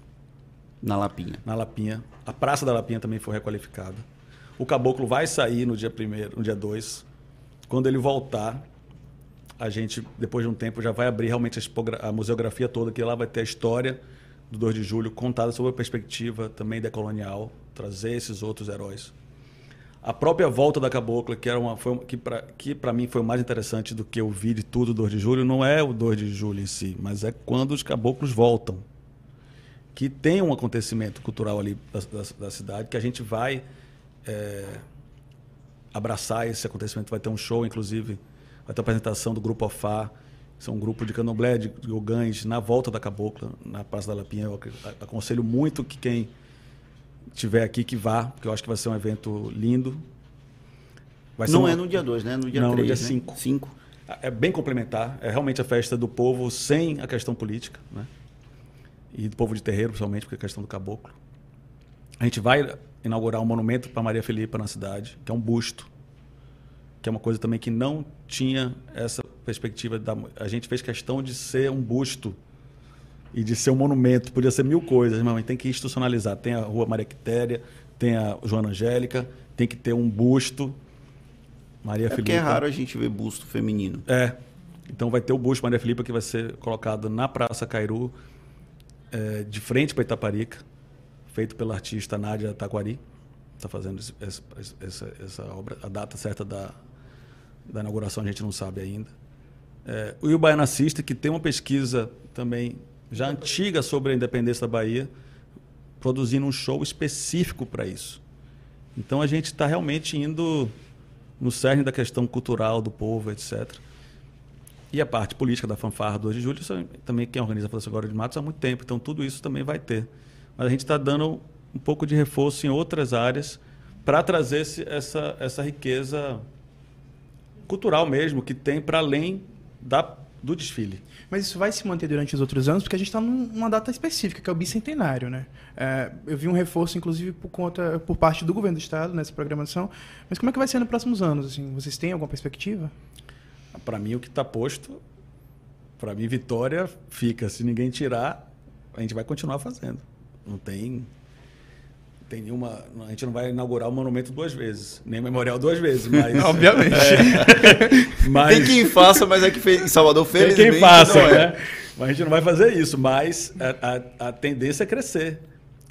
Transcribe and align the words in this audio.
Na 0.83 0.97
Lapinha. 0.97 1.39
Na 1.45 1.55
Lapinha. 1.55 2.03
A 2.25 2.33
Praça 2.33 2.65
da 2.65 2.73
Lapinha 2.73 3.01
também 3.01 3.19
foi 3.19 3.35
requalificada. 3.35 3.97
O 4.59 4.65
caboclo 4.65 5.07
vai 5.07 5.27
sair 5.27 5.67
no 5.67 5.77
dia 5.77 5.91
primeiro, 5.91 6.37
no 6.37 6.43
dia 6.43 6.55
2. 6.55 7.05
Quando 7.69 7.87
ele 7.87 7.99
voltar, 7.99 8.63
a 9.59 9.69
gente, 9.69 10.07
depois 10.19 10.45
de 10.45 10.51
um 10.51 10.55
tempo, 10.55 10.81
já 10.81 10.91
vai 10.91 11.07
abrir 11.07 11.27
realmente 11.27 11.59
a, 12.01 12.13
museografia 12.13 12.69
toda, 12.69 12.91
que 12.91 13.03
lá 13.03 13.15
vai 13.15 13.27
ter 13.27 13.41
a 13.41 13.43
história 13.43 14.01
do 14.51 14.59
2 14.59 14.75
de 14.75 14.83
julho, 14.83 15.11
contada 15.11 15.53
sob 15.53 15.69
a 15.69 15.73
perspectiva 15.73 16.49
também 16.49 16.81
decolonial, 16.81 17.53
trazer 17.75 18.13
esses 18.13 18.43
outros 18.43 18.69
heróis. 18.69 19.13
A 20.03 20.15
própria 20.15 20.49
volta 20.49 20.81
da 20.81 20.89
cabocla, 20.89 21.37
que, 21.37 21.49
era 21.49 21.59
uma, 21.59 21.77
que 22.57 22.75
para 22.75 22.93
mim 22.93 23.07
foi 23.07 23.21
o 23.21 23.25
mais 23.25 23.41
interessante 23.41 23.95
do 23.95 24.03
que 24.03 24.19
eu 24.21 24.31
vi 24.31 24.55
de 24.55 24.63
tudo 24.63 24.95
do 24.95 25.03
2 25.03 25.13
de 25.13 25.19
julho, 25.19 25.45
não 25.45 25.63
é 25.63 25.83
o 25.83 25.93
2 25.93 26.17
de 26.17 26.33
julho 26.33 26.61
em 26.61 26.67
si, 26.67 26.97
mas 26.99 27.23
é 27.23 27.33
quando 27.33 27.73
os 27.73 27.83
caboclos 27.83 28.33
voltam 28.33 28.79
que 29.95 30.09
tem 30.09 30.41
um 30.41 30.53
acontecimento 30.53 31.21
cultural 31.21 31.59
ali 31.59 31.77
da, 31.93 32.01
da, 32.01 32.25
da 32.39 32.51
cidade 32.51 32.89
que 32.89 32.97
a 32.97 33.01
gente 33.01 33.23
vai 33.23 33.63
é, 34.27 34.65
abraçar 35.93 36.49
esse 36.49 36.67
acontecimento. 36.67 37.11
Vai 37.11 37.21
ter 37.21 37.29
um 37.29 37.37
show, 37.37 37.67
inclusive, 37.67 38.19
vai 38.65 38.75
ter 38.75 38.81
a 38.81 38.83
apresentação 38.83 39.35
do 39.35 39.41
Grupo 39.41 39.67
Ofá, 39.67 40.11
são 40.59 40.75
um 40.75 40.79
grupo 40.79 41.07
de 41.07 41.13
candomblé, 41.15 41.57
de 41.57 41.69
gogães, 41.69 42.45
na 42.45 42.61
volta 42.61 42.91
da 42.91 43.01
Cabocla, 43.01 43.51
na 43.65 43.83
Praça 43.83 44.09
da 44.09 44.15
Lapinha. 44.15 44.45
Eu 44.45 44.61
aconselho 45.01 45.43
muito 45.43 45.83
que 45.83 45.97
quem 45.97 46.29
estiver 47.33 47.63
aqui 47.63 47.83
que 47.83 47.97
vá, 47.97 48.25
porque 48.25 48.47
eu 48.47 48.53
acho 48.53 48.63
que 48.63 48.69
vai 48.69 48.77
ser 48.77 48.91
um 48.91 48.95
evento 48.95 49.51
lindo. 49.57 49.99
Vai 51.39 51.49
Não 51.49 51.67
é 51.67 51.75
no 51.75 51.89
dia 51.89 52.03
2, 52.03 52.25
né? 52.25 52.37
No 52.37 52.51
dia 52.51 52.61
3, 52.61 52.63
Não, 52.63 52.77
no 52.77 52.85
dia 52.85 52.95
5. 52.95 53.69
Né? 54.07 54.19
É 54.21 54.31
bem 54.31 54.53
complementar. 54.53 55.19
É 55.23 55.31
realmente 55.31 55.63
a 55.63 55.65
festa 55.65 55.97
do 55.97 56.07
povo 56.07 56.51
sem 56.51 57.01
a 57.01 57.07
questão 57.07 57.35
política, 57.35 57.81
né? 57.91 58.07
E 59.13 59.29
do 59.29 59.37
povo 59.37 59.55
de 59.55 59.63
terreiro, 59.63 59.91
principalmente, 59.91 60.23
porque 60.23 60.37
é 60.37 60.39
a 60.39 60.41
questão 60.41 60.63
do 60.63 60.67
caboclo. 60.67 61.13
A 62.19 62.25
gente 62.25 62.41
vai 62.41 62.75
inaugurar 63.03 63.41
um 63.41 63.45
monumento 63.45 63.89
para 63.89 64.03
Maria 64.03 64.23
Filipa 64.23 64.59
na 64.59 64.67
cidade, 64.67 65.19
que 65.25 65.33
é 65.33 65.35
um 65.35 65.41
busto, 65.41 65.89
que 67.01 67.09
é 67.09 67.11
uma 67.11 67.19
coisa 67.19 67.39
também 67.39 67.59
que 67.59 67.71
não 67.71 68.05
tinha 68.27 68.75
essa 68.95 69.23
perspectiva. 69.45 69.99
Da, 69.99 70.17
a 70.37 70.49
gente 70.49 70.69
fez 70.69 70.83
questão 70.83 71.23
de 71.23 71.35
ser 71.35 71.71
um 71.71 71.81
busto 71.81 72.35
e 73.33 73.43
de 73.43 73.55
ser 73.57 73.71
um 73.71 73.77
monumento, 73.77 74.33
podia 74.33 74.51
ser 74.51 74.65
mil 74.65 74.81
coisas, 74.81 75.23
mas 75.23 75.45
tem 75.45 75.57
que 75.57 75.69
institucionalizar. 75.69 76.37
Tem 76.37 76.55
a 76.55 76.61
Rua 76.61 76.87
Maria 76.87 77.05
Quitéria, 77.05 77.63
tem 77.99 78.17
a 78.17 78.37
Joana 78.45 78.69
Angélica, 78.69 79.29
tem 79.57 79.67
que 79.67 79.77
ter 79.77 79.93
um 79.93 80.09
busto. 80.09 80.75
Maria 81.83 82.07
é 82.07 82.11
Filipa. 82.11 82.33
é 82.33 82.39
raro 82.39 82.67
a 82.67 82.71
gente 82.71 82.99
ver 82.99 83.09
busto 83.09 83.47
feminino. 83.47 84.03
É. 84.07 84.35
Então 84.89 85.09
vai 85.09 85.21
ter 85.21 85.33
o 85.33 85.39
busto 85.39 85.65
Maria 85.65 85.79
Filipa 85.79 86.03
que 86.03 86.13
vai 86.13 86.21
ser 86.21 86.57
colocado 86.57 87.09
na 87.09 87.29
Praça 87.29 87.67
Cairu, 87.67 88.13
é, 89.13 89.43
de 89.43 89.61
frente 89.61 89.95
para 89.95 90.03
Itaparica 90.03 90.59
feito 91.33 91.57
pela 91.57 91.75
artista 91.75 92.19
Nádia 92.19 92.53
Taquari. 92.53 92.99
Está 93.57 93.69
fazendo 93.69 94.01
essa, 94.21 94.43
essa, 94.81 95.13
essa, 95.23 95.45
obra. 95.45 95.79
A 95.83 95.89
data 95.89 96.17
certa 96.17 96.45
da, 96.45 96.71
da 97.65 97.81
inauguração 97.81 98.23
a 98.23 98.27
gente 98.27 98.43
não 98.43 98.53
sabe 98.53 98.81
ainda. 98.81 99.11
É, 99.87 100.15
o 100.21 100.39
Baiana 100.39 100.67
System, 100.67 101.05
que 101.05 101.15
tem 101.15 101.31
uma 101.31 101.41
pesquisa 101.41 102.11
também 102.33 102.79
já 103.13 103.29
antiga 103.29 103.83
sobre 103.83 104.13
a 104.13 104.15
independência 104.15 104.63
da 104.63 104.69
Bahia, 104.69 105.09
produzindo 105.99 106.47
um 106.47 106.53
show 106.53 106.83
específico 106.83 107.67
para 107.67 107.87
isso. 107.87 108.23
Então 108.97 109.21
a 109.21 109.27
gente 109.27 109.47
está 109.47 109.67
realmente 109.67 110.17
indo 110.17 110.69
no 111.41 111.51
cerne 111.51 111.83
da 111.83 111.93
questão 111.93 112.27
cultural 112.27 112.81
do 112.81 112.91
povo, 112.91 113.31
etc. 113.31 113.75
E 114.93 115.01
a 115.01 115.07
parte 115.07 115.35
política 115.35 115.67
da 115.67 115.77
fanfarra 115.77 116.19
do 116.19 116.25
2 116.25 116.37
de 116.37 116.43
julho, 116.43 116.61
também 117.05 117.27
quem 117.27 117.41
organiza 117.41 117.67
a 117.67 117.71
Fundação 117.71 117.91
Agora 117.91 118.09
de 118.09 118.15
Matos 118.15 118.37
há 118.37 118.43
muito 118.43 118.57
tempo. 118.57 118.83
Então 118.83 118.99
tudo 118.99 119.25
isso 119.25 119.41
também 119.41 119.63
vai 119.63 119.79
ter 119.79 120.09
mas 120.61 120.67
a 120.67 120.71
gente 120.71 120.81
está 120.81 120.99
dando 120.99 121.41
um 121.75 121.79
pouco 121.79 122.05
de 122.05 122.15
reforço 122.15 122.67
em 122.67 122.69
outras 122.69 123.15
áreas 123.15 123.59
para 124.05 124.23
trazer 124.23 124.61
esse, 124.61 124.87
essa, 124.87 125.35
essa 125.41 125.63
riqueza 125.63 126.39
cultural 127.67 128.05
mesmo 128.05 128.43
que 128.43 128.53
tem 128.53 128.79
para 128.79 128.99
além 128.99 129.43
da, 129.81 130.19
do 130.43 130.55
desfile. 130.55 131.03
Mas 131.31 131.47
isso 131.47 131.59
vai 131.59 131.73
se 131.73 131.89
manter 131.89 132.09
durante 132.09 132.35
os 132.35 132.43
outros 132.43 132.69
anos, 132.69 132.83
porque 132.83 132.95
a 132.95 132.99
gente 132.99 133.09
está 133.09 133.23
numa 133.23 133.71
data 133.71 133.91
específica, 133.91 134.43
que 134.43 134.51
é 134.51 134.53
o 134.53 134.57
bicentenário, 134.57 135.31
né? 135.31 135.47
É, 135.75 136.13
eu 136.27 136.37
vi 136.37 136.47
um 136.47 136.53
reforço, 136.53 136.99
inclusive, 136.99 137.33
por 137.33 137.49
conta, 137.49 137.99
por 138.01 138.19
parte 138.19 138.45
do 138.45 138.53
governo 138.53 138.77
do 138.77 138.81
estado 138.83 139.15
nessa 139.15 139.33
programação. 139.33 139.89
Mas 140.29 140.39
como 140.39 140.51
é 140.51 140.53
que 140.53 140.59
vai 140.59 140.69
ser 140.69 140.79
nos 140.79 140.89
próximos 140.89 141.23
anos? 141.23 141.47
Assim, 141.47 141.73
vocês 141.73 141.97
têm 141.97 142.13
alguma 142.13 142.29
perspectiva? 142.29 142.93
Para 143.85 143.99
mim, 143.99 144.15
o 144.15 144.21
que 144.21 144.29
está 144.29 144.45
posto, 144.45 145.01
para 145.99 146.15
mim, 146.15 146.27
Vitória 146.27 146.89
fica. 147.09 147.49
Se 147.49 147.63
ninguém 147.63 147.91
tirar, 147.91 148.53
a 148.95 149.01
gente 149.01 149.15
vai 149.15 149.25
continuar 149.25 149.59
fazendo. 149.59 149.99
Não 150.47 150.59
tem 150.59 151.07
tem 152.31 152.43
nenhuma. 152.43 152.85
A 153.07 153.11
gente 153.11 153.27
não 153.27 153.33
vai 153.33 153.51
inaugurar 153.51 153.89
o 153.89 153.93
monumento 153.93 154.31
duas 154.31 154.53
vezes, 154.53 155.03
nem 155.05 155.19
o 155.19 155.23
memorial 155.23 155.59
duas 155.59 155.81
vezes, 155.81 156.07
mas. 156.09 156.43
Obviamente. 156.45 156.95
É, 156.95 158.29
mas, 158.31 158.57
tem 158.57 158.65
quem 158.65 158.87
faça, 158.87 159.27
mas 159.27 159.43
é 159.43 159.51
que 159.51 159.59
em 159.69 159.89
Salvador 159.89 160.25
fez. 160.25 160.55
Tem 160.55 160.71
quem 160.71 160.81
faça, 160.81 161.19
é. 161.19 161.33
né? 161.33 161.57
Mas 161.99 162.09
a 162.09 162.13
gente 162.13 162.23
não 162.23 162.31
vai 162.31 162.41
fazer 162.41 162.73
isso, 162.73 162.97
mas 162.97 163.53
a, 163.61 164.27
a, 164.27 164.29
a 164.29 164.33
tendência 164.33 164.85
é 164.85 164.87
crescer. 164.87 165.41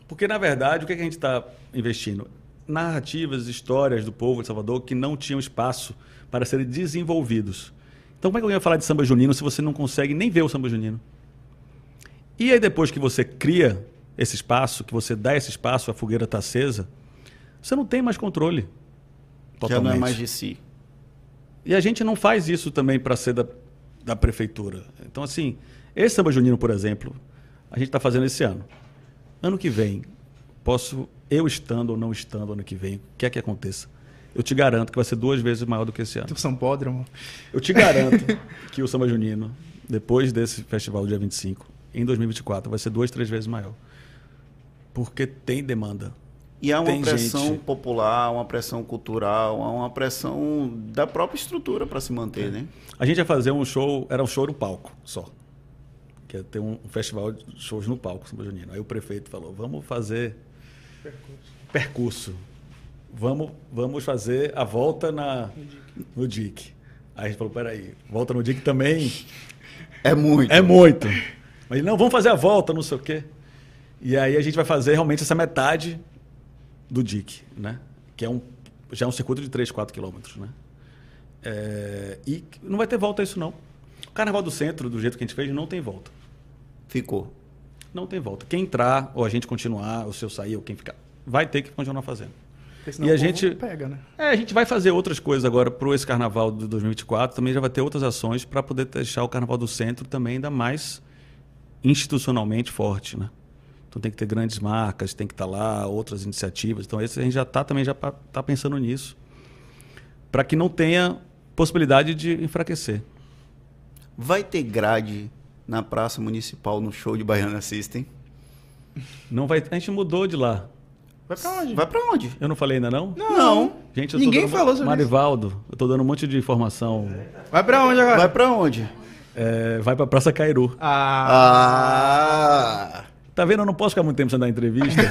Porque, 0.08 0.28
na 0.28 0.38
verdade, 0.38 0.86
o 0.86 0.88
que, 0.88 0.94
é 0.94 0.96
que 0.96 1.02
a 1.02 1.06
gente 1.06 1.18
está 1.18 1.44
investindo? 1.74 2.28
Narrativas, 2.68 3.48
histórias 3.48 4.06
do 4.06 4.12
povo 4.12 4.42
de 4.42 4.48
Salvador 4.48 4.82
que 4.82 4.96
não 4.96 5.16
tinham 5.18 5.40
espaço 5.40 5.94
para 6.30 6.46
serem 6.46 6.66
desenvolvidos. 6.66 7.74
Então, 8.18 8.30
como 8.30 8.38
é 8.38 8.42
que 8.42 8.46
eu 8.46 8.52
ia 8.52 8.60
falar 8.60 8.78
de 8.78 8.86
samba 8.86 9.04
junino 9.04 9.34
se 9.34 9.42
você 9.42 9.62
não 9.62 9.74
consegue 9.74 10.14
nem 10.14 10.30
ver 10.30 10.42
o 10.42 10.50
samba 10.50 10.68
junino? 10.70 11.00
E 12.38 12.52
aí, 12.52 12.60
depois 12.60 12.92
que 12.92 13.00
você 13.00 13.24
cria 13.24 13.86
esse 14.18 14.36
espaço, 14.36 14.84
que 14.84 14.94
você 14.94 15.16
dá 15.16 15.36
esse 15.36 15.50
espaço, 15.50 15.90
a 15.90 15.94
fogueira 15.94 16.26
está 16.26 16.40
acesa, 16.40 16.88
você 17.62 17.76
não 17.76 17.86
tem 17.86 18.02
mais 18.02 18.18
controle. 18.18 18.68
Totalmente. 19.60 19.84
Já 19.84 19.90
não 19.90 19.96
é 19.96 20.00
mais 20.00 20.16
de 20.16 20.28
si. 20.28 20.58
E 21.66 21.76
a 21.76 21.80
gente 21.80 22.04
não 22.04 22.16
faz 22.16 22.50
isso 22.50 22.72
também 22.72 23.00
para 23.00 23.16
ser 23.16 23.34
da, 23.34 23.46
da 24.04 24.16
prefeitura. 24.16 24.84
Então, 25.06 25.24
assim, 25.24 25.58
esse 25.96 26.16
samba 26.16 26.32
junino, 26.32 26.58
por 26.58 26.70
exemplo, 26.70 27.16
a 27.72 27.78
gente 27.78 27.88
está 27.88 28.00
fazendo 28.00 28.26
esse 28.26 28.44
ano. 28.44 28.66
Ano 29.42 29.58
que 29.58 29.70
vem, 29.70 30.02
posso, 30.64 31.08
eu 31.30 31.48
estando 31.48 31.92
ou 31.92 31.98
não 31.98 32.12
estando 32.12 32.54
ano 32.54 32.64
que 32.64 32.76
vem, 32.76 32.96
o 32.96 33.02
que 33.18 33.26
é 33.26 33.30
que 33.30 33.40
aconteça? 33.40 33.88
Eu 34.36 34.44
te 34.44 34.54
garanto 34.54 34.92
que 34.92 34.96
vai 34.98 35.06
ser 35.06 35.16
duas 35.16 35.42
vezes 35.42 35.64
maior 35.64 35.86
do 35.86 35.92
que 35.92 36.02
esse 36.02 36.18
ano. 36.20 36.28
Tipo 36.28 36.40
São 36.40 36.56
Pódromo. 36.56 37.06
Eu 37.52 37.60
te 37.60 37.74
garanto 37.74 38.26
que 38.72 38.82
o 38.84 38.88
Samba 38.88 39.08
Junino, 39.08 39.52
depois 39.88 40.32
desse 40.32 40.64
festival 40.64 41.06
dia 41.08 41.18
25, 41.18 41.66
em 41.94 42.06
2024, 42.06 42.70
vai 42.70 42.78
ser 42.80 42.90
duas, 42.92 43.10
três 43.10 43.30
vezes 43.30 43.48
maior. 43.48 43.74
Porque 44.94 45.26
tem 45.26 45.64
demanda. 45.64 46.14
E 46.62 46.74
há 46.74 46.80
uma 46.82 46.88
Tem 46.92 47.02
pressão 47.02 47.48
gente- 47.48 47.60
popular, 47.60 48.30
uma 48.32 48.44
pressão 48.44 48.84
cultural, 48.84 49.62
há 49.64 49.72
uma 49.72 49.90
pressão 49.90 50.70
da 50.92 51.08
própria 51.08 51.38
estrutura 51.40 51.88
para 51.88 52.02
se 52.02 52.12
manter, 52.12 52.52
né? 52.52 52.68
A 53.00 53.06
gente 53.06 53.18
ia 53.18 53.24
fazer 53.26 53.52
um 53.52 53.64
show, 53.64 54.06
era 54.10 54.22
um 54.22 54.28
show 54.28 54.46
no 54.46 54.54
palco 54.54 54.92
só. 55.06 55.26
Que 56.28 56.36
ia 56.38 56.44
ter 56.44 56.60
um 56.60 56.78
festival 56.90 57.32
de 57.32 57.46
shows 57.60 57.88
no 57.88 57.96
palco, 57.98 58.28
Samba 58.30 58.44
Junino. 58.44 58.74
Aí 58.74 58.80
o 58.80 58.84
prefeito 58.84 59.30
falou: 59.30 59.54
vamos 59.54 59.86
fazer 59.86 60.36
percurso. 61.72 62.36
Vamos, 63.14 63.52
vamos 63.72 64.04
fazer 64.04 64.58
a 64.58 64.64
volta 64.64 65.12
na, 65.12 65.50
no 66.16 66.28
DIC. 66.28 66.74
Aí 67.16 67.26
a 67.26 67.28
gente 67.30 67.38
falou: 67.38 67.52
peraí, 67.52 67.94
volta 68.10 68.34
no 68.34 68.42
DIC 68.44 68.62
também 68.62 69.12
É 70.04 70.16
muito. 70.16 70.52
é 70.52 70.62
muito. 70.62 71.08
Mas 71.68 71.84
não, 71.84 71.98
vamos 71.98 72.12
fazer 72.12 72.30
a 72.30 72.36
volta, 72.36 72.74
não 72.74 72.82
sei 72.82 72.98
o 72.98 73.02
quê. 73.02 73.24
E 74.02 74.16
aí 74.18 74.38
a 74.38 74.42
gente 74.42 74.56
vai 74.56 74.66
fazer 74.66 74.94
realmente 74.94 75.24
essa 75.24 75.36
metade 75.36 76.00
do 76.90 77.04
DIC, 77.04 77.44
né? 77.56 77.80
Que 78.16 78.26
é 78.26 78.30
um, 78.30 78.42
já 78.92 79.06
é 79.06 79.10
um 79.10 79.12
circuito 79.12 79.42
de 79.42 79.50
3, 79.50 79.70
4 79.70 79.94
quilômetros, 79.94 80.36
né? 80.38 80.50
É, 81.44 82.18
e 82.26 82.44
não 82.64 82.78
vai 82.78 82.88
ter 82.88 82.98
volta 82.98 83.22
a 83.22 83.24
isso, 83.24 83.40
não. 83.40 83.54
O 84.08 84.12
Carnaval 84.12 84.42
do 84.42 84.52
Centro, 84.52 84.90
do 84.90 85.00
jeito 85.00 85.18
que 85.18 85.24
a 85.24 85.28
gente 85.28 85.36
fez, 85.36 85.54
não 85.54 85.68
tem 85.68 85.82
volta. 85.82 86.12
Ficou. 86.88 87.34
Não 87.94 88.08
tem 88.08 88.20
volta. 88.20 88.46
Quem 88.48 88.64
entrar, 88.64 89.12
ou 89.14 89.24
a 89.26 89.30
gente 89.30 89.46
continuar, 89.48 90.06
ou 90.06 90.14
se 90.14 90.24
eu 90.24 90.30
sair, 90.30 90.56
ou 90.56 90.62
quem 90.62 90.76
ficar, 90.76 90.96
vai 91.26 91.46
ter 91.46 91.62
que 91.62 91.72
continuar 91.72 92.02
fazendo. 92.02 92.32
E 93.00 93.12
a 93.12 93.18
gente- 93.18 93.52
pega, 93.56 93.88
né? 93.88 94.00
É, 94.18 94.30
a 94.30 94.36
gente 94.36 94.54
vai 94.54 94.66
fazer 94.66 94.92
outras 94.92 95.20
coisas 95.20 95.46
agora 95.46 95.70
para 95.70 95.94
esse 95.94 96.06
carnaval 96.08 96.52
de 96.52 96.68
2024. 96.68 97.36
Também 97.36 97.54
já 97.54 97.60
vai 97.60 97.70
ter 97.70 97.82
outras 97.82 98.02
ações 98.04 98.46
para 98.46 98.64
poder 98.64 98.86
deixar 98.86 99.24
o 99.24 99.30
carnaval 99.30 99.58
do 99.58 99.68
centro 99.68 100.08
também 100.08 100.36
ainda 100.36 100.50
mais 100.50 101.02
institucionalmente 101.84 102.72
forte, 102.72 103.18
né? 103.18 103.30
Então 103.88 104.02
tem 104.02 104.12
que 104.12 104.18
ter 104.18 104.26
grandes 104.26 104.60
marcas, 104.60 105.14
tem 105.14 105.26
que 105.28 105.34
estar 105.34 105.46
lá, 105.46 105.86
outras 105.88 106.24
iniciativas. 106.24 106.86
Então 106.86 107.02
esse 107.02 107.20
a 107.20 107.24
gente 107.24 107.34
já 107.34 107.42
está 107.44 107.64
também 107.64 107.84
já 107.84 107.94
tá 107.94 108.44
pensando 108.44 108.78
nisso, 108.78 109.18
para 110.32 110.44
que 110.44 110.56
não 110.56 110.70
tenha 110.70 111.18
possibilidade 111.56 112.14
de 112.14 112.34
enfraquecer. 112.44 113.02
Vai 114.18 114.44
ter 114.44 114.64
grade 114.64 115.32
na 115.68 115.82
Praça 115.82 116.22
Municipal 116.22 116.80
no 116.82 116.92
show 116.92 117.16
de 117.18 117.24
Baiana 117.24 117.62
System? 117.62 118.06
Não 119.32 119.48
vai, 119.48 119.64
a 119.72 119.76
gente 119.76 119.92
mudou 119.92 120.28
de 120.28 120.36
lá. 120.36 120.68
Vai 121.30 121.38
pra 121.38 121.52
onde? 121.52 121.76
Vai 121.76 121.86
para 121.86 122.00
onde? 122.12 122.32
Eu 122.42 122.48
não 122.48 122.56
falei 122.56 122.78
ainda 122.78 122.90
não? 122.90 123.14
Não. 123.16 123.72
Gente, 123.94 124.16
eu 124.16 124.20
Ninguém 124.20 124.42
dando, 124.42 124.50
falou 124.50 124.74
sobre 124.74 124.90
Marivaldo, 124.90 125.54
eu 125.72 125.78
tô 125.78 125.88
dando 125.88 126.02
um 126.02 126.04
monte 126.04 126.26
de 126.26 126.36
informação. 126.36 127.08
Vai 127.52 127.64
pra 127.64 127.86
onde 127.86 128.02
agora? 128.02 128.18
Vai 128.18 128.30
para 128.30 128.52
onde? 128.52 128.90
É, 129.36 129.78
vai 129.78 129.96
para 129.96 130.08
Praça 130.08 130.34
Cairu. 130.34 130.76
Ah. 130.82 131.28
Ah! 132.92 133.04
Tá 133.36 133.46
vendo? 133.46 133.60
Eu 133.62 133.66
não 133.68 133.76
posso 133.76 133.92
ficar 133.92 134.02
muito 134.02 134.18
tempo 134.18 134.32
sem 134.32 134.40
dar 134.40 134.50
entrevista. 134.50 135.04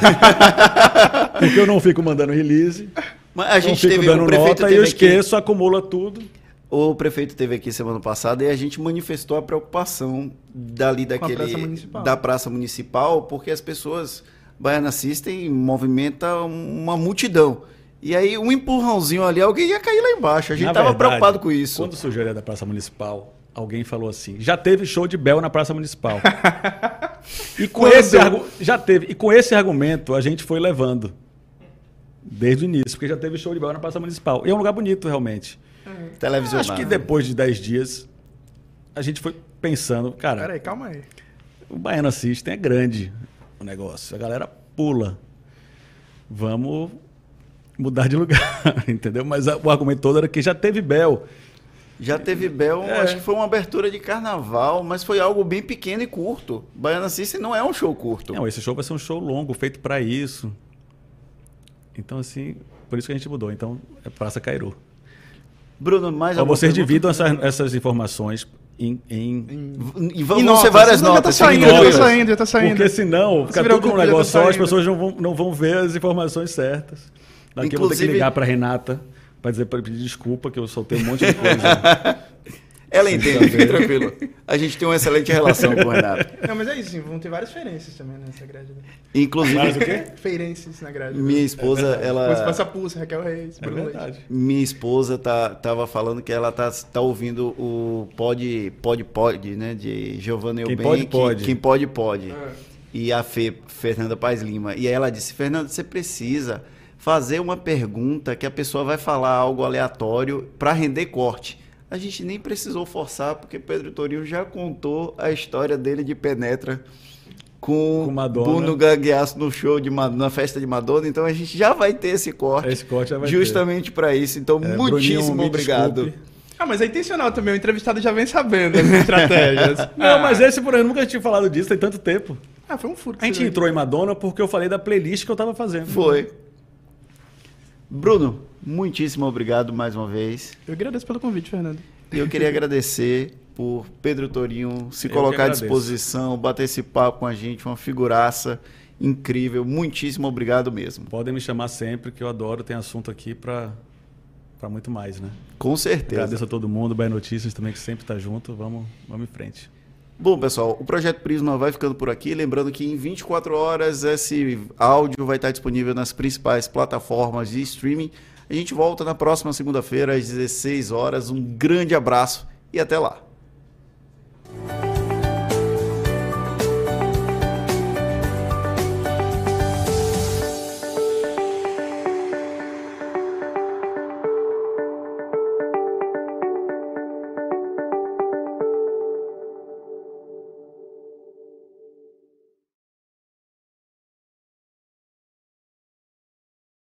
porque 1.38 1.60
eu 1.60 1.66
não 1.68 1.78
fico 1.78 2.02
mandando 2.02 2.32
release. 2.32 2.88
Mas 3.32 3.46
a 3.48 3.54
não 3.54 3.60
gente 3.60 3.80
fico 3.82 3.92
teve 3.92 4.06
dando 4.06 4.24
o 4.24 4.26
prefeito 4.26 4.62
nota 4.62 4.74
e 4.74 4.76
eu 4.76 4.82
teve 4.82 4.94
aqui. 4.96 5.06
esqueço, 5.06 5.36
acumula 5.36 5.80
tudo. 5.80 6.20
O 6.68 6.96
prefeito 6.96 7.36
teve 7.36 7.54
aqui 7.54 7.70
semana 7.70 8.00
passada 8.00 8.42
e 8.42 8.50
a 8.50 8.56
gente 8.56 8.80
manifestou 8.80 9.36
a 9.36 9.42
preocupação 9.42 10.32
dali 10.52 11.06
daquele 11.06 11.36
praça 11.36 11.58
municipal. 11.58 12.02
da 12.02 12.16
praça 12.16 12.50
municipal, 12.50 13.22
porque 13.22 13.52
as 13.52 13.60
pessoas 13.60 14.24
Baiana 14.58 14.90
System 14.90 15.48
movimenta 15.50 16.34
uma 16.42 16.96
multidão. 16.96 17.62
E 18.00 18.14
aí 18.14 18.38
um 18.38 18.50
empurrãozinho 18.50 19.24
ali, 19.24 19.40
alguém 19.40 19.68
ia 19.68 19.80
cair 19.80 20.00
lá 20.00 20.10
embaixo. 20.12 20.52
A 20.52 20.56
gente 20.56 20.68
estava 20.68 20.94
preocupado 20.94 21.38
com 21.38 21.50
isso. 21.50 21.82
Quando 21.82 21.96
surgiu 21.96 22.20
a 22.20 22.24
ideia 22.24 22.34
da 22.34 22.42
Praça 22.42 22.64
Municipal, 22.64 23.34
alguém 23.54 23.82
falou 23.84 24.08
assim: 24.08 24.36
já 24.38 24.56
teve 24.56 24.86
show 24.86 25.06
de 25.06 25.16
Bel 25.16 25.40
na 25.40 25.50
Praça 25.50 25.74
Municipal. 25.74 26.20
e 27.58 27.66
com 27.66 27.80
Quando? 27.82 27.94
esse 27.94 28.16
argu- 28.16 28.44
já 28.60 28.78
teve. 28.78 29.06
E 29.08 29.14
com 29.14 29.32
esse 29.32 29.54
argumento 29.54 30.14
a 30.14 30.20
gente 30.20 30.42
foi 30.44 30.60
levando. 30.60 31.12
Desde 32.30 32.64
o 32.64 32.66
início, 32.66 32.90
porque 32.92 33.08
já 33.08 33.16
teve 33.16 33.38
show 33.38 33.54
de 33.54 33.60
Bel 33.60 33.72
na 33.72 33.78
Praça 33.78 33.98
Municipal. 33.98 34.46
E 34.46 34.50
é 34.50 34.54
um 34.54 34.58
lugar 34.58 34.72
bonito, 34.72 35.08
realmente. 35.08 35.58
Televisionado. 36.18 36.72
Acho 36.72 36.76
que 36.78 36.84
depois 36.84 37.26
de 37.26 37.34
10 37.34 37.56
dias, 37.58 38.08
a 38.94 39.00
gente 39.00 39.20
foi 39.20 39.34
pensando, 39.60 40.12
cara, 40.12 40.42
Pera 40.42 40.52
aí, 40.52 40.60
calma 40.60 40.88
aí. 40.88 41.00
O 41.70 41.78
Baiano 41.78 42.12
System 42.12 42.52
é 42.52 42.56
grande 42.56 43.12
o 43.60 43.64
negócio. 43.64 44.14
A 44.14 44.18
galera 44.18 44.46
pula. 44.76 45.18
Vamos 46.30 46.90
mudar 47.78 48.08
de 48.08 48.16
lugar, 48.16 48.40
entendeu? 48.88 49.24
Mas 49.24 49.48
a- 49.48 49.56
o 49.56 49.70
argumento 49.70 50.00
todo 50.00 50.18
era 50.18 50.28
que 50.28 50.42
já 50.42 50.54
teve 50.54 50.80
Bel. 50.82 51.24
Já 52.00 52.18
teve 52.18 52.48
Bel, 52.48 52.82
É. 52.84 53.00
acho 53.00 53.16
que 53.16 53.20
foi 53.20 53.34
uma 53.34 53.44
abertura 53.44 53.90
de 53.90 53.98
carnaval, 53.98 54.84
mas 54.84 55.02
foi 55.02 55.18
algo 55.18 55.42
bem 55.42 55.60
pequeno 55.62 56.02
e 56.02 56.06
curto. 56.06 56.64
Baiana 56.74 57.08
System 57.08 57.40
não 57.40 57.54
é 57.56 57.62
um 57.64 57.72
show 57.72 57.92
curto. 57.94 58.32
Não, 58.34 58.46
esse 58.46 58.60
show 58.60 58.74
vai 58.74 58.84
ser 58.84 58.92
um 58.92 58.98
show 58.98 59.18
longo, 59.18 59.52
feito 59.54 59.80
para 59.80 60.00
isso. 60.00 60.52
Então, 61.96 62.18
assim, 62.18 62.54
por 62.88 62.98
isso 62.98 63.06
que 63.08 63.12
a 63.12 63.16
gente 63.16 63.28
mudou. 63.28 63.50
Então, 63.50 63.80
é 64.04 64.10
Praça 64.10 64.40
Cairu. 64.40 64.76
Bruno, 65.80 66.12
mais 66.12 66.38
alguma 66.38 66.56
vocês 66.56 66.72
dividam 66.74 67.10
essas 67.42 67.74
informações 67.74 68.46
em. 68.78 69.00
em- 69.10 69.72
E 70.14 70.22
vão 70.22 70.38
E 70.38 70.44
vão 70.44 70.56
ser 70.56 70.70
notas, 70.70 70.70
várias 70.72 71.00
já 71.00 71.06
tá 71.06 71.12
notas. 71.14 71.34
saindo, 71.34 71.66
já 71.66 71.82
tá 71.82 71.92
saindo, 71.92 72.28
já 72.30 72.36
tá 72.36 72.46
saindo. 72.46 72.76
Porque 72.76 72.88
senão 72.88 73.46
fica 73.46 73.62
Se 73.62 73.68
tudo 73.68 73.88
um 73.88 73.90
tá 73.92 73.96
negócio 73.98 74.32
só, 74.32 74.48
as 74.48 74.56
pessoas 74.56 74.86
não 74.86 74.96
vão, 74.96 75.14
não 75.18 75.34
vão 75.34 75.52
ver 75.52 75.76
as 75.78 75.96
informações 75.96 76.50
certas. 76.50 77.00
Daqui 77.54 77.74
eu 77.74 77.80
vou 77.80 77.88
ter 77.88 77.94
que 77.96 78.02
Inclusive- 78.04 78.12
ligar 78.12 78.30
para 78.30 78.44
Renata 78.44 79.00
para 79.42 79.50
dizer 79.50 79.64
para 79.66 79.82
pedir 79.82 79.98
desculpa 80.02 80.50
que 80.50 80.58
eu 80.58 80.66
soltei 80.68 81.00
um 81.00 81.04
monte 81.04 81.24
de 81.26 81.34
coisa. 81.34 82.18
Ela 82.90 83.10
entende, 83.10 83.48
fique 83.50 83.66
tranquilo. 83.66 84.12
A 84.46 84.56
gente 84.56 84.78
tem 84.78 84.88
uma 84.88 84.96
excelente 84.96 85.30
relação 85.30 85.74
com 85.76 85.82
o 85.84 85.90
Renato. 85.90 86.26
Não, 86.48 86.54
mas 86.54 86.68
é 86.68 86.76
isso, 86.78 86.90
sim, 86.90 87.00
vão 87.00 87.18
ter 87.18 87.28
várias 87.28 87.52
feirenses 87.52 87.94
também 87.94 88.16
nessa 88.18 88.46
grade. 88.46 88.68
né? 88.72 88.78
Inclusive, 89.14 89.56
Mas 89.58 89.76
o 89.76 89.80
quê? 89.80 90.04
Feirenses 90.16 90.80
na 90.80 90.90
grade. 90.90 91.18
minha 91.18 91.42
esposa, 91.42 91.82
Depois 91.90 92.06
ela. 92.06 92.44
passa 92.44 92.64
pulso, 92.64 92.98
Raquel 92.98 93.22
Reis, 93.22 93.58
É 93.58 93.60
Bruno 93.66 93.84
verdade. 93.84 94.20
Minha 94.30 94.62
esposa 94.62 95.18
tá, 95.18 95.50
tava 95.50 95.86
falando 95.86 96.22
que 96.22 96.32
ela 96.32 96.50
tá, 96.50 96.70
tá 96.70 97.00
ouvindo 97.00 97.48
o 97.58 98.08
Pod 98.16 98.72
Pod 98.80 99.04
Pod, 99.04 99.56
né? 99.56 99.74
De 99.74 100.18
Giovanna 100.18 100.62
Quem 100.62 100.72
Eubank. 100.72 100.88
pode, 100.88 101.06
pode. 101.08 101.44
Quem 101.44 101.56
pode, 101.56 101.86
pode. 101.86 102.30
É. 102.30 102.48
E 102.94 103.12
a 103.12 103.22
Fê, 103.22 103.52
Fernanda 103.66 104.16
Paz 104.16 104.40
Lima. 104.40 104.74
E 104.74 104.86
aí 104.88 104.92
ela 104.94 105.10
disse, 105.10 105.34
Fernanda, 105.34 105.68
você 105.68 105.84
precisa 105.84 106.64
fazer 106.96 107.38
uma 107.38 107.56
pergunta 107.56 108.34
que 108.34 108.46
a 108.46 108.50
pessoa 108.50 108.82
vai 108.82 108.96
falar 108.96 109.30
algo 109.34 109.62
aleatório 109.62 110.48
para 110.58 110.72
render 110.72 111.06
corte. 111.06 111.58
A 111.90 111.96
gente 111.96 112.22
nem 112.24 112.38
precisou 112.38 112.84
forçar, 112.84 113.36
porque 113.36 113.58
Pedro 113.58 113.90
Torinho 113.90 114.24
já 114.24 114.44
contou 114.44 115.14
a 115.16 115.30
história 115.32 115.76
dele 115.78 116.04
de 116.04 116.14
Penetra 116.14 116.84
com, 117.60 118.02
Com 118.06 118.12
Madonna. 118.12 118.46
Bruno 118.46 118.76
Gagliasso 118.76 119.38
no 119.38 119.50
show 119.50 119.80
de 119.80 119.88
na 119.90 120.30
festa 120.30 120.60
de 120.60 120.66
Madonna, 120.66 121.08
então 121.08 121.24
a 121.24 121.32
gente 121.32 121.56
já 121.56 121.72
vai 121.72 121.94
ter 121.94 122.08
esse 122.08 122.30
corte. 122.30 122.68
Esse 122.68 122.84
corte 122.84 123.12
justamente 123.26 123.90
para 123.90 124.14
isso. 124.14 124.38
Então, 124.38 124.60
É, 124.62 124.76
muitíssimo 124.76 125.26
Bruninho, 125.28 125.46
obrigado. 125.48 126.04
desculpe. 126.04 126.28
Ah, 126.58 126.66
mas 126.66 126.80
é 126.80 126.86
intencional 126.86 127.30
também, 127.30 127.54
o 127.54 127.56
entrevistado 127.56 128.00
já 128.00 128.10
vem 128.10 128.26
sabendo 128.26 128.74
das 128.74 128.86
estratégias. 128.86 129.78
Não, 129.96 130.18
mas 130.18 130.40
esse 130.40 130.60
por 130.60 130.74
aí, 130.74 130.80
eu 130.80 130.84
nunca 130.84 131.06
tinha 131.06 131.22
falado 131.22 131.48
disso, 131.48 131.68
tem 131.68 131.78
tanto 131.78 131.98
tempo. 131.98 132.36
Ah, 132.68 132.76
foi 132.76 132.90
um 132.90 132.96
furo. 132.96 133.16
que 133.16 133.24
A 133.24 133.26
gente 133.28 133.38
você 133.38 133.46
entrou 133.46 133.68
em 133.68 133.72
Madonna 133.72 134.14
porque 134.14 134.42
eu 134.42 134.48
falei 134.48 134.68
da 134.68 134.78
playlist 134.78 135.24
que 135.24 135.30
eu 135.30 135.36
tava 135.36 135.54
fazendo. 135.54 135.86
Foi. 135.86 136.30
Bruno, 137.88 138.42
muitíssimo 138.64 139.26
obrigado 139.26 139.72
mais 139.72 139.94
uma 139.94 140.06
vez. 140.06 140.52
Eu 140.66 140.74
agradeço 140.74 141.06
pelo 141.06 141.20
convite, 141.20 141.50
Fernando. 141.50 141.78
E 142.12 142.18
eu 142.18 142.28
queria 142.28 142.48
agradecer 142.50 143.34
por 143.54 143.86
Pedro 144.00 144.28
Torinho 144.28 144.88
se 144.92 145.08
Eu 145.08 145.12
colocar 145.12 145.46
à 145.46 145.48
disposição, 145.48 146.36
bater 146.36 146.64
esse 146.64 146.82
papo 146.82 147.20
com 147.20 147.26
a 147.26 147.34
gente, 147.34 147.66
uma 147.66 147.76
figuraça 147.76 148.60
incrível. 149.00 149.64
Muitíssimo 149.64 150.26
obrigado 150.26 150.70
mesmo. 150.70 151.04
Podem 151.06 151.34
me 151.34 151.40
chamar 151.40 151.68
sempre, 151.68 152.12
que 152.12 152.22
eu 152.22 152.28
adoro, 152.28 152.62
tem 152.62 152.76
assunto 152.76 153.10
aqui 153.10 153.34
pra, 153.34 153.72
pra 154.58 154.68
muito 154.68 154.90
mais, 154.90 155.20
né? 155.20 155.30
Com 155.58 155.76
certeza. 155.76 156.22
Agradeço 156.22 156.44
a 156.44 156.46
todo 156.46 156.68
mundo, 156.68 156.94
Bem 156.94 157.08
Notícias 157.08 157.52
também, 157.52 157.72
que 157.72 157.78
sempre 157.78 158.04
tá 158.04 158.18
junto. 158.18 158.54
Vamos, 158.54 158.86
vamos 159.08 159.28
em 159.28 159.32
frente. 159.32 159.70
Bom, 160.20 160.36
pessoal, 160.36 160.76
o 160.80 160.84
Projeto 160.84 161.20
Prisma 161.20 161.56
vai 161.56 161.70
ficando 161.70 161.94
por 161.94 162.10
aqui. 162.10 162.34
Lembrando 162.34 162.72
que 162.72 162.84
em 162.84 162.96
24 162.96 163.56
horas 163.56 164.02
esse 164.02 164.58
áudio 164.76 165.24
vai 165.24 165.36
estar 165.36 165.52
disponível 165.52 165.94
nas 165.94 166.12
principais 166.12 166.66
plataformas 166.66 167.50
de 167.50 167.60
streaming. 167.62 168.10
A 168.50 168.54
gente 168.54 168.72
volta 168.72 169.04
na 169.04 169.14
próxima 169.14 169.52
segunda-feira 169.52 170.14
às 170.14 170.28
16 170.28 170.90
horas. 170.90 171.28
Um 171.28 171.42
grande 171.42 171.94
abraço 171.94 172.48
e 172.72 172.80
até 172.80 172.98
lá. 172.98 173.27